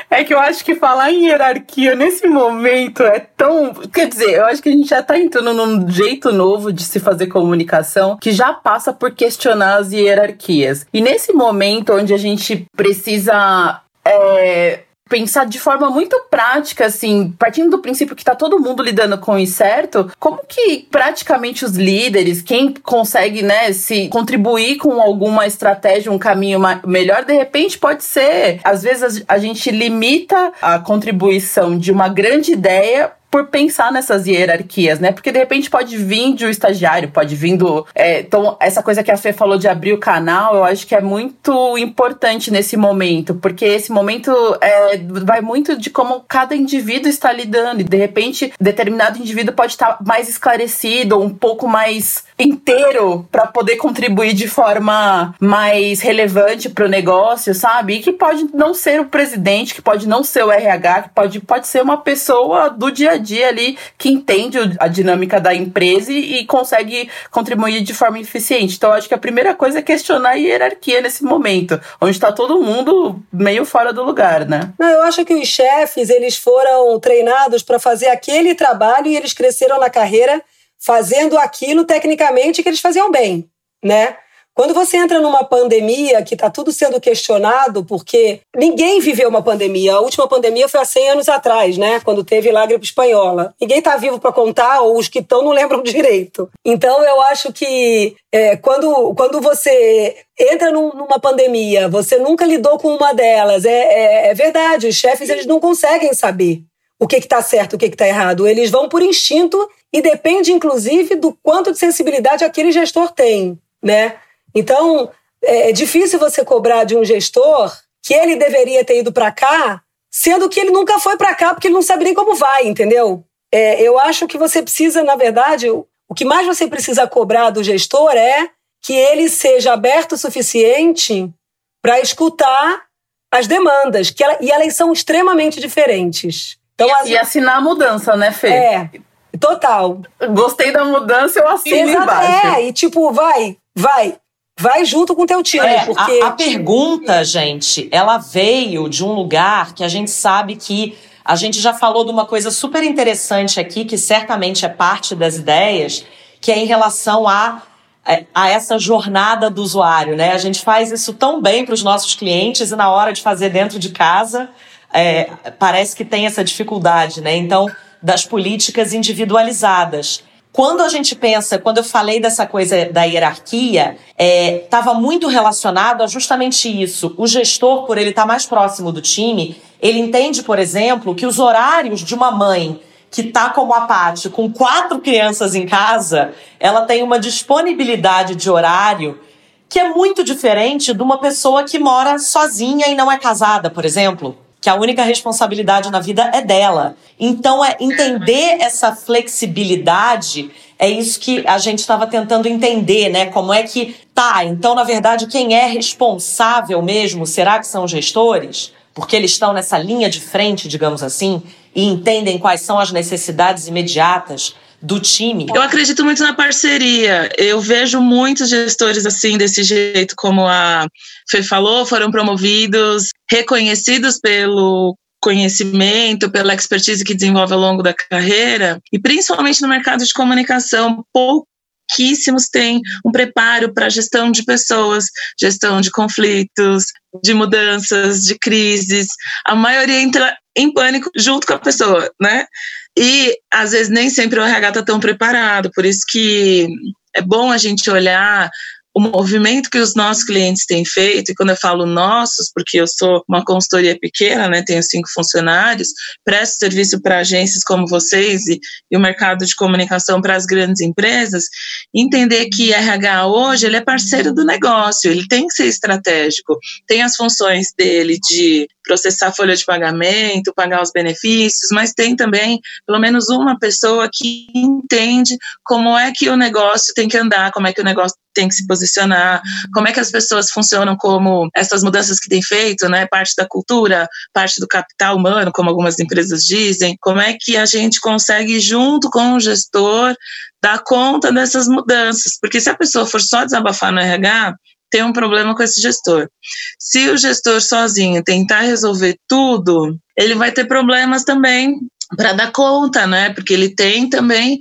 É 0.09 0.23
que 0.23 0.33
eu 0.33 0.39
acho 0.39 0.63
que 0.63 0.75
falar 0.75 1.11
em 1.11 1.27
hierarquia 1.27 1.95
nesse 1.95 2.27
momento 2.27 3.03
é 3.03 3.19
tão. 3.19 3.73
Quer 3.73 4.07
dizer, 4.07 4.35
eu 4.35 4.45
acho 4.45 4.61
que 4.61 4.69
a 4.69 4.71
gente 4.71 4.87
já 4.87 5.03
tá 5.03 5.19
entrando 5.19 5.53
num 5.53 5.89
jeito 5.89 6.31
novo 6.31 6.71
de 6.71 6.83
se 6.83 6.99
fazer 6.99 7.27
comunicação 7.27 8.17
que 8.21 8.31
já 8.31 8.53
passa 8.53 8.93
por 8.93 9.11
questionar 9.11 9.77
as 9.77 9.91
hierarquias. 9.91 10.87
E 10.93 11.01
nesse 11.01 11.33
momento 11.33 11.93
onde 11.93 12.13
a 12.13 12.17
gente 12.17 12.65
precisa. 12.75 13.81
É, 14.07 14.84
pensar 15.09 15.45
de 15.45 15.59
forma 15.59 15.89
muito 15.89 16.19
prática, 16.31 16.85
assim, 16.85 17.33
partindo 17.37 17.69
do 17.69 17.79
princípio 17.79 18.15
que 18.15 18.23
tá 18.23 18.35
todo 18.35 18.59
mundo 18.59 18.81
lidando 18.81 19.17
com 19.17 19.33
o 19.33 19.39
incerto, 19.39 20.11
como 20.19 20.41
que 20.47 20.87
praticamente 20.89 21.63
os 21.63 21.73
líderes, 21.73 22.41
quem 22.41 22.73
consegue, 22.73 23.43
né, 23.43 23.71
se 23.71 24.07
contribuir 24.09 24.77
com 24.77 24.99
alguma 24.99 25.45
estratégia, 25.45 26.11
um 26.11 26.17
caminho 26.17 26.59
melhor, 26.85 27.23
de 27.23 27.33
repente 27.33 27.77
pode 27.77 28.03
ser, 28.03 28.59
às 28.63 28.81
vezes 28.81 29.23
a 29.27 29.37
gente 29.37 29.69
limita 29.69 30.51
a 30.61 30.79
contribuição 30.79 31.77
de 31.77 31.91
uma 31.91 32.09
grande 32.09 32.53
ideia 32.53 33.11
por 33.29 33.47
pensar 33.47 33.91
nessas 33.91 34.27
hierarquias, 34.27 34.99
né? 34.99 35.11
Porque 35.11 35.31
de 35.31 35.39
repente 35.39 35.69
pode 35.69 35.97
vir 35.97 36.33
de 36.35 36.45
um 36.45 36.49
estagiário, 36.49 37.09
pode 37.11 37.35
vir 37.35 37.57
do. 37.57 37.85
É, 37.93 38.21
então, 38.21 38.55
essa 38.59 38.81
coisa 38.81 39.03
que 39.03 39.11
a 39.11 39.17
Fê 39.17 39.33
falou 39.33 39.57
de 39.57 39.67
abrir 39.67 39.93
o 39.93 39.97
canal, 39.97 40.55
eu 40.55 40.63
acho 40.63 40.87
que 40.87 40.95
é 40.95 41.01
muito 41.01 41.77
importante 41.77 42.51
nesse 42.51 42.77
momento, 42.77 43.35
porque 43.35 43.65
esse 43.65 43.91
momento 43.91 44.31
é, 44.61 44.97
vai 44.97 45.41
muito 45.41 45.77
de 45.77 45.89
como 45.89 46.21
cada 46.27 46.55
indivíduo 46.55 47.09
está 47.09 47.31
lidando, 47.31 47.81
e 47.81 47.83
de 47.83 47.97
repente 47.97 48.53
determinado 48.59 49.19
indivíduo 49.19 49.53
pode 49.53 49.73
estar 49.73 49.97
mais 50.05 50.29
esclarecido, 50.29 51.19
um 51.19 51.29
pouco 51.29 51.67
mais 51.67 52.23
inteiro 52.37 53.27
para 53.31 53.47
poder 53.47 53.77
contribuir 53.77 54.33
de 54.33 54.47
forma 54.47 55.33
mais 55.39 56.01
relevante 56.01 56.69
para 56.69 56.85
o 56.85 56.89
negócio, 56.89 57.53
sabe? 57.53 57.95
E 57.95 57.99
que 58.01 58.11
pode 58.11 58.47
não 58.53 58.73
ser 58.73 58.99
o 58.99 59.05
presidente, 59.05 59.73
que 59.73 59.81
pode 59.81 60.07
não 60.07 60.23
ser 60.23 60.43
o 60.43 60.51
RH, 60.51 61.03
que 61.03 61.09
pode, 61.09 61.39
pode 61.39 61.67
ser 61.67 61.81
uma 61.81 61.97
pessoa 61.97 62.69
do 62.69 62.91
dia 62.91 63.11
a 63.11 63.17
dia 63.17 63.47
ali 63.47 63.77
que 63.97 64.09
entende 64.09 64.57
a 64.79 64.87
dinâmica 64.87 65.39
da 65.39 65.53
empresa 65.53 66.11
e, 66.11 66.39
e 66.39 66.45
consegue 66.45 67.09
contribuir 67.31 67.81
de 67.81 67.93
forma 67.93 68.19
eficiente. 68.19 68.75
Então, 68.75 68.91
acho 68.91 69.07
que 69.07 69.13
a 69.13 69.19
primeira 69.19 69.53
coisa 69.53 69.79
é 69.79 69.81
questionar 69.81 70.31
a 70.31 70.33
hierarquia 70.33 71.01
nesse 71.01 71.23
momento, 71.23 71.79
onde 72.01 72.11
está 72.11 72.31
todo 72.31 72.61
mundo 72.61 73.21
meio 73.31 73.65
fora 73.65 73.93
do 73.93 74.03
lugar, 74.03 74.45
né? 74.45 74.73
Não, 74.77 74.89
eu 74.89 75.03
acho 75.03 75.23
que 75.23 75.33
os 75.33 75.47
chefes, 75.47 76.09
eles 76.09 76.37
foram 76.37 76.99
treinados 76.99 77.63
para 77.63 77.79
fazer 77.79 78.07
aquele 78.07 78.53
trabalho 78.55 79.07
e 79.07 79.15
eles 79.15 79.33
cresceram 79.33 79.79
na 79.79 79.89
carreira 79.89 80.41
fazendo 80.85 81.37
aquilo 81.37 81.83
tecnicamente 81.83 82.61
que 82.61 82.69
eles 82.69 82.79
faziam 82.79 83.09
bem, 83.09 83.49
né? 83.83 84.17
Quando 84.55 84.73
você 84.73 84.95
entra 84.95 85.19
numa 85.19 85.43
pandemia 85.43 86.23
que 86.23 86.33
está 86.33 86.49
tudo 86.49 86.71
sendo 86.71 87.01
questionado, 87.01 87.83
porque 87.83 88.39
ninguém 88.55 89.01
viveu 89.01 89.27
uma 89.27 89.43
pandemia. 89.43 89.95
A 89.95 89.99
última 89.99 90.29
pandemia 90.29 90.69
foi 90.69 90.79
há 90.79 90.85
100 90.85 91.09
anos 91.09 91.27
atrás, 91.27 91.77
né? 91.77 91.99
Quando 91.99 92.23
teve 92.23 92.49
lá 92.53 92.63
a 92.63 92.65
gripe 92.65 92.85
espanhola. 92.85 93.53
Ninguém 93.59 93.79
está 93.79 93.97
vivo 93.97 94.17
para 94.17 94.31
contar, 94.31 94.79
ou 94.79 94.97
os 94.97 95.09
que 95.09 95.19
estão 95.19 95.43
não 95.43 95.51
lembram 95.51 95.83
direito. 95.83 96.49
Então, 96.63 97.03
eu 97.03 97.21
acho 97.23 97.51
que 97.51 98.15
é, 98.31 98.55
quando, 98.55 99.13
quando 99.15 99.41
você 99.41 100.15
entra 100.39 100.71
num, 100.71 100.89
numa 100.93 101.19
pandemia, 101.19 101.89
você 101.89 102.17
nunca 102.17 102.45
lidou 102.45 102.77
com 102.77 102.95
uma 102.95 103.13
delas. 103.13 103.65
É, 103.65 103.69
é, 103.69 104.27
é 104.29 104.33
verdade, 104.33 104.87
os 104.87 104.95
chefes 104.95 105.29
eles 105.29 105.45
não 105.45 105.59
conseguem 105.59 106.13
saber 106.13 106.61
o 106.97 107.07
que 107.07 107.17
está 107.17 107.41
certo, 107.41 107.73
o 107.73 107.77
que 107.77 107.87
está 107.87 108.07
errado. 108.07 108.47
Eles 108.47 108.71
vão 108.71 108.87
por 108.87 109.01
instinto 109.01 109.57
e 109.95 110.01
depende, 110.01 110.51
inclusive, 110.51 111.15
do 111.15 111.31
quanto 111.41 111.71
de 111.71 111.79
sensibilidade 111.79 112.43
aquele 112.43 112.69
gestor 112.69 113.13
tem, 113.13 113.57
né? 113.81 114.17
Então, 114.53 115.09
é, 115.41 115.69
é 115.69 115.71
difícil 115.71 116.19
você 116.19 116.43
cobrar 116.43 116.83
de 116.83 116.97
um 116.97 117.05
gestor 117.05 117.73
que 118.03 118.13
ele 118.13 118.35
deveria 118.35 118.83
ter 118.83 118.99
ido 118.99 119.13
para 119.13 119.31
cá, 119.31 119.81
sendo 120.11 120.49
que 120.49 120.59
ele 120.59 120.71
nunca 120.71 120.99
foi 120.99 121.15
para 121.15 121.33
cá 121.33 121.53
porque 121.53 121.67
ele 121.67 121.75
não 121.75 121.81
sabe 121.81 122.03
nem 122.03 122.13
como 122.13 122.35
vai, 122.35 122.67
entendeu? 122.67 123.23
É, 123.49 123.81
eu 123.81 123.97
acho 123.97 124.27
que 124.27 124.37
você 124.37 124.61
precisa, 124.61 125.01
na 125.01 125.15
verdade, 125.15 125.69
o 125.69 126.13
que 126.13 126.25
mais 126.25 126.45
você 126.45 126.67
precisa 126.67 127.07
cobrar 127.07 127.51
do 127.51 127.63
gestor 127.63 128.11
é 128.17 128.49
que 128.81 128.93
ele 128.93 129.29
seja 129.29 129.71
aberto 129.71 130.11
o 130.11 130.17
suficiente 130.17 131.31
para 131.81 132.01
escutar 132.01 132.83
as 133.31 133.47
demandas, 133.47 134.09
que 134.11 134.21
ela, 134.21 134.39
e 134.41 134.51
elas 134.51 134.75
são 134.75 134.91
extremamente 134.91 135.61
diferentes. 135.61 136.57
Então, 136.73 136.89
e, 136.89 136.91
as... 136.91 137.07
e 137.07 137.17
assinar 137.17 137.59
a 137.59 137.61
mudança, 137.61 138.17
né, 138.17 138.33
Fê? 138.33 138.49
É, 138.49 138.89
Total. 139.39 139.99
Gostei 140.33 140.71
da 140.71 140.85
mudança, 140.85 141.39
eu 141.39 141.47
assino 141.47 141.89
Exato, 141.89 142.03
embaixo. 142.03 142.47
É, 142.47 142.67
e 142.67 142.73
tipo, 142.73 143.11
vai, 143.11 143.57
vai. 143.75 144.17
Vai 144.59 144.85
junto 144.85 145.13
com 145.15 145.23
o 145.23 145.25
teu 145.25 145.43
time. 145.43 145.65
É, 145.65 145.85
porque... 145.85 146.19
a, 146.21 146.27
a 146.27 146.31
pergunta, 146.31 147.23
gente, 147.25 147.89
ela 147.91 148.17
veio 148.17 148.87
de 148.87 149.03
um 149.03 149.11
lugar 149.11 149.73
que 149.73 149.83
a 149.83 149.87
gente 149.89 150.09
sabe 150.09 150.55
que 150.55 150.97
a 151.25 151.35
gente 151.35 151.59
já 151.59 151.73
falou 151.73 152.05
de 152.05 152.11
uma 152.11 152.25
coisa 152.25 152.51
super 152.51 152.83
interessante 152.83 153.59
aqui, 153.59 153.83
que 153.83 153.97
certamente 153.97 154.63
é 154.63 154.69
parte 154.69 155.15
das 155.15 155.35
ideias, 155.37 156.05
que 156.39 156.51
é 156.51 156.59
em 156.59 156.65
relação 156.65 157.27
a, 157.27 157.63
é, 158.05 158.25
a 158.33 158.47
essa 158.49 158.77
jornada 158.77 159.49
do 159.49 159.61
usuário, 159.61 160.15
né? 160.15 160.31
A 160.31 160.37
gente 160.37 160.61
faz 160.61 160.91
isso 160.91 161.13
tão 161.13 161.41
bem 161.41 161.65
para 161.65 161.73
os 161.73 161.83
nossos 161.83 162.13
clientes 162.13 162.71
e 162.71 162.75
na 162.75 162.91
hora 162.91 163.11
de 163.11 163.23
fazer 163.23 163.49
dentro 163.49 163.79
de 163.79 163.89
casa, 163.89 164.49
é, 164.93 165.23
parece 165.57 165.95
que 165.95 166.05
tem 166.05 166.27
essa 166.27 166.43
dificuldade, 166.43 167.21
né? 167.21 167.35
Então, 167.35 167.67
das 168.05 168.23
políticas 168.23 168.93
individualizadas. 168.93 170.23
Quando 170.53 170.81
a 170.81 170.89
gente 170.89 171.15
pensa, 171.15 171.57
quando 171.57 171.79
eu 171.79 171.83
falei 171.83 172.19
dessa 172.19 172.45
coisa 172.45 172.85
da 172.85 173.03
hierarquia, 173.03 173.97
estava 174.17 174.91
é, 174.91 174.93
muito 174.93 175.27
relacionado 175.27 176.03
a 176.03 176.07
justamente 176.07 176.69
isso. 176.69 177.15
O 177.17 177.25
gestor, 177.25 177.87
por 177.87 177.97
ele 177.97 178.11
estar 178.11 178.21
tá 178.21 178.27
mais 178.27 178.45
próximo 178.45 178.91
do 178.91 179.01
time, 179.01 179.59
ele 179.81 179.97
entende, 179.97 180.43
por 180.43 180.59
exemplo, 180.59 181.15
que 181.15 181.25
os 181.25 181.39
horários 181.39 182.01
de 182.01 182.13
uma 182.13 182.29
mãe 182.29 182.79
que 183.09 183.21
está 183.21 183.49
como 183.49 183.73
a 183.73 183.81
Paty, 183.81 184.29
com 184.29 184.51
quatro 184.51 184.99
crianças 184.99 185.55
em 185.55 185.65
casa, 185.65 186.31
ela 186.59 186.81
tem 186.81 187.01
uma 187.01 187.19
disponibilidade 187.19 188.35
de 188.35 188.51
horário 188.51 189.19
que 189.67 189.79
é 189.79 189.89
muito 189.89 190.23
diferente 190.23 190.93
de 190.93 191.01
uma 191.01 191.17
pessoa 191.17 191.63
que 191.63 191.79
mora 191.79 192.19
sozinha 192.19 192.87
e 192.87 192.93
não 192.93 193.11
é 193.11 193.17
casada, 193.17 193.69
por 193.71 193.83
exemplo 193.83 194.44
que 194.65 194.69
a 194.71 194.73
única 194.73 195.03
responsabilidade 195.03 195.91
na 195.91 195.99
vida 195.99 196.31
é 196.33 196.41
dela. 196.41 196.97
Então, 197.19 197.63
é 197.63 197.77
entender 197.79 198.57
essa 198.59 198.95
flexibilidade 198.95 200.49
é 200.79 200.89
isso 200.89 201.19
que 201.19 201.45
a 201.45 201.59
gente 201.59 201.77
estava 201.77 202.07
tentando 202.07 202.47
entender, 202.47 203.09
né? 203.09 203.27
Como 203.27 203.53
é 203.53 203.61
que 203.61 203.95
tá? 204.11 204.43
Então, 204.43 204.73
na 204.73 204.83
verdade, 204.83 205.27
quem 205.27 205.53
é 205.53 205.67
responsável 205.67 206.81
mesmo? 206.81 207.27
Será 207.27 207.59
que 207.59 207.67
são 207.67 207.83
os 207.83 207.91
gestores? 207.91 208.73
Porque 208.91 209.15
eles 209.15 209.33
estão 209.33 209.53
nessa 209.53 209.77
linha 209.77 210.09
de 210.09 210.19
frente, 210.19 210.67
digamos 210.67 211.03
assim, 211.03 211.43
e 211.75 211.85
entendem 211.85 212.39
quais 212.39 212.61
são 212.61 212.79
as 212.79 212.91
necessidades 212.91 213.67
imediatas 213.67 214.55
do 214.85 214.99
time. 214.99 215.47
Eu 215.53 215.61
acredito 215.61 216.03
muito 216.03 216.21
na 216.21 216.33
parceria. 216.33 217.29
Eu 217.37 217.59
vejo 217.59 217.99
muitos 217.99 218.49
gestores 218.49 219.05
assim, 219.05 219.37
desse 219.37 219.63
jeito, 219.63 220.15
como 220.15 220.45
a 220.47 220.87
Fê 221.29 221.41
falou, 221.41 221.85
foram 221.85 222.11
promovidos, 222.11 223.09
reconhecidos 223.29 224.19
pelo 224.19 224.95
conhecimento, 225.19 226.29
pela 226.29 226.53
expertise 226.53 227.03
que 227.03 227.15
desenvolve 227.15 227.53
ao 227.53 227.59
longo 227.59 227.81
da 227.81 227.95
carreira, 227.95 228.79
e 228.93 228.99
principalmente 228.99 229.59
no 229.59 229.67
mercado 229.67 230.05
de 230.05 230.13
comunicação, 230.13 231.03
pouquíssimos 231.11 232.47
têm 232.47 232.79
um 233.03 233.11
preparo 233.11 233.73
para 233.73 233.89
gestão 233.89 234.29
de 234.29 234.45
pessoas, 234.45 235.05
gestão 235.41 235.81
de 235.81 235.89
conflitos, 235.89 236.85
de 237.23 237.33
mudanças, 237.33 238.23
de 238.23 238.37
crises. 238.37 239.07
A 239.47 239.55
maioria 239.55 239.99
entra 239.99 240.37
em 240.55 240.71
pânico 240.71 241.09
junto 241.15 241.47
com 241.47 241.53
a 241.53 241.59
pessoa, 241.59 242.07
né? 242.21 242.45
E 242.97 243.37
às 243.51 243.71
vezes 243.71 243.89
nem 243.89 244.09
sempre 244.09 244.39
o 244.39 244.43
RH 244.43 244.69
está 244.69 244.83
tão 244.83 244.99
preparado, 244.99 245.69
por 245.73 245.85
isso 245.85 246.01
que 246.07 246.67
é 247.15 247.21
bom 247.21 247.51
a 247.51 247.57
gente 247.57 247.89
olhar 247.89 248.49
o 248.95 249.01
movimento 249.01 249.69
que 249.69 249.77
os 249.77 249.93
nossos 249.93 250.23
clientes 250.23 250.65
têm 250.65 250.85
feito, 250.85 251.29
e 251.29 251.35
quando 251.35 251.49
eu 251.49 251.57
falo 251.57 251.85
nossos, 251.85 252.49
porque 252.55 252.79
eu 252.79 252.87
sou 252.87 253.21
uma 253.27 253.43
consultoria 253.43 253.99
pequena, 253.99 254.47
né, 254.47 254.63
tenho 254.65 254.81
cinco 254.81 255.09
funcionários, 255.13 255.89
presto 256.23 256.59
serviço 256.59 257.01
para 257.01 257.17
agências 257.17 257.61
como 257.65 257.85
vocês 257.87 258.47
e, 258.47 258.57
e 258.89 258.95
o 258.95 258.99
mercado 258.99 259.45
de 259.45 259.53
comunicação 259.53 260.21
para 260.21 260.37
as 260.37 260.45
grandes 260.45 260.79
empresas, 260.79 261.43
entender 261.93 262.47
que 262.47 262.71
RH 262.71 263.27
hoje 263.27 263.65
ele 263.65 263.75
é 263.75 263.81
parceiro 263.81 264.33
do 264.33 264.45
negócio, 264.45 265.11
ele 265.11 265.27
tem 265.27 265.45
que 265.45 265.55
ser 265.55 265.65
estratégico, 265.65 266.57
tem 266.87 267.03
as 267.03 267.17
funções 267.17 267.73
dele 267.77 268.17
de 268.17 268.65
processar 268.85 269.33
folha 269.33 269.55
de 269.55 269.65
pagamento, 269.65 270.53
pagar 270.55 270.81
os 270.81 270.91
benefícios, 270.91 271.71
mas 271.71 271.93
tem 271.93 272.15
também 272.15 272.59
pelo 272.85 272.99
menos 272.99 273.29
uma 273.29 273.57
pessoa 273.59 274.09
que 274.11 274.47
entende 274.53 275.37
como 275.63 275.97
é 275.97 276.11
que 276.15 276.29
o 276.29 276.37
negócio 276.37 276.93
tem 276.93 277.07
que 277.07 277.17
andar, 277.17 277.51
como 277.51 277.67
é 277.67 277.73
que 277.73 277.81
o 277.81 277.85
negócio 277.85 278.17
tem 278.33 278.49
que 278.49 278.55
se 278.55 278.67
posicionar, 278.67 279.41
como 279.73 279.87
é 279.87 279.93
que 279.93 279.99
as 279.99 280.11
pessoas 280.11 280.51
funcionam 280.51 280.95
como 280.97 281.49
essas 281.55 281.81
mudanças 281.81 282.19
que 282.19 282.29
tem 282.29 282.43
feito, 282.43 282.87
né, 282.89 283.07
parte 283.07 283.33
da 283.35 283.47
cultura, 283.47 284.07
parte 284.33 284.59
do 284.59 284.67
capital 284.67 285.15
humano, 285.15 285.51
como 285.53 285.69
algumas 285.69 285.97
empresas 285.99 286.43
dizem, 286.43 286.97
como 286.99 287.21
é 287.21 287.35
que 287.39 287.55
a 287.55 287.65
gente 287.65 287.99
consegue 288.01 288.59
junto 288.59 289.09
com 289.09 289.35
o 289.35 289.39
gestor 289.39 290.13
dar 290.61 290.83
conta 290.83 291.31
dessas 291.31 291.67
mudanças, 291.67 292.37
porque 292.41 292.59
se 292.59 292.69
a 292.69 292.75
pessoa 292.75 293.05
for 293.05 293.21
só 293.21 293.45
desabafar 293.45 293.91
no 293.91 293.99
RH, 293.99 294.55
tem 294.89 295.03
um 295.03 295.13
problema 295.13 295.55
com 295.55 295.63
esse 295.63 295.81
gestor. 295.81 296.27
Se 296.79 297.09
o 297.09 297.17
gestor 297.17 297.61
sozinho 297.61 298.23
tentar 298.23 298.61
resolver 298.61 299.17
tudo, 299.27 299.97
ele 300.17 300.35
vai 300.35 300.51
ter 300.51 300.65
problemas 300.65 301.23
também 301.23 301.79
para 302.15 302.33
dar 302.33 302.51
conta, 302.51 303.07
né? 303.07 303.33
Porque 303.33 303.53
ele 303.53 303.73
tem 303.73 304.09
também 304.09 304.59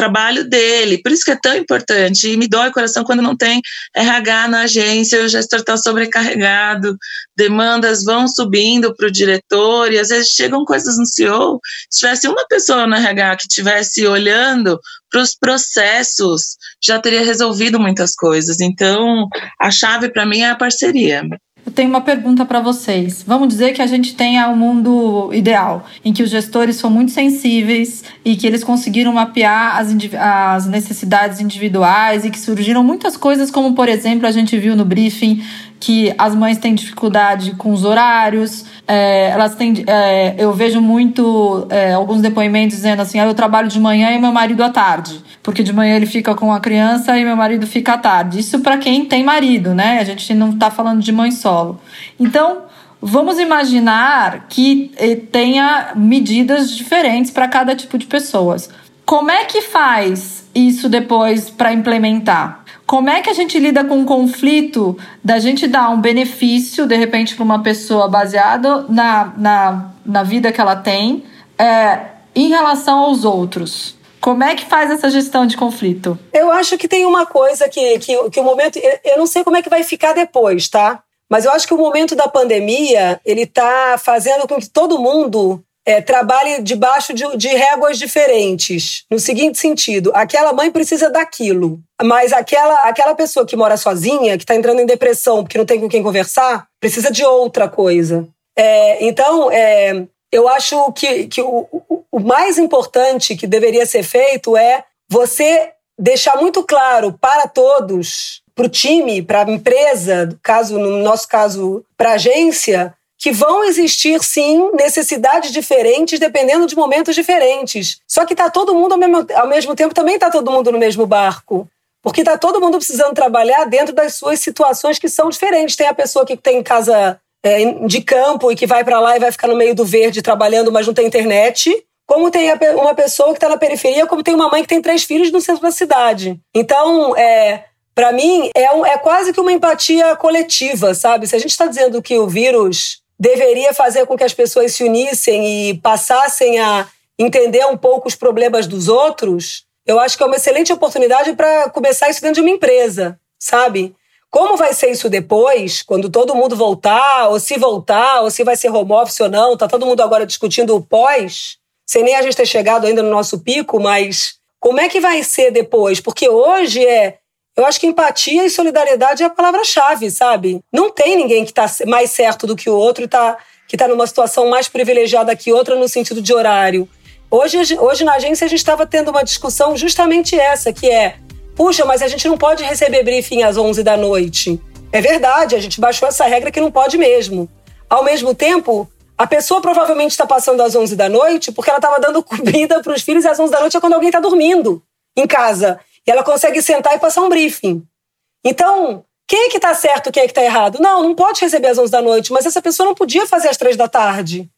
trabalho 0.00 0.48
dele. 0.48 1.02
Por 1.02 1.12
isso 1.12 1.24
que 1.24 1.30
é 1.30 1.38
tão 1.38 1.54
importante. 1.54 2.26
E 2.26 2.36
me 2.36 2.48
dói 2.48 2.70
o 2.70 2.72
coração 2.72 3.04
quando 3.04 3.20
não 3.20 3.36
tem 3.36 3.60
RH 3.94 4.48
na 4.48 4.62
agência, 4.62 5.22
o 5.22 5.28
gestor 5.28 5.60
está 5.60 5.76
sobrecarregado, 5.76 6.96
demandas 7.36 8.02
vão 8.02 8.26
subindo 8.26 8.94
para 8.96 9.08
o 9.08 9.10
diretor, 9.10 9.92
e 9.92 9.98
às 9.98 10.08
vezes 10.08 10.30
chegam 10.30 10.64
coisas 10.64 10.96
no 10.96 11.04
CEO. 11.04 11.60
Se 11.90 12.00
tivesse 12.00 12.28
uma 12.28 12.46
pessoa 12.48 12.86
no 12.86 12.96
RH 12.96 13.36
que 13.36 13.42
estivesse 13.42 14.06
olhando 14.06 14.80
para 15.10 15.20
os 15.20 15.34
processos, 15.34 16.56
já 16.82 16.98
teria 16.98 17.22
resolvido 17.22 17.78
muitas 17.78 18.14
coisas. 18.14 18.58
Então, 18.60 19.28
a 19.60 19.70
chave 19.70 20.08
para 20.08 20.24
mim 20.24 20.40
é 20.40 20.50
a 20.50 20.56
parceria. 20.56 21.22
Eu 21.70 21.74
tenho 21.74 21.88
uma 21.88 22.00
pergunta 22.00 22.44
para 22.44 22.58
vocês. 22.58 23.22
Vamos 23.24 23.46
dizer 23.46 23.72
que 23.72 23.80
a 23.80 23.86
gente 23.86 24.16
tenha 24.16 24.48
um 24.48 24.56
mundo 24.56 25.30
ideal, 25.32 25.86
em 26.04 26.12
que 26.12 26.20
os 26.20 26.28
gestores 26.28 26.74
são 26.74 26.90
muito 26.90 27.12
sensíveis 27.12 28.02
e 28.24 28.34
que 28.34 28.44
eles 28.44 28.64
conseguiram 28.64 29.12
mapear 29.12 29.78
as, 29.78 29.94
as 30.18 30.66
necessidades 30.66 31.40
individuais 31.40 32.24
e 32.24 32.30
que 32.30 32.40
surgiram 32.40 32.82
muitas 32.82 33.16
coisas, 33.16 33.52
como 33.52 33.72
por 33.72 33.88
exemplo 33.88 34.26
a 34.26 34.32
gente 34.32 34.58
viu 34.58 34.74
no 34.74 34.84
briefing 34.84 35.44
que 35.78 36.12
as 36.18 36.34
mães 36.34 36.58
têm 36.58 36.74
dificuldade 36.74 37.52
com 37.52 37.72
os 37.72 37.84
horários, 37.84 38.66
é, 38.86 39.30
elas 39.30 39.54
têm, 39.54 39.82
é, 39.86 40.34
eu 40.38 40.52
vejo 40.52 40.80
muito 40.80 41.66
é, 41.70 41.94
alguns 41.94 42.20
depoimentos 42.20 42.76
dizendo 42.76 43.00
assim, 43.00 43.18
ah, 43.18 43.26
eu 43.26 43.34
trabalho 43.34 43.68
de 43.68 43.80
manhã 43.80 44.10
e 44.10 44.18
meu 44.18 44.30
marido 44.30 44.62
à 44.62 44.68
tarde, 44.68 45.22
porque 45.42 45.62
de 45.62 45.72
manhã 45.72 45.96
ele 45.96 46.06
fica 46.06 46.34
com 46.34 46.52
a 46.52 46.60
criança 46.60 47.18
e 47.18 47.24
meu 47.24 47.36
marido 47.36 47.66
fica 47.66 47.94
à 47.94 47.98
tarde. 47.98 48.40
Isso 48.40 48.60
para 48.60 48.78
quem 48.78 49.04
tem 49.04 49.24
marido, 49.24 49.74
né? 49.74 49.98
A 49.98 50.04
gente 50.04 50.32
não 50.34 50.50
está 50.50 50.70
falando 50.70 51.00
de 51.00 51.12
mãe 51.12 51.30
solo. 51.30 51.80
Então, 52.18 52.62
vamos 53.00 53.38
imaginar 53.38 54.46
que 54.48 54.90
eh, 54.96 55.16
tenha 55.16 55.92
medidas 55.96 56.70
diferentes 56.70 57.30
para 57.30 57.48
cada 57.48 57.74
tipo 57.74 57.96
de 57.96 58.06
pessoas. 58.06 58.68
Como 59.06 59.30
é 59.30 59.44
que 59.44 59.62
faz 59.62 60.48
isso 60.54 60.88
depois 60.88 61.48
para 61.48 61.72
implementar? 61.72 62.64
Como 62.86 63.08
é 63.08 63.20
que 63.22 63.30
a 63.30 63.32
gente 63.32 63.58
lida 63.58 63.84
com 63.84 64.02
o 64.02 64.04
conflito 64.04 64.98
da 65.22 65.38
gente 65.38 65.66
dar 65.66 65.90
um 65.90 66.00
benefício, 66.00 66.86
de 66.86 66.96
repente, 66.96 67.34
para 67.34 67.44
uma 67.44 67.62
pessoa 67.62 68.08
baseado 68.08 68.86
na, 68.88 69.32
na, 69.36 69.90
na 70.04 70.22
vida 70.22 70.50
que 70.52 70.60
ela 70.60 70.76
tem, 70.76 71.22
é, 71.56 72.00
em 72.34 72.48
relação 72.48 72.98
aos 72.98 73.24
outros? 73.24 73.99
Como 74.20 74.44
é 74.44 74.54
que 74.54 74.66
faz 74.66 74.90
essa 74.90 75.08
gestão 75.08 75.46
de 75.46 75.56
conflito? 75.56 76.18
Eu 76.32 76.50
acho 76.52 76.76
que 76.76 76.86
tem 76.86 77.06
uma 77.06 77.26
coisa 77.26 77.68
que, 77.68 77.98
que, 77.98 78.30
que 78.30 78.40
o 78.40 78.44
momento. 78.44 78.78
Eu 79.04 79.18
não 79.18 79.26
sei 79.26 79.42
como 79.42 79.56
é 79.56 79.62
que 79.62 79.70
vai 79.70 79.82
ficar 79.82 80.12
depois, 80.12 80.68
tá? 80.68 81.02
Mas 81.30 81.44
eu 81.44 81.52
acho 81.52 81.66
que 81.66 81.74
o 81.74 81.78
momento 81.78 82.16
da 82.16 82.28
pandemia 82.28 83.20
ele 83.24 83.42
está 83.42 83.96
fazendo 83.96 84.48
com 84.48 84.58
que 84.58 84.68
todo 84.68 84.98
mundo 84.98 85.64
é, 85.86 86.00
trabalhe 86.00 86.60
debaixo 86.60 87.14
de, 87.14 87.24
de 87.36 87.48
réguas 87.48 87.98
diferentes. 87.98 89.04
No 89.10 89.18
seguinte 89.18 89.58
sentido, 89.58 90.10
aquela 90.14 90.52
mãe 90.52 90.70
precisa 90.70 91.08
daquilo, 91.08 91.80
mas 92.02 92.32
aquela, 92.32 92.74
aquela 92.82 93.14
pessoa 93.14 93.46
que 93.46 93.56
mora 93.56 93.76
sozinha, 93.76 94.36
que 94.36 94.42
está 94.42 94.54
entrando 94.54 94.80
em 94.80 94.86
depressão 94.86 95.42
porque 95.42 95.58
não 95.58 95.64
tem 95.64 95.80
com 95.80 95.88
quem 95.88 96.02
conversar, 96.02 96.66
precisa 96.80 97.10
de 97.10 97.24
outra 97.24 97.68
coisa. 97.68 98.28
É, 98.56 99.04
então, 99.06 99.50
é, 99.50 100.06
eu 100.32 100.48
acho 100.48 100.92
que, 100.92 101.26
que 101.26 101.42
o, 101.42 101.66
o 102.10 102.20
mais 102.20 102.58
importante 102.58 103.36
que 103.36 103.46
deveria 103.46 103.86
ser 103.86 104.02
feito 104.02 104.56
é 104.56 104.84
você 105.08 105.72
deixar 105.98 106.36
muito 106.36 106.62
claro 106.62 107.12
para 107.20 107.46
todos, 107.46 108.42
para 108.54 108.66
o 108.66 108.68
time, 108.68 109.22
para 109.22 109.42
a 109.42 109.50
empresa, 109.50 110.38
caso, 110.42 110.78
no 110.78 110.98
nosso 110.98 111.28
caso, 111.28 111.84
para 111.96 112.10
a 112.10 112.14
agência, 112.14 112.94
que 113.18 113.30
vão 113.30 113.64
existir 113.64 114.22
sim 114.24 114.70
necessidades 114.72 115.52
diferentes 115.52 116.18
dependendo 116.18 116.66
de 116.66 116.74
momentos 116.74 117.14
diferentes. 117.14 118.00
Só 118.08 118.24
que 118.24 118.32
está 118.32 118.48
todo 118.48 118.74
mundo 118.74 118.92
ao 118.92 118.98
mesmo, 118.98 119.26
ao 119.34 119.46
mesmo 119.46 119.76
tempo 119.76 119.94
também 119.94 120.14
está 120.14 120.30
todo 120.30 120.50
mundo 120.50 120.72
no 120.72 120.78
mesmo 120.78 121.06
barco. 121.06 121.68
Porque 122.02 122.22
está 122.22 122.38
todo 122.38 122.60
mundo 122.62 122.78
precisando 122.78 123.12
trabalhar 123.12 123.66
dentro 123.66 123.94
das 123.94 124.14
suas 124.14 124.40
situações 124.40 124.98
que 124.98 125.06
são 125.06 125.28
diferentes. 125.28 125.76
Tem 125.76 125.86
a 125.86 125.92
pessoa 125.92 126.24
que 126.24 126.34
tem 126.34 126.62
casa 126.62 127.20
é, 127.42 127.86
de 127.86 128.02
campo 128.02 128.50
e 128.50 128.56
que 128.56 128.66
vai 128.66 128.84
para 128.84 129.00
lá 129.00 129.16
e 129.16 129.20
vai 129.20 129.32
ficar 129.32 129.48
no 129.48 129.56
meio 129.56 129.74
do 129.74 129.84
verde 129.84 130.22
trabalhando, 130.22 130.72
mas 130.72 130.86
não 130.86 130.94
tem 130.94 131.06
internet. 131.06 131.84
Como 132.06 132.30
tem 132.30 132.52
uma 132.74 132.94
pessoa 132.94 133.28
que 133.28 133.36
está 133.36 133.48
na 133.48 133.56
periferia, 133.56 134.06
como 134.06 134.22
tem 134.22 134.34
uma 134.34 134.48
mãe 134.48 134.62
que 134.62 134.68
tem 134.68 134.82
três 134.82 135.04
filhos 135.04 135.30
no 135.30 135.40
centro 135.40 135.62
da 135.62 135.70
cidade. 135.70 136.40
Então, 136.52 137.16
é, 137.16 137.66
para 137.94 138.12
mim, 138.12 138.50
é, 138.54 138.72
um, 138.72 138.84
é 138.84 138.98
quase 138.98 139.32
que 139.32 139.40
uma 139.40 139.52
empatia 139.52 140.16
coletiva, 140.16 140.92
sabe? 140.92 141.26
Se 141.26 141.36
a 141.36 141.38
gente 141.38 141.50
está 141.50 141.66
dizendo 141.66 142.02
que 142.02 142.18
o 142.18 142.26
vírus 142.26 143.00
deveria 143.18 143.72
fazer 143.72 144.06
com 144.06 144.16
que 144.16 144.24
as 144.24 144.34
pessoas 144.34 144.72
se 144.72 144.82
unissem 144.82 145.70
e 145.70 145.74
passassem 145.78 146.58
a 146.58 146.88
entender 147.18 147.64
um 147.66 147.76
pouco 147.76 148.08
os 148.08 148.16
problemas 148.16 148.66
dos 148.66 148.88
outros, 148.88 149.64
eu 149.86 150.00
acho 150.00 150.16
que 150.16 150.22
é 150.22 150.26
uma 150.26 150.36
excelente 150.36 150.72
oportunidade 150.72 151.34
para 151.34 151.68
começar 151.70 152.08
isso 152.08 152.22
dentro 152.22 152.36
de 152.36 152.40
uma 152.40 152.50
empresa, 152.50 153.20
sabe? 153.38 153.94
Como 154.30 154.56
vai 154.56 154.72
ser 154.72 154.90
isso 154.90 155.10
depois, 155.10 155.82
quando 155.82 156.08
todo 156.08 156.36
mundo 156.36 156.54
voltar, 156.54 157.28
ou 157.28 157.40
se 157.40 157.58
voltar, 157.58 158.20
ou 158.20 158.30
se 158.30 158.44
vai 158.44 158.56
ser 158.56 158.70
home 158.70 158.92
office 158.92 159.18
ou 159.20 159.28
não, 159.28 159.56
tá 159.56 159.66
todo 159.66 159.84
mundo 159.84 160.00
agora 160.02 160.24
discutindo 160.24 160.76
o 160.76 160.80
pós, 160.80 161.58
sem 161.84 162.04
nem 162.04 162.14
a 162.14 162.22
gente 162.22 162.36
ter 162.36 162.46
chegado 162.46 162.86
ainda 162.86 163.02
no 163.02 163.10
nosso 163.10 163.40
pico, 163.40 163.80
mas 163.80 164.36
como 164.60 164.80
é 164.80 164.88
que 164.88 165.00
vai 165.00 165.24
ser 165.24 165.50
depois? 165.50 166.00
Porque 166.00 166.28
hoje 166.28 166.86
é 166.86 167.18
eu 167.56 167.66
acho 167.66 167.80
que 167.80 167.86
empatia 167.86 168.46
e 168.46 168.50
solidariedade 168.50 169.22
é 169.22 169.26
a 169.26 169.30
palavra-chave, 169.30 170.10
sabe? 170.10 170.60
Não 170.72 170.90
tem 170.90 171.16
ninguém 171.16 171.44
que 171.44 171.50
está 171.50 171.66
mais 171.86 172.10
certo 172.10 172.46
do 172.46 172.56
que 172.56 172.70
o 172.70 172.74
outro 172.74 173.04
e 173.04 173.08
tá, 173.08 173.36
que 173.66 173.74
está 173.74 173.88
numa 173.88 174.06
situação 174.06 174.48
mais 174.48 174.68
privilegiada 174.68 175.34
que 175.34 175.52
outra 175.52 175.74
no 175.74 175.88
sentido 175.88 176.22
de 176.22 176.32
horário. 176.32 176.88
Hoje, 177.30 177.58
hoje 177.78 178.04
na 178.04 178.14
agência 178.14 178.44
a 178.44 178.48
gente 178.48 178.60
estava 178.60 178.86
tendo 178.86 179.10
uma 179.10 179.24
discussão 179.24 179.76
justamente 179.76 180.38
essa, 180.38 180.72
que 180.72 180.88
é, 180.88 181.16
puxa, 181.60 181.84
mas 181.84 182.00
a 182.00 182.08
gente 182.08 182.26
não 182.26 182.38
pode 182.38 182.64
receber 182.64 183.02
briefing 183.02 183.42
às 183.42 183.58
11 183.58 183.82
da 183.82 183.94
noite. 183.94 184.58
É 184.90 184.98
verdade, 185.02 185.54
a 185.54 185.60
gente 185.60 185.78
baixou 185.78 186.08
essa 186.08 186.24
regra 186.24 186.50
que 186.50 186.58
não 186.58 186.72
pode 186.72 186.96
mesmo. 186.96 187.50
Ao 187.86 188.02
mesmo 188.02 188.34
tempo, 188.34 188.90
a 189.18 189.26
pessoa 189.26 189.60
provavelmente 189.60 190.12
está 190.12 190.26
passando 190.26 190.62
às 190.62 190.74
11 190.74 190.96
da 190.96 191.06
noite 191.06 191.52
porque 191.52 191.68
ela 191.68 191.76
estava 191.78 192.00
dando 192.00 192.22
comida 192.24 192.82
para 192.82 192.94
os 192.94 193.02
filhos 193.02 193.26
e 193.26 193.28
às 193.28 193.38
11 193.38 193.52
da 193.52 193.60
noite 193.60 193.76
é 193.76 193.80
quando 193.80 193.92
alguém 193.92 194.08
está 194.08 194.20
dormindo 194.20 194.82
em 195.14 195.26
casa. 195.26 195.78
E 196.06 196.10
ela 196.10 196.24
consegue 196.24 196.62
sentar 196.62 196.94
e 196.94 196.98
passar 196.98 197.20
um 197.20 197.28
briefing. 197.28 197.86
Então, 198.42 199.04
quem 199.28 199.48
é 199.48 199.48
que 199.50 199.58
está 199.58 199.74
certo, 199.74 200.10
quem 200.10 200.22
é 200.22 200.26
que 200.26 200.32
está 200.32 200.42
errado? 200.42 200.78
Não, 200.80 201.02
não 201.02 201.14
pode 201.14 201.42
receber 201.42 201.68
às 201.68 201.76
11 201.76 201.92
da 201.92 202.00
noite, 202.00 202.32
mas 202.32 202.46
essa 202.46 202.62
pessoa 202.62 202.86
não 202.86 202.94
podia 202.94 203.26
fazer 203.26 203.48
às 203.48 203.58
3 203.58 203.76
da 203.76 203.86
tarde. 203.86 204.50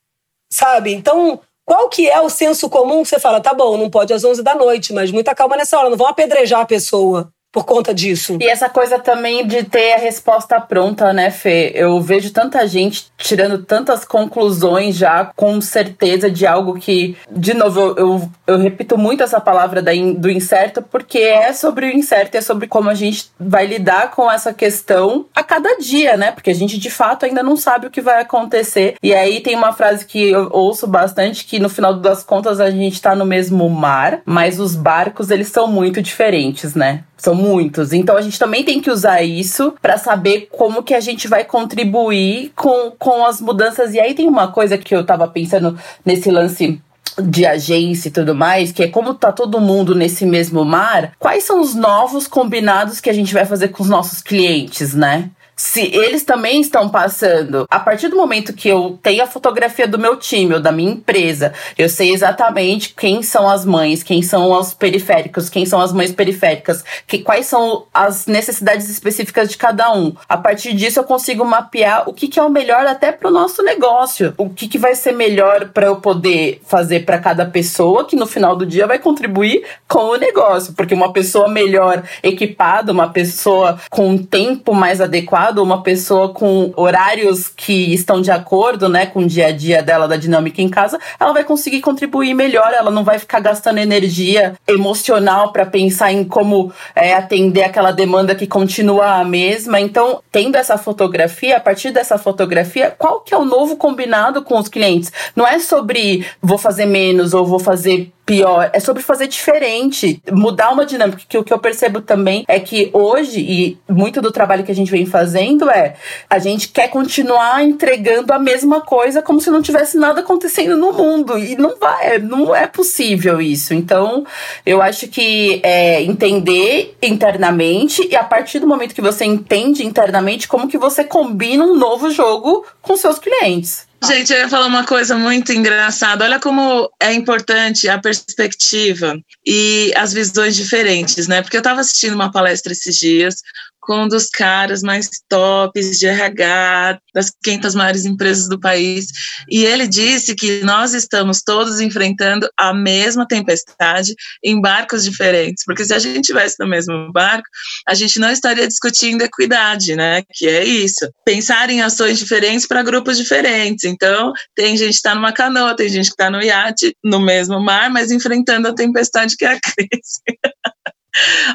Sabe? 0.53 0.95
Então, 0.95 1.41
qual 1.65 1.89
que 1.89 2.09
é 2.09 2.21
o 2.21 2.29
senso 2.29 2.69
comum? 2.69 3.03
Que 3.03 3.09
você 3.09 3.19
fala, 3.19 3.41
tá 3.41 3.55
bom, 3.55 3.77
não 3.77 3.91
pode 3.91 4.13
às 4.13 4.25
11 4.25 4.43
da 4.43 4.55
noite, 4.55 4.93
mas 4.93 5.11
muita 5.11 5.35
calma 5.35 5.57
nessa 5.57 5.79
hora, 5.79 5.91
não 5.91 5.97
vão 5.97 6.07
apedrejar 6.07 6.61
a 6.61 6.67
pessoa 6.67 7.33
por 7.53 7.65
conta 7.67 7.93
disso. 7.93 8.39
E 8.41 8.47
essa 8.47 8.69
coisa 8.69 8.99
também 8.99 9.47
de 9.47 9.63
ter 9.63 9.93
a 9.93 9.99
resposta 9.99 10.59
pronta, 10.59 11.13
né, 11.13 11.31
Fê? 11.31 11.71
Eu 11.75 12.01
vejo 12.01 12.33
tanta 12.33 12.67
gente 12.67 13.13
tirando 13.19 13.63
tantas 13.63 14.05
conclusões 14.05 14.97
já 14.97 15.31
com 15.37 15.61
certeza 15.61 16.31
de 16.31 16.47
algo 16.47 16.79
que, 16.79 17.17
de 17.31 17.53
novo, 17.53 17.95
eu, 17.99 18.31
eu, 18.47 18.59
repito 18.59 18.97
muito 18.97 19.23
essa 19.23 19.41
palavra 19.41 19.83
da 19.83 19.95
in, 19.95 20.15
do 20.15 20.31
incerto, 20.31 20.81
porque 20.83 21.19
é 21.19 21.53
sobre 21.53 21.87
o 21.87 21.91
incerto, 21.91 22.37
é 22.37 22.41
sobre 22.41 22.67
como 22.67 22.89
a 22.89 22.95
gente 22.95 23.31
vai 23.39 23.67
lidar 23.67 24.11
com 24.13 24.31
essa 24.31 24.55
questão 24.55 25.27
a 25.35 25.45
cada 25.45 25.77
dia, 25.77 26.17
né? 26.17 26.33
Porque 26.33 26.51
a 26.51 26.55
gente 26.55 26.79
de 26.79 26.91
fato 26.91 27.27
ainda 27.27 27.43
não 27.43 27.57
sabe 27.57 27.87
o 27.87 27.91
que 27.91 28.01
vai 28.01 28.23
acontecer. 28.23 28.97
E 29.03 29.15
aí 29.15 29.41
tem 29.41 29.55
uma 29.55 29.73
frase 29.73 30.07
que 30.07 30.31
eu 30.31 30.49
ouço 30.51 30.87
bastante 30.87 31.45
que 31.45 31.59
no 31.59 31.69
final 31.69 31.95
das 31.95 32.23
contas 32.23 32.61
a 32.61 32.71
gente 32.71 33.01
tá 33.01 33.15
no 33.15 33.27
mesmo 33.27 33.69
mar, 33.69 34.23
mas 34.25 34.59
os 34.59 34.75
barcos 34.75 35.31
eles 35.31 35.49
são 35.49 35.67
muito 35.67 36.01
diferentes, 36.01 36.75
né? 36.75 37.05
São 37.23 37.37
muitos. 37.37 37.93
Então 37.93 38.17
a 38.17 38.21
gente 38.21 38.37
também 38.37 38.65
tem 38.65 38.81
que 38.81 38.91
usar 38.91 39.23
isso 39.23 39.73
para 39.81 39.97
saber 39.97 40.49
como 40.51 40.83
que 40.83 40.93
a 40.93 40.99
gente 40.99 41.29
vai 41.29 41.45
contribuir 41.45 42.51
com, 42.57 42.91
com 42.99 43.25
as 43.25 43.41
mudanças. 43.41 43.95
E 43.95 44.01
aí 44.01 44.13
tem 44.13 44.27
uma 44.27 44.49
coisa 44.49 44.77
que 44.77 44.93
eu 44.93 45.07
tava 45.07 45.29
pensando 45.29 45.79
nesse 46.05 46.33
lance 46.33 46.83
de 47.23 47.47
agência 47.47 48.09
e 48.09 48.11
tudo 48.11 48.35
mais, 48.35 48.73
que 48.73 48.83
é 48.83 48.89
como 48.89 49.15
tá 49.15 49.31
todo 49.31 49.61
mundo 49.61 49.95
nesse 49.95 50.27
mesmo 50.27 50.65
mar, 50.65 51.13
quais 51.17 51.45
são 51.45 51.61
os 51.61 51.77
novos 51.77 52.27
combinados 52.27 53.01
que 53.01 53.09
a 53.09 53.13
gente 53.13 53.33
vai 53.33 53.45
fazer 53.45 53.69
com 53.69 53.85
os 53.85 53.89
nossos 53.89 54.21
clientes, 54.21 54.93
né? 54.93 55.31
Se 55.57 55.83
eles 55.95 56.25
também 56.25 56.61
estão 56.61 56.89
passando, 56.89 57.67
a 57.71 57.79
partir 57.79 58.09
do 58.09 58.17
momento 58.17 58.53
que 58.53 58.69
eu 58.69 58.99
tenho 59.03 59.23
a 59.23 59.27
fotografia 59.27 59.87
do 59.87 59.99
meu 59.99 60.17
time 60.17 60.55
ou 60.55 60.61
da 60.61 60.73
minha 60.73 60.93
empresa, 60.93 61.53
eu 61.77 61.89
sei 61.89 62.13
exatamente 62.13 62.95
quem 62.95 63.23
são 63.23 63.49
as 63.49 63.65
mães, 63.65 64.03
quem 64.03 64.23
são 64.23 64.51
os 64.51 64.73
periféricos, 64.75 65.49
quem 65.49 65.67
são 65.67 65.81
as 65.81 65.93
mães 65.93 66.13
periféricas, 66.13 66.85
que 67.07 67.19
quais 67.19 67.47
são 67.47 67.85
as 67.93 68.27
necessidades 68.27 68.89
específicas 68.89 69.49
de 69.49 69.57
cada 69.57 69.93
um. 69.93 70.15
A 70.29 70.37
partir 70.37 70.73
disso 70.73 71.01
eu 71.01 71.05
consigo 71.05 71.45
mapear 71.45 72.09
o 72.09 72.13
que, 72.13 72.29
que 72.29 72.41
é 72.41 72.43
o 72.43 72.51
melhor 72.51 72.87
até 72.87 73.13
para 73.13 73.29
o 73.29 73.33
nosso 73.33 73.63
negócio, 73.63 74.35
o 74.37 74.49
que, 74.49 74.67
que 74.67 74.79
vai 74.79 74.95
ser 74.95 75.13
melhor 75.13 75.69
para 75.69 75.87
eu 75.87 75.97
poder 75.97 76.61
fazer 76.67 77.05
para 77.05 77.19
cada 77.19 77.45
pessoa 77.47 78.05
que 78.05 78.17
no 78.17 78.27
final 78.27 78.57
do 78.57 78.67
dia 78.67 78.87
vai 78.87 78.99
contribuir 78.99 79.65
com 79.87 80.11
o 80.11 80.17
negócio, 80.17 80.73
porque 80.73 80.95
uma 80.95 81.13
pessoa 81.13 81.49
melhor 81.49 82.03
equipada, 82.23 82.91
uma 82.91 83.11
pessoa 83.11 83.79
com 83.91 84.09
um 84.09 84.19
tempo 84.19 84.75
mais 84.75 85.01
adequado 85.01 85.52
uma 85.61 85.83
pessoa 85.83 86.31
com 86.31 86.73
horários 86.77 87.49
que 87.49 87.93
estão 87.93 88.21
de 88.21 88.31
acordo, 88.31 88.89
né, 88.89 89.07
com 89.07 89.21
o 89.21 89.27
dia 89.27 89.49
a 89.49 89.53
dia 89.53 89.83
dela, 89.83 90.07
da 90.07 90.17
dinâmica 90.17 90.63
em 90.63 90.69
casa, 90.69 90.99
ela 91.19 91.33
vai 91.33 91.45
conseguir 91.45 91.81
contribuir 91.81 92.35
melhor, 92.35 92.73
ela 92.73 92.91
não 92.91 93.05
vai 93.05 93.19
ficar 93.19 93.41
gastando 93.41 93.79
energia 93.79 94.55
emocional 94.67 95.53
para 95.53 95.67
pensar 95.67 96.13
em 96.13 96.25
como 96.25 96.73
é, 96.95 97.15
atender 97.15 97.65
aquela 97.65 97.91
demanda 97.91 98.35
que 98.35 98.47
continua 98.47 99.21
a 99.21 99.25
mesma. 99.25 99.81
Então, 99.81 100.23
tendo 100.31 100.57
essa 100.57 100.79
fotografia, 100.79 101.57
a 101.57 101.61
partir 101.61 101.91
dessa 101.91 102.17
fotografia, 102.17 102.95
qual 102.97 103.21
que 103.21 103.35
é 103.35 103.37
o 103.37 103.45
novo 103.45 103.77
combinado 103.77 104.43
com 104.43 104.59
os 104.59 104.69
clientes? 104.69 105.13
Não 105.35 105.47
é 105.47 105.59
sobre 105.59 106.27
vou 106.41 106.59
fazer 106.59 106.87
menos 106.87 107.35
ou 107.35 107.45
vou 107.45 107.59
fazer 107.59 108.13
pior, 108.33 108.71
é 108.73 108.81
sobre 108.81 109.03
fazer 109.03 109.27
diferente, 109.27 110.23
mudar 110.33 110.71
uma 110.71 110.87
dinâmica. 110.87 111.21
Que 111.29 111.37
o 111.37 111.45
que 111.45 111.53
eu 111.53 111.59
percebo 111.59 112.01
também 112.01 112.45
é 112.49 112.59
que 112.59 112.89
hoje, 112.95 113.41
e 113.41 113.79
muito 113.87 114.23
do 114.23 114.33
trabalho 114.33 114.65
que 114.65 114.73
a 114.73 114.75
gente 114.75 114.91
vem 114.91 115.05
fazendo 115.05 115.69
é 115.69 115.97
a 116.31 116.39
gente 116.39 116.69
quer 116.69 116.89
continuar 116.89 117.63
entregando 117.63 118.33
a 118.33 118.39
mesma 118.39 118.81
coisa 118.81 119.21
como 119.21 119.39
se 119.39 119.51
não 119.51 119.61
tivesse 119.61 119.99
nada 119.99 120.23
acontecendo 120.23 120.79
no 120.79 120.95
mundo. 120.95 121.39
E 121.39 121.57
não 121.57 121.79
vai, 121.79 122.19
não 122.21 122.57
é 122.57 122.67
possível 122.67 123.39
isso. 123.39 123.75
Então, 123.75 124.25
eu 124.65 124.81
acho 124.81 125.09
que 125.09 125.61
é 125.63 126.03
entender 126.03 126.97
internamente 127.03 128.09
e 128.11 128.17
a 128.17 128.25
partir 128.25 128.61
do 128.61 128.67
momento 128.67 128.95
que 128.95 129.03
você 129.03 129.27
entende 129.27 129.85
internamente, 129.85 130.49
como 130.49 130.69
que 130.69 130.79
você 130.79 131.05
combina 131.05 131.65
um 131.65 131.77
novo 131.77 132.11
jogo 132.11 132.65
com 132.81 132.97
seus 132.97 133.19
clientes. 133.19 133.92
Gente, 134.05 134.33
eu 134.33 134.39
ia 134.41 134.49
falar 134.49 134.67
uma 134.67 134.85
coisa 134.85 135.17
muito 135.17 135.53
engraçada. 135.53 136.25
Olha 136.25 136.41
como 136.41 136.91
é 137.01 137.13
importante 137.13 137.89
a 137.89 138.01
perspectiva 138.01 139.17
e 139.47 139.93
as 139.97 140.13
visões 140.13 140.57
diferentes, 140.57 141.29
né? 141.29 141.41
Porque 141.41 141.57
eu 141.57 141.61
estava 141.61 141.81
assistindo 141.81 142.15
uma 142.15 142.33
palestra 142.33 142.73
esses 142.73 142.97
dias 142.97 143.37
com 143.83 144.05
um 144.05 144.09
dos 144.09 144.29
caras 144.29 144.81
mais 144.81 145.11
tops 145.29 145.99
de 145.99 146.07
RH, 146.07 146.99
das 147.13 147.31
500 147.43 147.75
maiores 147.75 148.05
empresas 148.05 148.49
do 148.49 148.59
país, 148.59 149.07
e 149.51 149.65
ele 149.65 149.89
disse 149.89 150.35
que 150.35 150.63
nós 150.63 150.95
estamos 150.95 151.43
todos 151.43 151.81
enfrentando 151.81 152.49
a 152.57 152.73
mesma 152.73 153.27
tempestade 153.27 154.15
em 154.43 154.61
barcos 154.61 155.05
diferentes, 155.05 155.65
porque 155.65 155.85
se 155.85 155.93
a 155.93 155.99
gente 155.99 156.21
estivesse 156.21 156.57
no 156.61 156.69
mesmo 156.69 157.13
barco, 157.13 157.49
a 157.87 157.95
gente 157.95 158.19
não 158.21 158.31
estaria 158.31 158.69
discutindo 158.69 159.23
equidade, 159.23 159.97
né? 159.97 160.23
Que 160.33 160.47
é 160.47 160.65
isso, 160.65 161.11
pensar 161.25 161.69
em 161.69 161.83
ações 161.83 162.19
diferentes 162.19 162.67
para 162.67 162.83
grupos 162.83 163.19
diferentes. 163.19 163.85
Então, 163.85 164.33
tem 164.55 164.77
gente 164.77 164.91
que 164.91 164.97
está 164.97 165.15
numa 165.15 165.33
canoa, 165.33 165.75
tem 165.75 165.89
gente 165.89 166.07
que 166.07 166.13
está 166.13 166.31
no 166.31 166.41
iate, 166.41 166.97
no 167.03 167.21
mesmo 167.21 167.61
mar, 167.61 167.91
mas 167.91 168.13
enfrentando 168.13 168.69
a 168.69 168.75
tempestade 168.75 169.37
que 169.37 169.45
é 169.45 169.55
a 169.55 169.61
crise. 169.61 170.23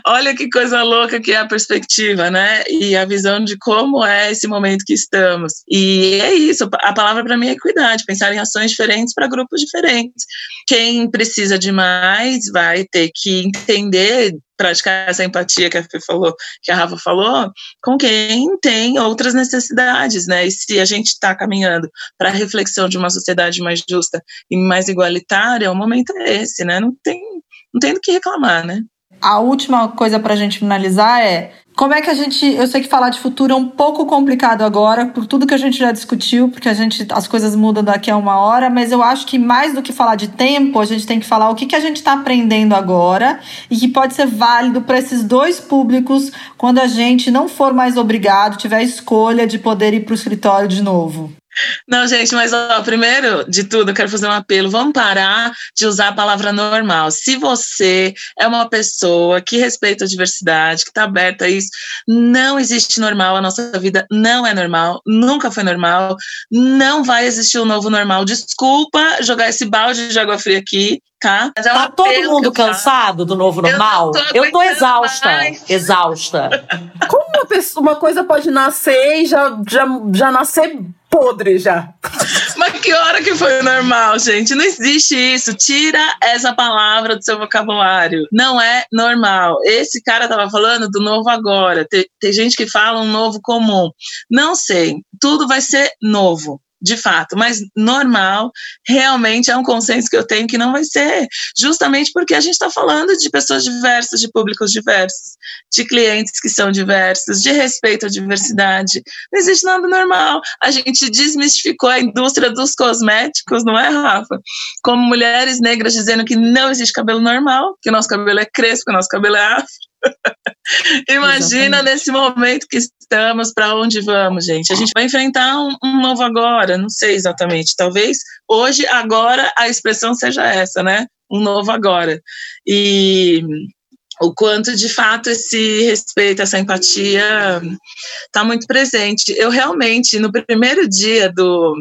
Olha 0.06 0.36
que 0.36 0.50
coisa 0.50 0.84
louca 0.84 1.20
que 1.20 1.32
é 1.32 1.38
a 1.38 1.48
perspectiva, 1.48 2.30
né? 2.30 2.64
E 2.70 2.96
a 2.96 3.06
visão 3.06 3.44
de 3.44 3.58
como 3.58 4.06
é 4.06 4.32
esse 4.32 4.48
momento 4.48 4.86
que 4.86 4.94
estamos. 4.94 5.64
E 5.70 6.20
é 6.22 6.34
isso, 6.34 6.70
a 6.82 6.94
palavra 6.94 7.24
para 7.24 7.38
mim 7.38 7.48
é 7.48 7.52
equidade, 7.52 8.06
pensar 8.06 8.34
em 8.34 8.40
ações 8.40 8.72
diferentes 8.72 9.14
para 9.14 9.28
grupos 9.28 9.62
diferentes. 9.62 10.26
Quem 10.68 11.10
precisa 11.10 11.58
de 11.58 11.72
mais 11.72 12.46
vai 12.52 12.86
ter 12.86 13.10
que 13.14 13.42
entender 13.46 14.34
praticar 14.58 15.08
essa 15.08 15.24
empatia 15.24 15.70
que 15.70 15.78
a 15.78 15.84
Fê 15.84 16.00
falou, 16.02 16.36
que 16.64 16.72
a 16.72 16.76
Rafa 16.76 16.98
falou, 16.98 17.52
com 17.84 17.96
quem 17.96 18.58
tem 18.60 18.98
outras 19.00 19.34
necessidades, 19.36 20.26
né? 20.26 20.48
E 20.48 20.52
se 20.52 20.80
a 20.80 20.86
gente 20.86 21.10
está 21.10 21.36
caminhando 21.36 21.88
para 22.18 22.30
a 22.30 22.32
reflexão 22.32 22.90
de 22.90 22.98
uma 22.98 23.12
sociedade 23.12 23.62
mais 23.62 23.84
justa 23.88 24.22
e 24.50 24.58
mais 24.58 24.88
igualitária, 24.88 25.72
o 25.72 25.76
momento 25.76 26.12
é 26.18 26.42
esse, 26.42 26.66
né? 26.66 26.80
Não 26.80 26.92
tem, 27.04 27.22
não 27.72 27.80
tem 27.80 27.94
do 27.94 28.02
que 28.02 28.12
reclamar, 28.12 28.66
né? 28.66 28.82
A 29.22 29.40
última 29.40 29.88
coisa 29.90 30.20
para 30.20 30.34
a 30.34 30.38
gente 30.38 30.60
finalizar 30.60 31.22
é 31.22 31.52
como 31.76 31.94
é 31.94 32.02
que 32.02 32.10
a 32.10 32.14
gente. 32.14 32.46
Eu 32.46 32.66
sei 32.66 32.82
que 32.82 32.88
falar 32.88 33.10
de 33.10 33.20
futuro 33.20 33.54
é 33.54 33.56
um 33.56 33.68
pouco 33.68 34.06
complicado 34.06 34.64
agora, 34.64 35.08
por 35.08 35.26
tudo 35.28 35.46
que 35.46 35.54
a 35.54 35.58
gente 35.58 35.78
já 35.78 35.92
discutiu, 35.92 36.50
porque 36.50 36.68
a 36.68 36.74
gente, 36.74 37.06
as 37.12 37.28
coisas 37.28 37.56
mudam 37.56 37.84
daqui 37.84 38.10
a 38.10 38.18
uma 38.18 38.40
hora, 38.40 38.70
mas 38.70 38.92
eu 38.92 39.04
acho 39.04 39.28
que 39.28 39.38
mais 39.38 39.74
do 39.74 39.82
que 39.82 39.94
falar 39.94 40.16
de 40.16 40.30
tempo, 40.30 40.80
a 40.80 40.86
gente 40.86 41.06
tem 41.06 41.20
que 41.20 41.26
falar 41.26 41.50
o 41.50 41.56
que, 41.56 41.68
que 41.68 41.76
a 41.76 41.80
gente 41.80 41.98
está 41.98 42.14
aprendendo 42.14 42.74
agora 42.74 43.40
e 43.70 43.78
que 43.78 43.88
pode 43.88 44.16
ser 44.16 44.26
válido 44.26 44.82
para 44.82 44.98
esses 44.98 45.24
dois 45.24 45.60
públicos 45.60 46.32
quando 46.58 46.80
a 46.80 46.88
gente 46.88 47.30
não 47.30 47.48
for 47.48 47.74
mais 47.74 47.96
obrigado, 47.96 48.58
tiver 48.58 48.78
a 48.78 48.84
escolha 48.84 49.46
de 49.46 49.60
poder 49.60 49.94
ir 49.94 50.04
para 50.04 50.14
o 50.14 50.16
escritório 50.16 50.68
de 50.68 50.82
novo. 50.82 51.32
Não, 51.88 52.08
gente, 52.08 52.34
mas 52.36 52.54
ó, 52.54 52.82
primeiro 52.84 53.50
de 53.50 53.64
tudo, 53.64 53.92
eu 53.92 53.96
quero 53.96 54.10
fazer 54.10 54.28
um 54.28 54.32
apelo. 54.32 54.70
Vamos 54.70 54.94
parar 54.94 55.52
de 55.76 55.86
usar 55.86 56.10
a 56.10 56.14
palavra 56.14 56.52
normal. 56.52 57.12
Se 57.12 57.38
você 57.38 58.14
é 58.38 58.48
uma 58.48 58.70
pessoa 58.70 59.42
que 59.42 59.58
respeita 59.58 60.06
a 60.06 60.08
diversidade, 60.08 60.84
que 60.84 60.90
está 60.90 61.04
aberta 61.04 61.46
a 61.46 61.50
isso, 61.50 61.70
não 62.08 62.60
existe 62.60 63.00
normal. 63.00 63.36
A 63.36 63.42
nossa 63.42 63.72
vida 63.80 64.06
não 64.12 64.46
é 64.46 64.54
normal, 64.54 65.02
nunca 65.06 65.52
foi 65.52 65.64
normal, 65.64 66.16
não 66.52 67.04
vai 67.04 67.26
existir 67.26 67.60
um 67.60 67.66
novo 67.66 67.90
normal. 67.90 68.26
Desculpa 68.26 69.22
jogar 69.22 69.50
esse 69.50 69.66
balde 69.66 70.10
de 70.10 70.20
água 70.20 70.38
fria 70.38 70.60
aqui, 70.60 71.02
tá? 71.20 71.52
Mas 71.56 71.66
é 71.66 71.70
tá 71.70 71.90
todo 71.90 72.30
mundo 72.30 72.52
cansado 72.52 73.26
do 73.26 73.36
novo 73.36 73.62
normal? 73.62 74.12
Eu, 74.16 74.24
tô, 74.24 74.36
eu 74.36 74.52
tô 74.52 74.62
exausta. 74.64 75.28
Mais. 75.28 75.70
Exausta. 75.70 76.50
Como 77.10 77.26
uma, 77.36 77.46
pessoa, 77.46 77.82
uma 77.82 77.96
coisa 77.96 78.24
pode 78.24 78.50
nascer 78.52 79.22
e 79.22 79.26
já, 79.26 79.58
já, 79.68 79.88
já 80.14 80.32
nascer 80.32 80.78
podre 81.10 81.58
já. 81.58 81.94
Mas 82.58 82.80
que 82.80 82.94
hora 82.94 83.22
que 83.22 83.36
foi 83.36 83.62
normal, 83.62 84.20
gente? 84.20 84.54
Não 84.54 84.64
existe 84.64 85.16
isso. 85.16 85.54
Tira 85.54 86.00
essa 86.22 86.54
palavra 86.54 87.16
do 87.16 87.24
seu 87.24 87.38
vocabulário. 87.38 88.28
Não 88.32 88.62
é 88.62 88.86
normal. 88.92 89.58
Esse 89.64 90.02
cara 90.02 90.28
tava 90.28 90.50
falando 90.50 90.90
do 90.90 91.00
novo 91.00 91.30
agora. 91.30 91.86
Tem, 91.90 92.06
tem 92.20 92.34
gente 92.34 92.56
que 92.56 92.70
fala 92.70 93.02
um 93.02 93.12
novo 93.12 93.40
comum. 93.42 93.90
Não 94.30 94.56
sei. 94.56 94.98
Tudo 95.20 95.48
vai 95.48 95.62
ser 95.62 95.90
novo 96.02 96.62
de 96.82 96.96
fato, 96.96 97.36
mas 97.36 97.60
normal, 97.76 98.52
realmente 98.88 99.50
é 99.50 99.58
um 99.58 99.64
consenso 99.64 100.10
que 100.10 100.18
eu 100.18 100.26
tenho 100.26 100.48
que 100.48 100.58
não 100.58 100.72
vai 100.72 100.84
ser, 100.84 101.28
justamente 101.58 102.12
porque 102.14 102.34
a 102.34 102.40
gente 102.40 102.54
está 102.54 102.70
falando 102.70 103.16
de 103.18 103.30
pessoas 103.30 103.64
diversas, 103.64 104.20
de 104.20 104.32
públicos 104.32 104.72
diversos, 104.72 105.38
de 105.74 105.86
clientes 105.86 106.40
que 106.40 106.50
são 106.50 106.72
diversos, 106.72 107.42
de 107.42 107.52
respeito 107.52 108.06
à 108.06 108.10
diversidade. 108.10 109.02
Não 109.32 109.40
existe 109.40 109.66
nada 109.66 109.88
normal. 109.88 110.42
A 110.62 110.72
gente 110.72 111.10
desmistificou 111.10 111.90
a 111.90 112.00
indústria 112.00 112.52
dos 112.52 112.74
cosméticos, 112.74 113.64
não 113.64 113.78
é, 113.78 113.90
Rafa? 113.90 114.40
Como 114.84 115.02
mulheres 115.04 115.60
negras 115.60 115.94
dizendo 115.94 116.26
que 116.26 116.36
não 116.36 116.70
existe 116.70 116.94
cabelo 116.94 117.20
normal, 117.20 117.76
que 117.82 117.90
o 117.90 117.94
nosso 117.94 118.08
cabelo 118.08 118.40
é 118.40 118.46
crespo, 118.46 118.86
que 118.86 118.92
o 118.92 118.96
nosso 118.96 119.10
cabelo 119.10 119.36
é 119.36 119.46
afro. 119.46 119.68
Imagina 121.10 121.78
Exatamente. 121.78 121.84
nesse 121.86 122.12
momento 122.12 122.68
que 122.70 122.78
estamos, 123.10 123.54
para 123.54 123.76
onde 123.76 124.02
vamos, 124.02 124.46
gente. 124.46 124.72
A 124.72 124.76
gente 124.76 124.92
vai 124.94 125.06
enfrentar 125.06 125.58
um, 125.60 125.76
um, 125.84 126.02
novo 126.02 126.22
agora, 126.22 126.78
não 126.78 126.90
sei 126.90 127.16
exatamente. 127.16 127.76
Talvez 127.76 128.18
hoje, 128.48 128.86
agora, 128.88 129.52
a 129.58 129.70
expressão 129.70 130.14
seja 130.14 130.46
essa, 130.46 130.84
né? 130.84 131.08
Um 131.32 131.40
novo 131.40 131.72
agora. 131.72 132.22
E 132.66 133.44
o 134.22 134.34
quanto 134.34 134.76
de 134.76 134.90
fato 134.90 135.30
esse 135.30 135.84
respeito, 135.84 136.42
essa 136.42 136.60
empatia 136.60 137.62
está 138.26 138.44
muito 138.44 138.68
presente. 138.68 139.34
Eu 139.38 139.50
realmente, 139.50 140.20
no 140.20 140.32
primeiro 140.32 140.88
dia 140.88 141.32
do, 141.32 141.76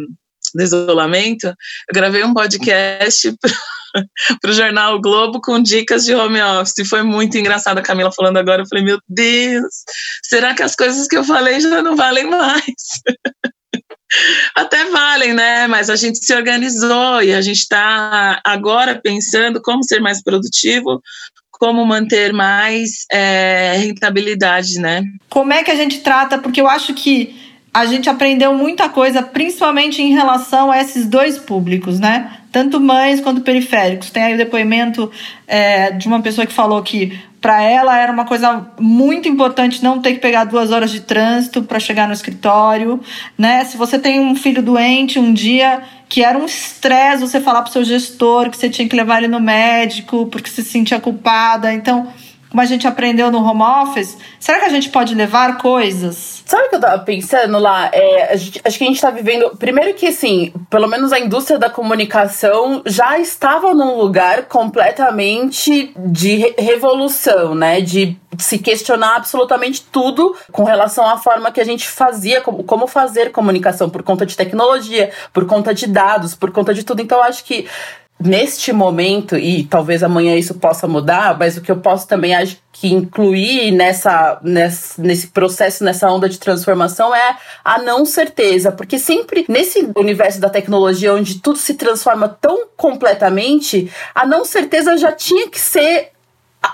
do 0.55 0.63
isolamento, 0.63 1.47
eu 1.47 1.95
gravei 1.95 2.23
um 2.25 2.35
podcast 2.35 3.35
para 4.41 4.51
o 4.51 4.55
jornal 4.55 4.97
o 4.97 5.01
Globo 5.01 5.41
com 5.41 5.61
dicas 5.63 6.05
de 6.05 6.15
home 6.15 6.41
office. 6.41 6.89
Foi 6.89 7.03
muito 7.03 7.37
engraçado 7.37 7.79
a 7.79 7.83
Camila 7.83 8.13
falando 8.13 8.37
agora. 8.37 8.63
Eu 8.63 8.67
falei, 8.69 8.85
meu 8.85 8.99
Deus, 9.09 9.75
será 10.23 10.55
que 10.55 10.63
as 10.63 10.75
coisas 10.75 11.07
que 11.07 11.17
eu 11.17 11.25
falei 11.25 11.61
já 11.61 11.83
não 11.83 11.97
valem 11.97 12.29
mais? 12.29 12.65
Até 14.55 14.85
valem, 14.87 15.35
né? 15.35 15.67
Mas 15.67 15.91
a 15.91 15.97
gente 15.97 16.25
se 16.25 16.35
organizou 16.35 17.23
e 17.23 17.35
a 17.35 17.41
gente 17.41 17.59
está 17.59 18.41
agora 18.45 19.01
pensando 19.03 19.61
como 19.61 19.83
ser 19.83 20.01
mais 20.01 20.23
produtivo, 20.23 21.03
como 21.51 21.85
manter 21.85 22.33
mais 22.33 23.05
é, 23.11 23.75
rentabilidade, 23.79 24.79
né? 24.79 25.03
Como 25.29 25.53
é 25.53 25.65
que 25.65 25.71
a 25.71 25.75
gente 25.75 26.01
trata? 26.01 26.39
Porque 26.39 26.61
eu 26.61 26.69
acho 26.69 26.95
que 26.95 27.46
a 27.77 27.85
gente 27.85 28.09
aprendeu 28.09 28.55
muita 28.55 28.89
coisa, 28.89 29.21
principalmente 29.21 30.01
em 30.01 30.11
relação 30.11 30.71
a 30.71 30.81
esses 30.81 31.05
dois 31.05 31.37
públicos, 31.37 32.01
né? 32.01 32.39
Tanto 32.51 32.81
mães 32.81 33.21
quanto 33.21 33.43
periféricos. 33.43 34.09
Tem 34.09 34.23
aí 34.23 34.33
o 34.33 34.39
depoimento 34.39 35.13
é, 35.47 35.91
de 35.91 36.09
uma 36.09 36.23
pessoa 36.23 36.47
que 36.47 36.55
falou 36.55 36.83
que 36.83 37.21
para 37.39 37.63
ela 37.63 37.99
era 37.99 38.11
uma 38.11 38.25
coisa 38.25 38.67
muito 38.81 39.29
importante 39.29 39.85
não 39.85 40.01
ter 40.01 40.15
que 40.15 40.21
pegar 40.21 40.45
duas 40.45 40.73
horas 40.73 40.91
de 40.91 41.01
trânsito 41.01 41.65
para 41.65 41.79
chegar 41.79 42.07
no 42.07 42.15
escritório, 42.15 42.99
né? 43.37 43.63
Se 43.67 43.77
você 43.77 43.99
tem 43.99 44.21
um 44.21 44.35
filho 44.35 44.63
doente 44.63 45.19
um 45.19 45.35
dia 45.35 45.83
que 46.09 46.25
era 46.25 46.39
um 46.39 46.47
estresse 46.47 47.21
você 47.21 47.43
falar 47.43 47.61
para 47.61 47.69
o 47.69 47.73
seu 47.75 47.85
gestor 47.85 48.49
que 48.49 48.57
você 48.57 48.71
tinha 48.71 48.89
que 48.89 48.97
levar 48.97 49.19
ele 49.19 49.29
no 49.29 49.39
médico 49.39 50.25
porque 50.33 50.49
se 50.49 50.65
sentia 50.65 50.99
culpada, 50.99 51.75
então 51.75 52.09
como 52.49 52.63
a 52.63 52.65
gente 52.65 52.87
aprendeu 52.87 53.31
no 53.31 53.45
home 53.45 53.61
office, 53.61 54.17
será 54.41 54.61
que 54.61 54.65
a 54.65 54.71
gente 54.71 54.89
pode 54.89 55.15
levar 55.15 55.59
coisas? 55.59 56.36
Sabe 56.47 56.67
o 56.67 56.69
que 56.71 56.77
eu 56.77 56.81
tava 56.81 57.03
pensando 57.03 57.59
lá? 57.59 57.91
É, 57.93 58.37
gente, 58.37 58.61
acho 58.65 58.79
que 58.79 58.85
a 58.85 58.87
gente 58.87 59.01
tá 59.01 59.11
vivendo. 59.11 59.57
Primeiro 59.57 59.93
que, 59.95 60.07
assim, 60.07 60.55
pelo 60.71 60.87
menos 60.87 61.13
a 61.13 61.19
indústria 61.19 61.59
da 61.59 61.69
comunicação 61.69 62.83
já 62.87 63.19
estava 63.19 63.75
num 63.75 63.99
lugar 63.99 64.45
completamente 64.45 65.93
de 65.99 66.37
re 66.37 66.55
revolução, 66.57 67.53
né? 67.53 67.81
De 67.81 68.17
se 68.39 68.59
questionar 68.59 69.17
absolutamente 69.17 69.83
tudo 69.91 70.37
com 70.53 70.63
relação 70.63 71.05
à 71.09 71.19
forma 71.19 71.51
que 71.51 71.61
a 71.61 71.65
gente 71.65 71.89
fazia, 71.89 72.41
como, 72.41 72.63
como 72.63 72.87
fazer 72.87 73.33
comunicação, 73.33 73.91
por 73.91 74.05
conta 74.05 74.25
de 74.25 74.37
tecnologia, 74.37 75.11
por 75.33 75.47
conta 75.47 75.75
de 75.75 75.89
dados, 75.89 76.37
por 76.37 76.53
conta 76.53 76.73
de 76.73 76.85
tudo. 76.85 77.03
Então, 77.03 77.21
acho 77.21 77.43
que 77.43 77.67
neste 78.19 78.73
momento, 78.73 79.37
e 79.37 79.65
talvez 79.65 80.03
amanhã 80.03 80.35
isso 80.37 80.55
possa 80.55 80.89
mudar, 80.89 81.39
mas 81.39 81.57
o 81.57 81.61
que 81.61 81.71
eu 81.71 81.77
posso 81.77 82.09
também 82.09 82.35
acho 82.35 82.59
que 82.73 82.93
incluir 82.93 83.71
nessa, 83.73 84.39
nessa, 84.43 85.01
nesse 85.01 85.29
processo, 85.29 85.85
nessa 85.85 86.11
onda 86.11 86.29
de 86.29 86.39
transformação 86.39 87.15
é 87.15 87.37
a 87.65 87.79
não 87.79 88.05
certeza, 88.05 88.73
porque 88.73 88.99
sempre 88.99 89.45
nesse 89.49 89.91
universo 89.97 90.41
da 90.41 90.49
tecnologia 90.49 91.15
onde 91.15 91.41
tudo 91.41 91.59
se 91.59 91.75
transforma 91.75 92.29
tão 92.29 92.67
completamente, 92.77 93.91
a 94.15 94.27
não 94.27 94.45
certeza 94.45 94.97
já 94.97 95.13
tinha 95.13 95.49
que 95.49 95.61
ser 95.61 96.16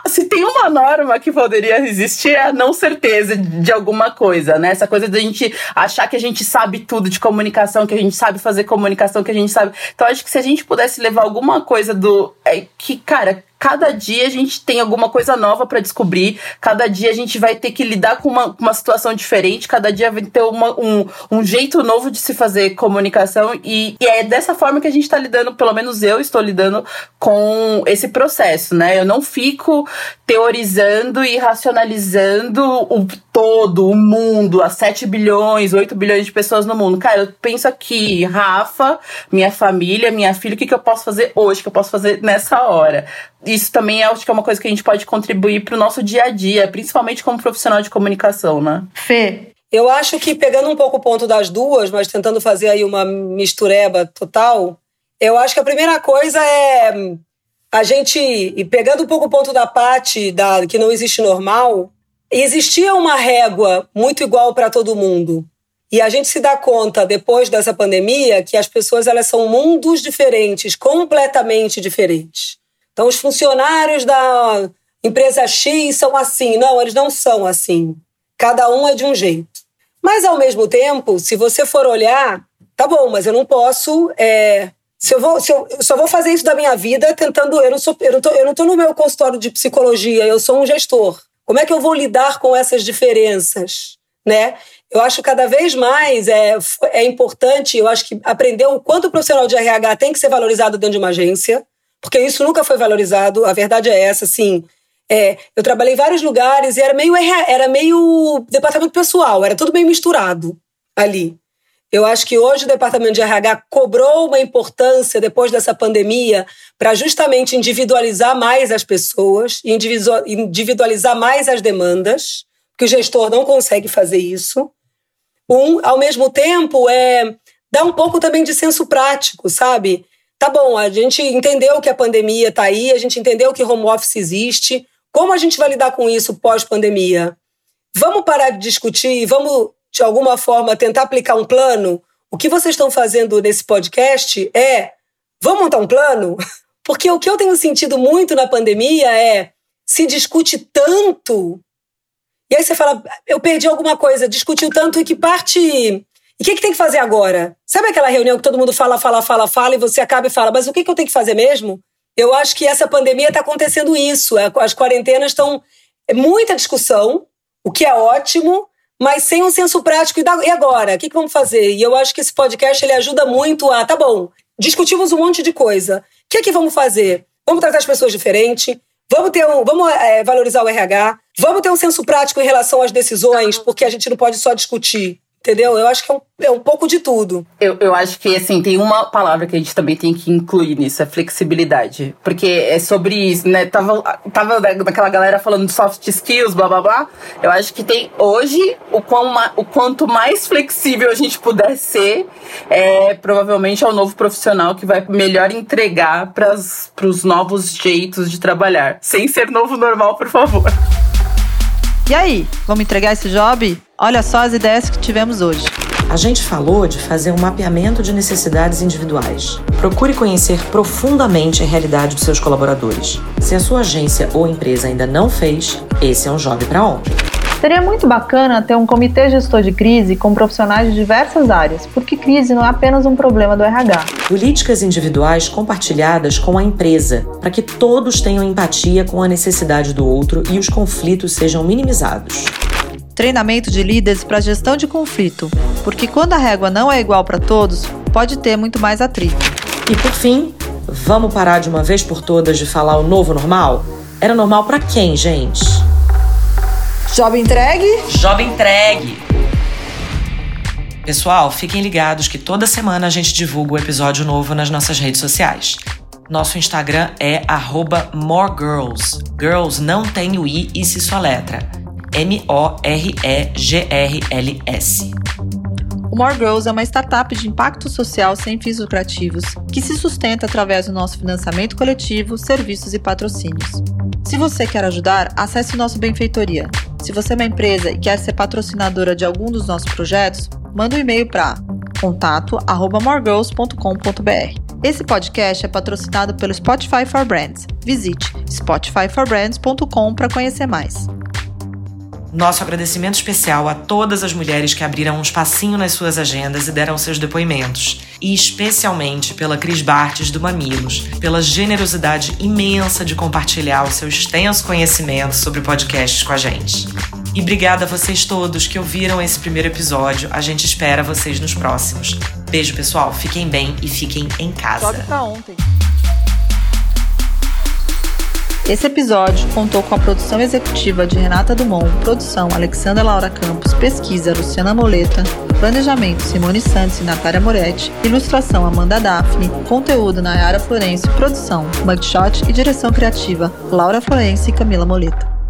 se 0.07 0.25
tem 0.25 0.45
uma 0.45 0.69
norma 0.69 1.19
que 1.19 1.33
poderia 1.33 1.81
existir 1.81 2.31
é 2.31 2.49
a 2.49 2.53
não 2.53 2.73
certeza 2.73 3.37
de 3.37 3.73
alguma 3.73 4.11
coisa, 4.11 4.59
né? 4.59 4.71
Essa 4.71 4.87
coisa 4.87 5.09
de 5.09 5.17
a 5.17 5.21
gente 5.21 5.55
achar 5.75 6.09
que 6.09 6.17
a 6.17 6.21
gente 6.21 6.45
sabe 6.45 6.81
tudo 6.81 7.09
de 7.09 7.21
comunicação, 7.21 7.87
que 7.87 7.95
a 7.95 7.99
gente 7.99 8.15
sabe 8.15 8.39
fazer 8.39 8.65
comunicação, 8.65 9.23
que 9.23 9.31
a 9.31 9.35
gente 9.35 9.51
sabe. 9.51 9.73
Então, 9.95 10.07
acho 10.07 10.25
que 10.25 10.31
se 10.31 10.39
a 10.39 10.43
gente 10.43 10.65
pudesse 10.65 11.01
levar 11.01 11.23
alguma 11.23 11.61
coisa 11.63 11.95
do. 11.95 12.35
É, 12.45 12.67
que, 12.77 12.97
cara, 12.97 13.45
cada 13.63 13.93
dia 13.93 14.27
a 14.27 14.29
gente 14.29 14.61
tem 14.65 14.81
alguma 14.81 15.09
coisa 15.09 15.37
nova 15.37 15.65
para 15.65 15.79
descobrir, 15.79 16.41
cada 16.61 16.89
dia 16.89 17.11
a 17.11 17.13
gente 17.13 17.39
vai 17.39 17.55
ter 17.55 17.71
que 17.71 17.85
lidar 17.85 18.17
com 18.17 18.29
uma, 18.29 18.57
uma 18.59 18.75
situação 18.75 19.15
diferente, 19.15 19.69
cada 19.69 19.93
dia 19.93 20.11
vai 20.11 20.23
ter 20.23 20.43
uma, 20.43 20.73
um, 20.81 21.07
um 21.31 21.45
jeito 21.45 21.81
novo 21.81 22.11
de 22.11 22.19
se 22.19 22.35
fazer 22.35 22.71
comunicação. 22.71 23.55
E, 23.63 23.95
e 24.01 24.05
é 24.05 24.25
dessa 24.25 24.53
forma 24.53 24.81
que 24.81 24.89
a 24.89 24.91
gente 24.91 25.05
está 25.05 25.17
lidando, 25.17 25.55
pelo 25.55 25.73
menos 25.73 26.03
eu 26.03 26.21
estou 26.21 26.41
lidando 26.41 26.85
com 27.21 27.85
esse 27.87 28.09
processo, 28.09 28.75
né? 28.75 28.99
Eu 28.99 29.05
não 29.05 29.23
fico 29.23 29.89
teorizando 30.27 31.23
e 31.23 31.39
racionalizando 31.39 32.65
o 32.91 33.07
todo, 33.33 33.89
o 33.89 33.97
mundo, 33.97 34.63
as 34.63 34.75
7 34.75 35.07
bilhões, 35.07 35.73
8 35.73 35.95
bilhões 35.95 36.27
de 36.27 36.33
pessoas 36.33 36.67
no 36.67 36.75
mundo. 36.75 36.99
Cara, 36.99 37.21
eu 37.23 37.33
penso 37.41 37.67
aqui, 37.67 38.25
Rafa, 38.25 38.99
minha 39.31 39.51
família, 39.51 40.11
minha 40.11 40.35
filha, 40.35 40.55
o 40.55 40.59
que, 40.59 40.67
que 40.67 40.75
eu 40.75 40.79
posso 40.79 41.05
fazer 41.05 41.33
hoje, 41.35 41.61
o 41.61 41.63
que 41.63 41.69
eu 41.69 41.73
posso 41.73 41.91
fazer 41.91 42.21
nessa 42.23 42.63
hora 42.63 43.07
isso 43.45 43.73
também 43.73 44.03
acho 44.03 44.25
que 44.25 44.31
é 44.31 44.35
uma 44.35 44.43
coisa 44.43 44.61
que 44.61 44.67
a 44.67 44.71
gente 44.71 44.85
pode 44.85 45.05
contribuir 45.05 45.65
para 45.65 45.75
o 45.75 45.79
nosso 45.79 46.03
dia 46.03 46.25
a 46.25 46.31
dia, 46.31 46.69
principalmente 46.69 47.25
como 47.25 47.43
profissional 47.43 47.83
de 47.83 47.91
comunicação, 47.91 48.61
né? 48.61 48.85
Fê. 48.95 49.53
Eu 49.71 49.89
acho 49.89 50.19
que 50.19 50.35
pegando 50.35 50.69
um 50.71 50.77
pouco 50.77 50.99
o 50.99 51.01
ponto 51.01 51.27
das 51.27 51.49
duas, 51.49 51.91
mas 51.91 52.07
tentando 52.07 52.41
fazer 52.41 52.69
aí 52.69 52.85
uma 52.85 53.05
mistureba 53.05 54.07
total, 54.07 54.79
eu 55.19 55.37
acho 55.39 55.55
que 55.55 55.61
a 55.61 55.65
primeira 55.65 55.99
coisa 55.99 56.39
é 56.39 57.17
a 57.73 57.83
gente, 57.83 58.19
e 58.19 58.65
pegando 58.67 59.03
um 59.03 59.07
pouco 59.07 59.27
o 59.27 59.31
ponto 59.31 59.51
da 59.51 59.67
parte 59.67 60.31
da 60.31 60.67
que 60.67 60.79
não 60.79 60.93
existe 60.93 61.23
normal, 61.23 61.91
existia 62.41 62.95
uma 62.95 63.17
régua 63.17 63.89
muito 63.95 64.23
igual 64.23 64.55
para 64.55 64.71
todo 64.71 64.97
mundo. 64.97 65.45
E 65.91 66.01
a 66.01 66.09
gente 66.09 66.27
se 66.27 66.41
dá 66.41 66.57
conta 66.57 67.05
depois 67.05 67.51
dessa 67.51 67.75
pandemia 67.75 68.43
que 68.43 68.57
as 68.57 68.67
pessoas 68.67 69.07
elas 69.07 69.27
são 69.27 69.47
mundos 69.47 70.01
diferentes, 70.01 70.75
completamente 70.75 71.83
diferentes. 71.83 72.57
Então, 72.93 73.07
os 73.07 73.17
funcionários 73.17 74.05
da 74.07 74.71
empresa 75.05 75.47
X 75.47 75.97
são 75.97 76.17
assim. 76.17 76.57
Não, 76.57 76.81
eles 76.81 76.95
não 76.95 77.11
são 77.11 77.47
assim. 77.47 77.95
Cada 78.39 78.71
um 78.71 78.89
é 78.89 78.95
de 78.95 79.05
um 79.05 79.15
jeito. 79.15 79.61
Mas, 80.03 80.25
ao 80.25 80.39
mesmo 80.39 80.67
tempo, 80.67 81.19
se 81.19 81.37
você 81.37 81.67
for 81.67 81.87
olhar, 81.87 82.43
tá 82.75 82.87
bom, 82.87 83.09
mas 83.11 83.27
eu 83.27 83.33
não 83.33 83.45
posso. 83.45 84.11
É, 84.17 84.71
se 84.99 85.15
eu, 85.15 85.21
vou, 85.21 85.41
se 85.41 85.53
eu, 85.53 85.67
eu, 85.71 85.83
só 85.83 85.97
vou 85.97 86.07
fazer 86.07 86.33
isso 86.33 86.45
da 86.45 86.55
minha 86.55 86.75
vida 86.75 87.15
tentando. 87.15 87.61
Eu 87.61 87.71
não, 87.71 87.79
sou, 87.79 87.95
eu, 88.01 88.13
não 88.13 88.33
eu 88.33 88.47
não 88.47 88.67
no 88.67 88.77
meu 88.77 88.95
consultório 88.95 89.39
de 89.39 89.51
psicologia, 89.51 90.27
eu 90.27 90.41
sou 90.41 90.61
um 90.61 90.67
gestor. 90.67 91.21
Como 91.45 91.59
é 91.59 91.67
que 91.67 91.73
eu 91.73 91.81
vou 91.81 91.95
lidar 91.95 92.39
com 92.39 92.55
essas 92.55 92.85
diferenças? 92.85 93.97
Né? 94.27 94.55
Eu 94.91 95.01
acho 95.01 95.23
cada 95.23 95.47
vez 95.47 95.75
mais 95.75 96.29
é, 96.29 96.57
é 96.93 97.05
importante, 97.05 97.77
eu 97.77 97.89
acho 97.89 98.07
que 98.07 98.21
aprender 98.23 98.67
o 98.67 98.81
quanto 98.81 99.09
o 99.09 99.11
profissional 99.11 99.49
de 99.49 99.57
RH 99.57 99.97
tem 99.97 100.13
que 100.13 100.19
ser 100.19 100.29
valorizado 100.29 100.79
dentro 100.79 100.93
de 100.93 100.99
uma 100.99 101.09
agência 101.09 101.67
porque 102.03 102.19
isso 102.19 102.43
nunca 102.43 102.65
foi 102.65 102.77
valorizado. 102.77 103.47
A 103.47 103.53
verdade 103.53 103.89
é 103.89 103.99
essa, 104.01 104.25
assim. 104.25 104.65
É, 105.11 105.39
eu 105.55 105.63
trabalhei 105.63 105.95
em 105.95 105.97
vários 105.97 106.21
lugares 106.21 106.77
e 106.77 106.81
era 106.81 106.93
meio, 106.93 107.15
era 107.15 107.69
meio 107.69 108.45
departamento 108.51 108.93
pessoal, 108.93 109.45
era 109.45 109.55
tudo 109.55 109.73
meio 109.73 109.87
misturado 109.87 110.59
ali. 110.97 111.39
Eu 111.93 112.07
acho 112.07 112.27
que 112.27 112.39
hoje 112.39 112.65
o 112.65 112.69
departamento 112.69 113.13
de 113.13 113.21
RH 113.21 113.65
cobrou 113.69 114.27
uma 114.27 114.41
importância 114.41 115.21
depois 115.21 115.51
dessa 115.51 115.75
pandemia 115.75 116.47
para 116.79 116.95
justamente 116.95 117.55
individualizar 117.55 118.35
mais 118.35 118.73
as 118.73 118.83
pessoas, 118.83 119.61
individualizar 119.65 121.15
mais 121.15 121.49
as 121.49 121.61
demandas, 121.61 122.47
que 122.79 122.87
o 122.87 122.89
gestor 122.89 123.29
não 123.29 123.45
consegue 123.45 123.89
fazer 123.89 124.19
isso. 124.19 124.71
Um, 125.49 125.87
ao 125.87 125.99
mesmo 125.99 126.31
tempo, 126.31 126.89
é 126.89 127.37
dar 127.71 127.85
um 127.85 127.93
pouco 127.93 128.19
também 128.19 128.43
de 128.43 128.55
senso 128.55 128.87
prático, 128.87 129.51
sabe? 129.51 130.07
tá 130.43 130.51
bom, 130.51 130.77
a 130.77 130.91
gente 130.91 131.23
entendeu 131.23 131.81
que 131.81 131.89
a 131.89 131.95
pandemia 131.95 132.49
está 132.49 132.65
aí, 132.65 132.91
a 132.91 132.99
gente 132.99 133.17
entendeu 133.21 133.53
que 133.53 133.63
home 133.63 133.85
office 133.85 134.17
existe. 134.17 134.85
Como 135.13 135.33
a 135.33 135.37
gente 135.37 135.57
vai 135.57 135.69
lidar 135.69 135.93
com 135.93 136.11
isso 136.11 136.35
pós-pandemia? 136.35 137.37
Vamos 137.97 138.25
parar 138.25 138.51
de 138.51 138.59
discutir, 138.59 139.25
vamos, 139.25 139.71
de 139.93 140.03
alguma 140.03 140.39
forma, 140.39 140.77
tentar 140.77 141.03
aplicar 141.03 141.35
um 141.35 141.45
plano? 141.45 142.03
O 142.31 142.39
que 142.39 142.49
vocês 142.49 142.75
estão 142.75 142.91
fazendo 142.91 143.41
nesse 143.41 143.63
podcast 143.65 144.51
é. 144.55 144.93
Vamos 145.41 145.65
montar 145.65 145.79
um 145.79 145.87
plano? 145.87 146.37
Porque 146.85 147.11
o 147.11 147.19
que 147.19 147.29
eu 147.29 147.37
tenho 147.37 147.55
sentido 147.57 147.99
muito 147.99 148.35
na 148.35 148.47
pandemia 148.47 149.13
é 149.13 149.53
se 149.87 150.07
discute 150.07 150.59
tanto. 150.59 151.61
E 152.51 152.57
aí 152.57 152.65
você 152.65 152.75
fala, 152.75 153.03
eu 153.27 153.39
perdi 153.41 153.67
alguma 153.67 153.97
coisa, 153.97 154.29
discutiu 154.29 154.71
tanto 154.71 154.99
e 154.99 155.05
que 155.05 155.15
parte 155.15 155.59
e 155.59 156.05
o 156.41 156.45
que, 156.45 156.57
que, 156.57 156.61
tem 156.61 156.73
que 156.73 156.77
fazer 156.77 156.99
agora? 156.99 157.57
Sabe 157.65 157.89
aquela 157.89 158.09
reunião 158.09 158.37
que 158.37 158.43
todo 158.43 158.59
mundo 158.59 158.73
fala, 158.73 158.99
fala, 158.99 159.23
fala, 159.23 159.47
fala, 159.47 159.75
e 159.75 159.79
você 159.79 160.01
acaba 160.01 160.27
e 160.27 160.31
fala, 160.31 160.51
mas 160.51 160.67
o 160.67 160.73
que, 160.73 160.83
que 160.83 160.91
eu 160.91 160.95
tenho 160.95 161.07
que 161.07 161.13
fazer 161.13 161.35
mesmo? 161.35 161.81
Eu 162.17 162.35
acho 162.35 162.57
que 162.57 162.67
essa 162.67 162.89
pandemia 162.89 163.29
está 163.29 163.41
acontecendo 163.41 163.97
isso. 163.97 164.37
É, 164.37 164.51
as 164.57 164.75
quarentenas 164.75 165.31
estão. 165.31 165.63
É 166.09 166.13
muita 166.13 166.57
discussão, 166.57 167.27
o 167.65 167.71
que 167.71 167.85
é 167.85 167.95
ótimo, 167.95 168.69
mas 169.03 169.25
sem 169.25 169.43
um 169.43 169.51
senso 169.51 169.83
prático. 169.83 170.21
E 170.21 170.51
agora? 170.51 170.95
O 170.95 170.99
que, 170.99 171.09
que 171.09 171.15
vamos 171.15 171.33
fazer? 171.33 171.73
E 171.73 171.83
eu 171.83 171.97
acho 171.97 172.15
que 172.15 172.21
esse 172.21 172.33
podcast 172.33 172.85
ele 172.85 172.93
ajuda 172.93 173.27
muito 173.27 173.69
a. 173.69 173.85
Tá 173.85 173.97
bom, 173.97 174.31
discutimos 174.57 175.11
um 175.11 175.19
monte 175.19 175.43
de 175.43 175.53
coisa. 175.53 175.99
O 175.99 176.03
que 176.31 176.39
é 176.39 176.43
que 176.43 176.53
vamos 176.53 176.73
fazer? 176.73 177.27
Vamos 177.45 177.61
tratar 177.61 177.79
as 177.79 177.85
pessoas 177.85 178.13
diferente? 178.13 178.81
Vamos 179.11 179.33
ter 179.33 179.45
um, 179.45 179.65
vamos 179.65 179.93
é, 179.93 180.23
valorizar 180.23 180.63
o 180.63 180.69
RH? 180.69 181.19
Vamos 181.37 181.63
ter 181.63 181.71
um 181.73 181.77
senso 181.77 182.05
prático 182.05 182.41
em 182.41 182.45
relação 182.45 182.81
às 182.81 182.93
decisões, 182.93 183.59
porque 183.59 183.85
a 183.85 183.91
gente 183.91 184.09
não 184.09 184.17
pode 184.17 184.39
só 184.39 184.55
discutir. 184.55 185.21
Entendeu? 185.43 185.77
Eu 185.77 185.89
acho 185.89 186.05
que 186.07 186.13
é 186.13 186.15
um, 186.15 186.21
é 186.41 186.51
um 186.53 186.61
pouco 186.61 186.87
de 186.87 187.01
tudo. 187.01 187.45
Eu, 187.61 187.77
eu 187.81 187.93
acho 187.93 188.17
que, 188.21 188.37
assim, 188.37 188.63
tem 188.63 188.79
uma 188.79 189.07
palavra 189.07 189.45
que 189.45 189.57
a 189.57 189.59
gente 189.59 189.75
também 189.75 189.97
tem 189.97 190.15
que 190.15 190.31
incluir 190.31 190.79
nisso, 190.79 191.03
é 191.03 191.07
flexibilidade. 191.07 192.15
Porque 192.23 192.47
é 192.47 192.79
sobre 192.79 193.17
isso, 193.17 193.49
né? 193.49 193.67
Tava, 193.67 194.03
tava 194.33 194.61
daquela 194.61 195.09
galera 195.09 195.41
falando 195.41 195.67
de 195.67 195.73
soft 195.73 196.07
skills, 196.07 196.55
blá 196.55 196.69
blá 196.69 196.81
blá. 196.81 197.09
Eu 197.43 197.51
acho 197.51 197.75
que 197.75 197.83
tem 197.83 198.09
hoje, 198.17 198.77
o, 198.93 199.03
quão, 199.03 199.35
o 199.57 199.65
quanto 199.65 200.07
mais 200.07 200.47
flexível 200.47 201.11
a 201.11 201.15
gente 201.15 201.41
puder 201.41 201.77
ser, 201.77 202.25
é, 202.71 203.15
provavelmente 203.15 203.83
é 203.83 203.89
o 203.89 203.93
novo 203.93 204.15
profissional 204.15 204.77
que 204.77 204.87
vai 204.87 205.05
melhor 205.09 205.51
entregar 205.51 206.33
para 206.33 206.55
os 206.55 207.25
novos 207.25 207.75
jeitos 207.75 208.31
de 208.31 208.39
trabalhar. 208.39 208.99
Sem 209.01 209.27
ser 209.27 209.51
novo 209.51 209.77
normal, 209.77 210.15
por 210.17 210.29
favor. 210.29 210.71
E 212.09 212.15
aí, 212.15 212.47
vamos 212.67 212.83
entregar 212.83 213.13
esse 213.13 213.29
job? 213.29 213.81
Olha 214.05 214.21
só 214.21 214.39
as 214.39 214.53
ideias 214.53 214.91
que 214.91 214.99
tivemos 214.99 215.41
hoje. 215.41 215.65
A 216.11 216.17
gente 216.17 216.43
falou 216.43 216.89
de 216.89 216.99
fazer 216.99 217.31
um 217.31 217.39
mapeamento 217.39 218.03
de 218.03 218.13
necessidades 218.13 218.83
individuais. 218.83 219.61
Procure 219.79 220.13
conhecer 220.13 220.61
profundamente 220.73 221.63
a 221.63 221.67
realidade 221.67 222.17
dos 222.17 222.25
seus 222.25 222.41
colaboradores. 222.41 223.21
Se 223.41 223.55
a 223.55 223.61
sua 223.61 223.79
agência 223.79 224.29
ou 224.35 224.49
empresa 224.49 224.89
ainda 224.89 225.07
não 225.07 225.31
fez, 225.31 225.81
esse 226.01 226.27
é 226.27 226.33
um 226.33 226.37
job 226.37 226.65
para 226.65 226.85
ontem. 226.85 227.13
Seria 227.61 227.81
muito 227.81 228.05
bacana 228.09 228.61
ter 228.61 228.75
um 228.75 228.85
comitê 228.85 229.31
gestor 229.31 229.63
de 229.63 229.71
crise 229.71 230.17
com 230.17 230.35
profissionais 230.35 230.89
de 230.89 230.97
diversas 230.97 231.49
áreas, 231.49 231.87
porque 231.95 232.17
crise 232.17 232.53
não 232.55 232.65
é 232.65 232.71
apenas 232.71 233.07
um 233.07 233.15
problema 233.15 233.57
do 233.57 233.63
RH. 233.63 234.05
Políticas 234.27 234.83
individuais 234.83 235.49
compartilhadas 235.49 236.41
com 236.41 236.59
a 236.59 236.63
empresa, 236.65 237.25
para 237.41 237.53
que 237.53 237.63
todos 237.63 238.21
tenham 238.21 238.43
empatia 238.43 239.05
com 239.05 239.23
a 239.23 239.29
necessidade 239.29 239.95
do 239.95 240.05
outro 240.05 240.43
e 240.51 240.59
os 240.59 240.69
conflitos 240.69 241.35
sejam 241.35 241.63
minimizados. 241.63 242.47
Treinamento 243.15 243.71
de 243.71 243.83
líderes 243.83 244.25
para 244.25 244.41
gestão 244.41 244.75
de 244.75 244.87
conflito, 244.87 245.51
porque 245.85 246.07
quando 246.07 246.33
a 246.33 246.39
régua 246.39 246.71
não 246.71 246.91
é 246.91 246.99
igual 246.99 247.23
para 247.25 247.39
todos, 247.39 247.85
pode 248.11 248.39
ter 248.39 248.57
muito 248.57 248.79
mais 248.81 249.03
atrito. 249.03 249.37
E 249.91 249.95
por 249.97 250.13
fim, 250.13 250.55
vamos 250.89 251.33
parar 251.33 251.59
de 251.59 251.69
uma 251.69 251.83
vez 251.83 252.03
por 252.03 252.23
todas 252.23 252.59
de 252.59 252.65
falar 252.65 252.97
o 252.97 253.03
novo 253.03 253.35
normal? 253.35 253.85
Era 254.19 254.35
normal 254.35 254.65
para 254.65 254.81
quem, 254.81 255.15
gente? 255.15 255.63
Job 257.15 257.39
entregue? 257.39 257.87
Job 258.19 258.43
entregue! 258.43 259.19
Pessoal, 261.05 261.51
fiquem 261.51 261.83
ligados 261.83 262.29
que 262.29 262.39
toda 262.39 262.67
semana 262.67 263.09
a 263.09 263.11
gente 263.11 263.35
divulga 263.35 263.75
um 263.75 263.79
episódio 263.79 264.25
novo 264.25 264.55
nas 264.55 264.71
nossas 264.71 264.99
redes 264.99 265.21
sociais. 265.21 265.77
Nosso 266.31 266.57
Instagram 266.57 267.11
é 267.21 267.43
moregirls. 268.15 269.19
Girls 269.39 269.83
não 269.83 270.03
tem 270.03 270.39
o 270.39 270.47
i 270.47 270.71
e 270.75 270.83
se 270.83 270.99
soletra. 270.99 271.82
M-O-R-E-G-R-L-S. 272.15 275.11
O 276.11 276.17
More 276.17 276.35
Girls 276.35 276.69
é 276.69 276.73
uma 276.73 276.83
startup 276.83 277.35
de 277.35 277.49
impacto 277.49 277.89
social 277.89 278.37
sem 278.37 278.61
fins 278.61 278.79
lucrativos 278.79 279.45
que 279.73 279.81
se 279.81 279.97
sustenta 279.97 280.45
através 280.45 280.85
do 280.87 280.93
nosso 280.93 281.19
financiamento 281.19 281.75
coletivo, 281.75 282.37
serviços 282.37 282.93
e 282.93 282.99
patrocínios. 282.99 283.83
Se 284.27 284.37
você 284.37 284.67
quer 284.67 284.85
ajudar, 284.85 285.33
acesse 285.37 285.73
o 285.75 285.79
nosso 285.79 285.99
Benfeitoria. 285.99 286.69
Se 287.03 287.13
você 287.13 287.33
é 287.33 287.37
uma 287.37 287.47
empresa 287.47 287.91
e 287.91 287.99
quer 287.99 288.19
ser 288.19 288.35
patrocinadora 288.35 289.17
de 289.17 289.25
algum 289.25 289.51
dos 289.51 289.67
nossos 289.67 289.91
projetos, 289.95 290.51
manda 290.75 290.97
um 290.97 290.99
e-mail 290.99 291.27
para 291.27 291.55
contato@moregirls.com.br. 291.99 294.61
Esse 294.85 295.03
podcast 295.03 295.65
é 295.65 295.69
patrocinado 295.69 296.35
pelo 296.35 296.53
Spotify 296.53 297.07
for 297.07 297.25
Brands. 297.25 297.67
Visite 297.87 298.35
spotifyforbrands.com 298.51 300.15
para 300.15 300.29
conhecer 300.29 300.67
mais. 300.67 301.09
Nosso 302.33 302.63
agradecimento 302.63 303.17
especial 303.17 303.69
a 303.69 303.75
todas 303.75 304.25
as 304.25 304.33
mulheres 304.33 304.73
que 304.73 304.83
abriram 304.83 305.19
um 305.19 305.23
espacinho 305.23 305.77
nas 305.77 305.93
suas 305.93 306.17
agendas 306.17 306.67
e 306.67 306.73
deram 306.73 306.97
seus 306.97 307.19
depoimentos. 307.19 308.01
E 308.23 308.33
especialmente 308.33 309.35
pela 309.35 309.59
Cris 309.59 309.83
Bartes 309.83 310.31
do 310.31 310.41
Mamilos, 310.41 311.01
pela 311.21 311.43
generosidade 311.43 312.35
imensa 312.41 313.05
de 313.05 313.15
compartilhar 313.15 313.83
o 313.83 313.91
seu 313.91 314.09
extenso 314.09 314.65
conhecimento 314.65 315.37
sobre 315.37 315.61
podcasts 315.61 316.23
com 316.23 316.33
a 316.33 316.39
gente. 316.39 316.89
E 317.35 317.43
obrigada 317.43 317.85
a 317.85 317.89
vocês 317.89 318.25
todos 318.25 318.67
que 318.67 318.79
ouviram 318.79 319.21
esse 319.21 319.39
primeiro 319.39 319.69
episódio. 319.69 320.31
A 320.33 320.41
gente 320.41 320.65
espera 320.65 321.03
vocês 321.03 321.39
nos 321.39 321.53
próximos. 321.53 322.19
Beijo, 322.51 322.75
pessoal. 322.75 323.13
Fiquem 323.13 323.47
bem 323.47 323.77
e 323.83 323.89
fiquem 323.89 324.27
em 324.39 324.53
casa. 324.53 325.05
Ontem. 325.15 325.55
Esse 328.69 328.87
episódio 328.87 329.49
contou 329.53 329.83
com 329.83 329.97
a 329.97 329.99
produção 329.99 330.41
executiva 330.41 331.05
de 331.05 331.19
Renata 331.19 331.53
Dumont, 331.53 331.91
produção 332.01 332.49
Alexandra 332.55 333.03
Laura 333.03 333.29
Campos, 333.29 333.75
pesquisa 333.75 334.33
Luciana 334.33 334.73
Moleta, 334.73 335.25
planejamento 335.59 336.23
Simone 336.23 336.61
Santos 336.61 337.01
e 337.01 337.03
Natália 337.03 337.41
Moretti, 337.41 337.93
ilustração 338.05 338.65
Amanda 338.65 339.01
Daphne, 339.01 339.51
conteúdo 339.69 340.23
Nayara 340.23 340.61
Florencio, 340.61 341.13
produção 341.15 341.67
Mugshot 341.85 342.49
e 342.49 342.53
direção 342.53 342.93
criativa 342.93 343.53
Laura 343.69 344.01
Florencio 344.01 344.51
e 344.51 344.57
Camila 344.57 344.87
Moleta. 344.87 345.42